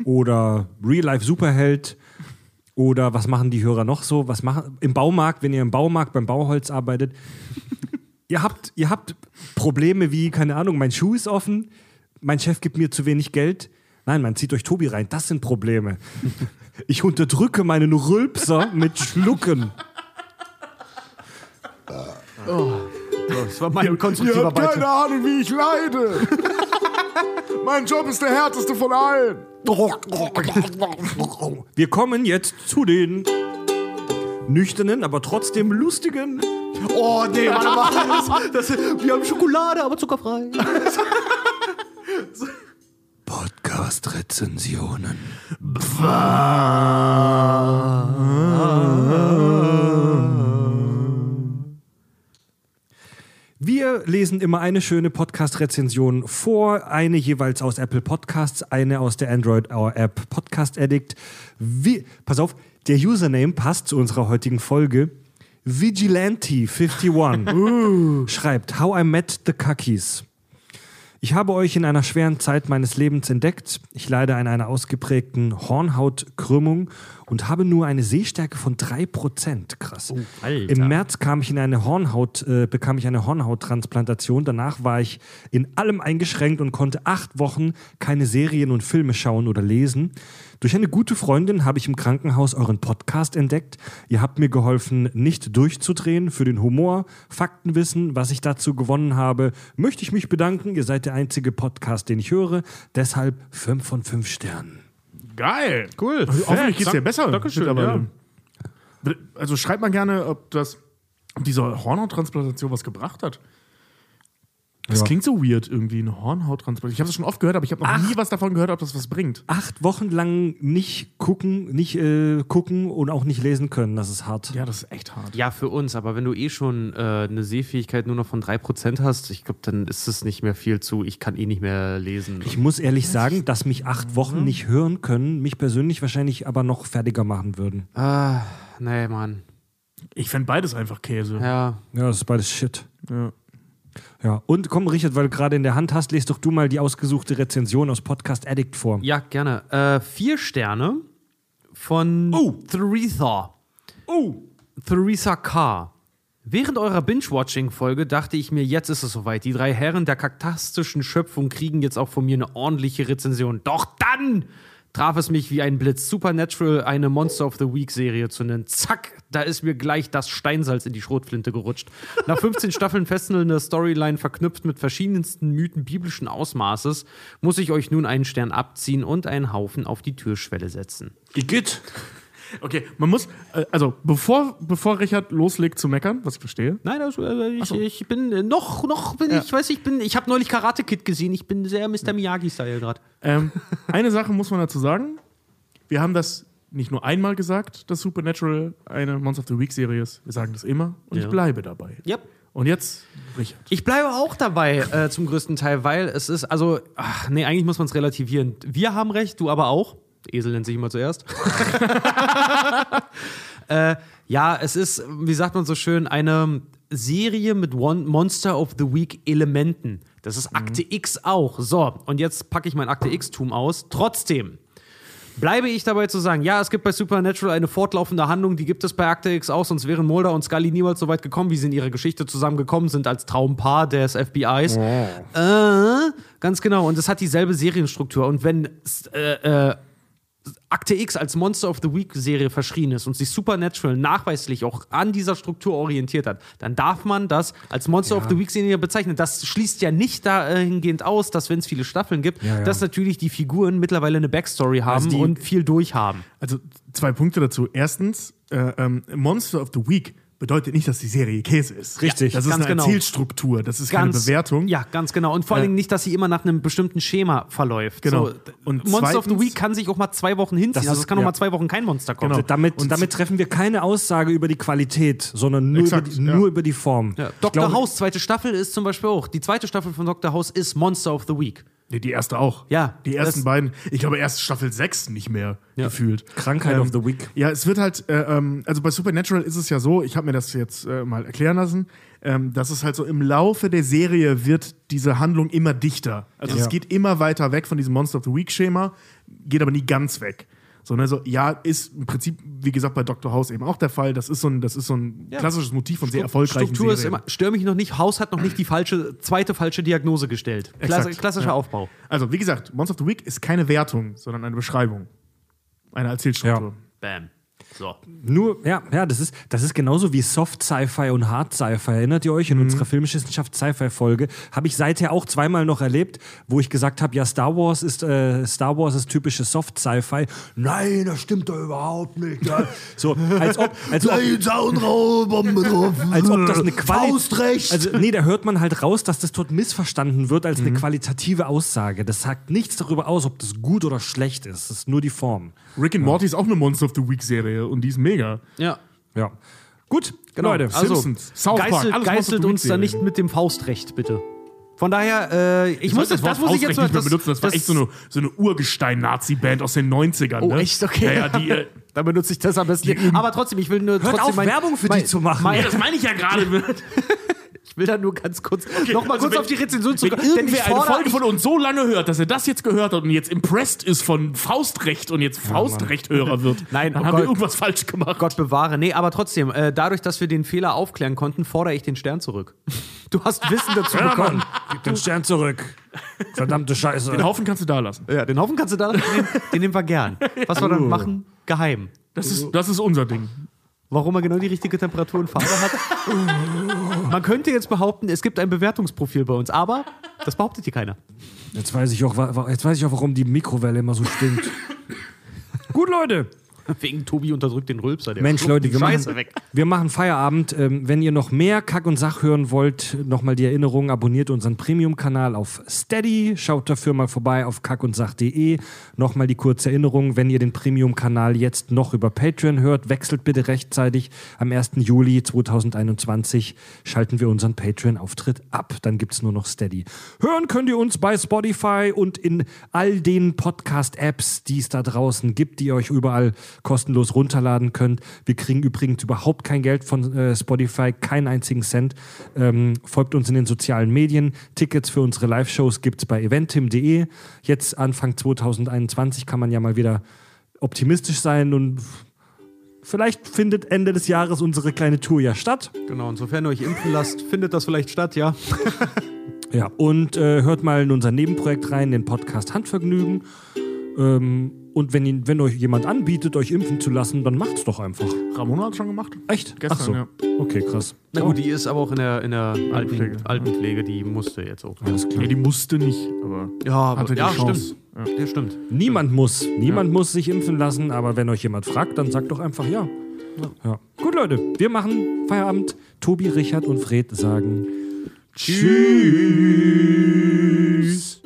[0.04, 1.96] oder Real-Life-Superheld
[2.74, 4.28] oder was machen die Hörer noch so?
[4.28, 7.14] Was machen im Baumarkt, wenn ihr im Baumarkt beim Bauholz arbeitet?
[8.30, 9.16] Ihr habt, ihr habt
[9.54, 11.70] Probleme wie, keine Ahnung, mein Schuh ist offen,
[12.20, 13.70] mein Chef gibt mir zu wenig Geld.
[14.06, 15.08] Nein, man zieht euch Tobi rein.
[15.10, 15.98] Das sind Probleme.
[16.86, 19.70] Ich unterdrücke meinen Rülpser mit Schlucken.
[23.28, 24.88] Das war mein Ihr konstruktiver habt keine.
[24.88, 26.26] Ahnung, wie ich leide.
[27.64, 29.38] mein Job ist der härteste von allen.
[31.74, 33.24] Wir kommen jetzt zu den
[34.48, 36.40] nüchternen, aber trotzdem lustigen.
[36.94, 38.50] Oh, nee, warte mal.
[38.52, 40.50] Das, das, wir haben Schokolade, aber zuckerfrei.
[43.24, 45.18] Podcast-Rezensionen.
[53.62, 59.30] Wir lesen immer eine schöne Podcast-Rezension vor, eine jeweils aus Apple Podcasts, eine aus der
[59.30, 61.14] Android-App Podcast Addict.
[61.58, 62.56] Wie, pass auf,
[62.86, 65.10] der Username passt zu unserer heutigen Folge.
[65.66, 70.24] Vigilante51 schreibt How I Met the Cookies.
[71.22, 73.82] Ich habe euch in einer schweren Zeit meines Lebens entdeckt.
[73.92, 76.88] Ich leide an einer ausgeprägten Hornhautkrümmung
[77.30, 79.76] und habe nur eine Sehstärke von 3%.
[79.78, 80.12] Krass.
[80.42, 80.70] Alter.
[80.70, 84.44] Im März kam ich in eine Hornhaut, äh, bekam ich eine Hornhauttransplantation.
[84.44, 85.20] Danach war ich
[85.50, 90.10] in allem eingeschränkt und konnte acht Wochen keine Serien und Filme schauen oder lesen.
[90.58, 93.78] Durch eine gute Freundin habe ich im Krankenhaus euren Podcast entdeckt.
[94.08, 96.30] Ihr habt mir geholfen, nicht durchzudrehen.
[96.30, 100.74] Für den Humor, Faktenwissen, was ich dazu gewonnen habe, möchte ich mich bedanken.
[100.74, 102.62] Ihr seid der einzige Podcast, den ich höre.
[102.94, 104.89] Deshalb 5 von 5 Sternen.
[105.40, 105.88] Geil.
[105.98, 106.26] Cool.
[106.46, 107.30] Hoffentlich geht's dir besser.
[107.30, 108.00] Dankeschön, ja.
[109.34, 110.76] Also schreibt mal gerne, ob das,
[111.34, 113.40] ob diese Hornhauttransplantation was gebracht hat.
[114.90, 115.04] Das Ja.
[115.06, 116.92] klingt so weird irgendwie, eine Hornhauttransplantation.
[116.92, 118.78] Ich habe das schon oft gehört, aber ich habe noch nie was davon gehört, ob
[118.78, 119.44] das was bringt.
[119.46, 124.26] Acht Wochen lang nicht gucken, nicht äh, gucken und auch nicht lesen können, das ist
[124.26, 124.54] hart.
[124.54, 125.34] Ja, das ist echt hart.
[125.34, 129.00] Ja, für uns, aber wenn du eh schon äh, eine Sehfähigkeit nur noch von 3%
[129.00, 131.98] hast, ich glaube, dann ist es nicht mehr viel zu, ich kann eh nicht mehr
[131.98, 132.40] lesen.
[132.44, 136.62] Ich muss ehrlich sagen, dass mich acht Wochen nicht hören können, mich persönlich wahrscheinlich aber
[136.62, 137.88] noch fertiger machen würden.
[137.94, 138.42] ah,
[138.78, 139.42] nee, Mann.
[140.14, 141.36] Ich fände beides einfach Käse.
[141.36, 141.78] Ja.
[141.92, 142.86] Ja, das ist beides Shit.
[143.08, 143.32] Ja.
[144.22, 146.68] Ja, und komm, Richard, weil du gerade in der Hand hast, lest doch du mal
[146.68, 148.98] die ausgesuchte Rezension aus Podcast Addict vor.
[149.02, 149.62] Ja, gerne.
[149.70, 150.96] Äh, vier Sterne
[151.72, 152.52] von Oh.
[152.68, 153.54] Theresa.
[154.06, 154.34] Oh!
[154.84, 155.92] Theresa K.
[156.44, 159.44] Während eurer Binge-Watching-Folge dachte ich mir, jetzt ist es soweit.
[159.44, 163.60] Die drei Herren der kaktastischen Schöpfung kriegen jetzt auch von mir eine ordentliche Rezension.
[163.64, 164.46] Doch dann
[164.92, 166.08] traf es mich wie ein Blitz.
[166.08, 168.66] Supernatural eine Monster of the Week-Serie zu nennen.
[168.66, 171.88] Zack, da ist mir gleich das Steinsalz in die Schrotflinte gerutscht.
[172.26, 177.04] Nach 15 Staffeln fesselnde Storyline verknüpft mit verschiedensten Mythen biblischen Ausmaßes,
[177.40, 181.12] muss ich euch nun einen Stern abziehen und einen Haufen auf die Türschwelle setzen.
[181.34, 181.80] Igitt.
[182.60, 187.00] Okay, man muss, äh, also bevor, bevor Richard loslegt zu meckern, was ich verstehe, Nein,
[187.02, 189.38] also, ich, ich bin äh, noch, noch bin Ja.
[189.40, 191.32] ich, weiß ich bin, ich habe neulich Karate Kid gesehen.
[191.32, 192.12] Ich bin sehr Mr.
[192.12, 193.00] Miyagi-Style gerade.
[193.22, 193.52] Ähm,
[193.88, 195.18] eine Sache muss man dazu sagen.
[195.88, 200.02] Wir haben das nicht nur einmal gesagt, dass Supernatural eine Monster of the Week Serie
[200.02, 200.22] ist.
[200.24, 201.24] Wir sagen das immer und Ja.
[201.24, 201.96] ich bleibe dabei.
[202.06, 202.20] Yep.
[202.52, 203.04] Und jetzt,
[203.38, 203.60] Richard.
[203.70, 207.64] Ich bleibe auch dabei äh, zum größten Teil, weil es ist, also, ach, nee, eigentlich
[207.64, 208.56] muss man es relativieren.
[208.66, 209.96] Wir haben recht, du aber auch.
[210.28, 211.24] Esel nennt sich immer zuerst.
[213.68, 218.70] äh, ja, es ist, wie sagt man so schön, eine Serie mit One Monster of
[218.78, 220.00] the Week Elementen.
[220.22, 221.60] Das ist Akte X auch.
[221.60, 223.86] So, und jetzt packe ich mein Akte X-Tum aus.
[223.88, 224.58] Trotzdem
[225.40, 228.84] bleibe ich dabei zu sagen, ja, es gibt bei Supernatural eine fortlaufende Handlung, die gibt
[228.84, 231.56] es bei Akte X auch, sonst wären Mulder und Scully niemals so weit gekommen, wie
[231.56, 234.76] sie in ihrer Geschichte zusammengekommen sind als Traumpaar des FBIs.
[234.76, 236.10] Äh,
[236.40, 236.86] ganz genau.
[236.86, 238.26] Und es hat dieselbe Serienstruktur.
[238.26, 238.68] Und wenn
[239.12, 239.76] äh, äh,
[240.68, 244.84] Akte X als Monster of the Week Serie verschrien ist und sich Supernatural nachweislich auch
[244.90, 248.78] an dieser Struktur orientiert hat, dann darf man das als Monster of the Week Serie
[248.78, 249.16] bezeichnen.
[249.16, 252.64] Das schließt ja nicht dahingehend aus, dass wenn es viele Staffeln gibt, Ja, ja.
[252.64, 256.24] dass natürlich die Figuren mittlerweile eine Backstory haben die- und viel durchhaben.
[256.38, 256.58] Also
[256.92, 257.68] zwei Punkte dazu.
[257.72, 262.02] Erstens, äh, ähm, Monster of the Week bedeutet nicht, dass die Serie Käse ist.
[262.02, 262.32] Richtig.
[262.32, 262.84] Das ist Ganz eine genau.
[262.84, 264.66] Erzählstruktur, das ist keine Bewertung.
[264.66, 265.34] Ja, ganz genau.
[265.34, 268.02] Und vor allen Äh, Dingen nicht, dass sie immer nach einem bestimmten Schema verläuft.
[268.02, 268.26] Genau.
[268.28, 268.34] So,
[268.64, 270.72] Und Monster of the zweitens- Week kann sich auch mal zwei Wochen hinziehen.
[270.72, 271.26] Das also ist- es kann auch ja.
[271.28, 272.32] mal zwei Wochen kein Monster kommen.
[272.32, 272.42] Genau.
[272.46, 276.26] Damit, Und- damit treffen wir keine Aussage über die Qualität, sondern nur, Exakt, über, die,
[276.26, 276.34] ja.
[276.34, 277.14] nur über die Form.
[277.18, 277.30] Ja.
[277.42, 277.52] Dr.
[277.52, 279.28] glaube- House, zweite Staffel ist zum Beispiel auch.
[279.28, 280.32] Die zweite Staffel von Dr.
[280.32, 281.64] House ist Monster of the Week.
[281.90, 282.66] Nee, die erste auch.
[282.68, 283.72] Ja, Die ersten beiden.
[283.90, 286.24] Ich glaube, erst Staffel 6 nicht mehr gefühlt.
[286.36, 287.28] Krankheit Ähm, of the Week.
[287.34, 290.26] Ja, es wird halt, äh, ähm, also bei Supernatural ist es ja so, ich habe
[290.26, 291.88] mir das jetzt äh, mal erklären lassen,
[292.22, 296.28] ähm, dass es halt so im Laufe der Serie wird diese Handlung immer dichter.
[296.38, 296.62] Also Ja.
[296.62, 298.94] es geht immer weiter weg von diesem Monster of the Week-Schema,
[299.48, 300.46] geht aber nie ganz weg.
[300.82, 303.32] So, ne, so, ja, ist im Prinzip, wie gesagt, bei Dr.
[303.32, 304.12] House eben auch der Fall.
[304.12, 306.98] Das ist so ein, das ist so ein klassisches Motiv von sehr erfolgreichen Struktur Serien.
[306.98, 310.28] ist immer, stör mich noch nicht, House hat noch nicht die falsche, zweite falsche Diagnose
[310.28, 310.72] gestellt.
[310.78, 311.52] Exakt, klassischer ja.
[311.52, 311.88] Aufbau.
[312.08, 315.06] Also, wie gesagt, Monster of the Week ist keine Wertung, sondern eine Beschreibung.
[315.92, 316.74] Eine Erzählstruktur.
[317.00, 317.30] Bam.
[317.80, 317.96] So.
[318.22, 321.92] Nur, ja, ja, das ist, das ist genauso wie Soft Sci-Fi und Hard Sci-Fi.
[321.92, 322.50] Erinnert ihr euch?
[322.50, 327.16] In unserer Filmwissenschaft Sci-Fi-Folge habe ich seither auch zweimal noch erlebt, wo ich gesagt habe,
[327.16, 330.26] ja, Star Wars ist äh, Star Wars ist typische Soft Sci-Fi.
[330.56, 332.44] Nein, das stimmt doch überhaupt nicht.
[332.44, 332.68] Ja.
[332.96, 334.12] So, als ob, als ob,
[336.12, 337.72] als ob das eine Qualität.
[337.72, 341.46] Also, nee, da hört man halt raus, dass das dort missverstanden wird als eine qualitative
[341.46, 342.04] Aussage.
[342.04, 344.68] Das sagt nichts darüber aus, ob das gut oder schlecht ist.
[344.68, 345.54] Das ist nur die Form.
[345.80, 348.40] Rick and Morty ist auch eine Monster of the Week-Serie und die ist mega.
[348.58, 348.78] Ja.
[349.14, 349.30] Ja.
[349.88, 350.50] Gut, Genau.
[350.52, 350.64] Leute.
[350.72, 354.20] Also, Simpsons, South Park, geißelt, alles geißelt uns da nicht mit dem Faustrecht, bitte.
[354.76, 357.04] Von daher, äh, ich muss das, das, das muss ich jetzt mal nicht mehr das-
[357.10, 357.28] benutzen.
[357.30, 360.40] Das war echt so eine, so eine Urgestein-Nazi-Band aus den 90ern.
[360.40, 360.60] Oh, ne?
[360.60, 360.82] echt?
[360.82, 361.04] Okay.
[361.06, 363.14] Ja, ja, die, äh, Da benutze ich das am besten.
[363.16, 365.42] Aber trotzdem, ich will nur trotzdem auf, mein- Werbung für die mein- zu machen.
[365.42, 366.46] Mein, ja, das meine ich ja gerade.
[367.62, 369.98] ich will da nur ganz kurz noch mal also kurz wenn- auf die Rezension Wenn
[369.98, 370.16] zurück.
[370.20, 372.92] Denn ich irgendwer eine Folge von uns so lange hört, dass er das jetzt gehört
[372.92, 377.12] hat und jetzt impressed ist von Faustrecht und jetzt Faustrecht-Hörer wird, Nein, dann oh haben
[377.12, 377.28] wir Gott.
[377.30, 378.18] irgendwas falsch gemacht.
[378.18, 378.76] Gott bewahre.
[378.78, 382.20] Nee, aber trotzdem, äh, dadurch, dass wir den Fehler aufklären konnten, fordere ich den Stern
[382.20, 382.54] zurück.
[383.10, 384.38] Du hast Wissen dazu Ja, bekommen.
[384.38, 385.62] Mann, gib den Stern zurück.
[386.34, 387.10] Verdammte Scheiße.
[387.12, 388.06] Den Haufen kannst du da lassen.
[388.10, 389.02] Ja, den Haufen kannst du da nehmen.
[389.52, 390.16] Den nehmen wir gern.
[390.46, 391.88] Was wir dann machen, geheim.
[392.14, 393.28] Das ist, das ist unser Ding.
[393.92, 395.72] Warum er genau die richtige Temperatur und Farbe hat?
[397.10, 399.84] Man könnte jetzt behaupten, es gibt ein Bewertungsprofil bei uns, aber
[400.24, 400.96] das behauptet hier keiner.
[401.52, 404.48] Jetzt weiß ich auch, jetzt weiß ich auch, warum die Mikrowelle immer so stinkt.
[405.72, 406.26] Gut, Leute.
[406.80, 408.14] Wegen Tobi unterdrückt den Rülpser.
[408.14, 409.32] Der Mensch, Leute, wir machen, weg.
[409.52, 410.54] wir machen Feierabend.
[410.58, 414.56] Ähm, wenn ihr noch mehr Kack und Sach hören wollt, nochmal die Erinnerung, abonniert unseren
[414.56, 416.34] Premium-Kanal auf Steady.
[416.36, 418.58] Schaut dafür mal vorbei auf kackundsach.de.
[418.96, 423.48] Nochmal die kurze Erinnerung, wenn ihr den Premium-Kanal jetzt noch über Patreon hört, wechselt bitte
[423.48, 424.10] rechtzeitig.
[424.38, 424.72] Am 1.
[424.76, 428.74] Juli 2021 schalten wir unseren Patreon-Auftritt ab.
[428.82, 429.84] Dann gibt es nur noch Steady.
[430.20, 435.34] Hören könnt ihr uns bei Spotify und in all den Podcast-Apps, die es da draußen
[435.34, 438.00] gibt, die ihr euch überall kostenlos runterladen könnt.
[438.24, 441.94] Wir kriegen übrigens überhaupt kein Geld von äh, Spotify, keinen einzigen Cent.
[442.36, 444.32] Ähm, folgt uns in den sozialen Medien.
[444.54, 447.06] Tickets für unsere Live-Shows gibt es bei eventim.de.
[447.42, 450.02] Jetzt Anfang 2021 kann man ja mal wieder
[450.60, 451.80] optimistisch sein und
[452.82, 455.70] vielleicht findet Ende des Jahres unsere kleine Tour ja statt.
[455.88, 458.34] Genau, insofern ihr euch impfen lasst, findet das vielleicht statt, ja.
[459.52, 463.24] Ja, und äh, hört mal in unser Nebenprojekt rein, den Podcast Handvergnügen.
[463.98, 467.80] Ähm, und wenn, ihn, wenn euch jemand anbietet, euch impfen zu lassen, dann macht's doch
[467.80, 468.06] einfach.
[468.34, 469.16] Ramona hat schon gemacht.
[469.28, 469.58] Echt?
[469.60, 469.92] Gestern, Ach so.
[469.94, 470.08] ja.
[470.38, 470.94] Okay, krass.
[471.12, 473.16] Na gut, die ist aber auch in der, in der Altenpflege.
[473.24, 474.76] Alten, Altenpflege, die musste jetzt auch.
[474.82, 475.22] Alles klar.
[475.22, 477.74] Nee, die musste nicht, aber Ja, hatte die ja Chance.
[477.94, 478.18] stimmt.
[478.18, 478.26] Ja.
[478.26, 478.56] stimmt.
[478.70, 479.44] Niemand muss.
[479.58, 482.88] Niemand muss sich impfen lassen, aber wenn euch jemand fragt, dann sagt doch einfach ja.
[483.64, 483.78] ja.
[483.96, 485.76] Gut, Leute, wir machen Feierabend.
[486.00, 487.66] Tobi, Richard und Fred sagen
[490.30, 491.20] Tschüss.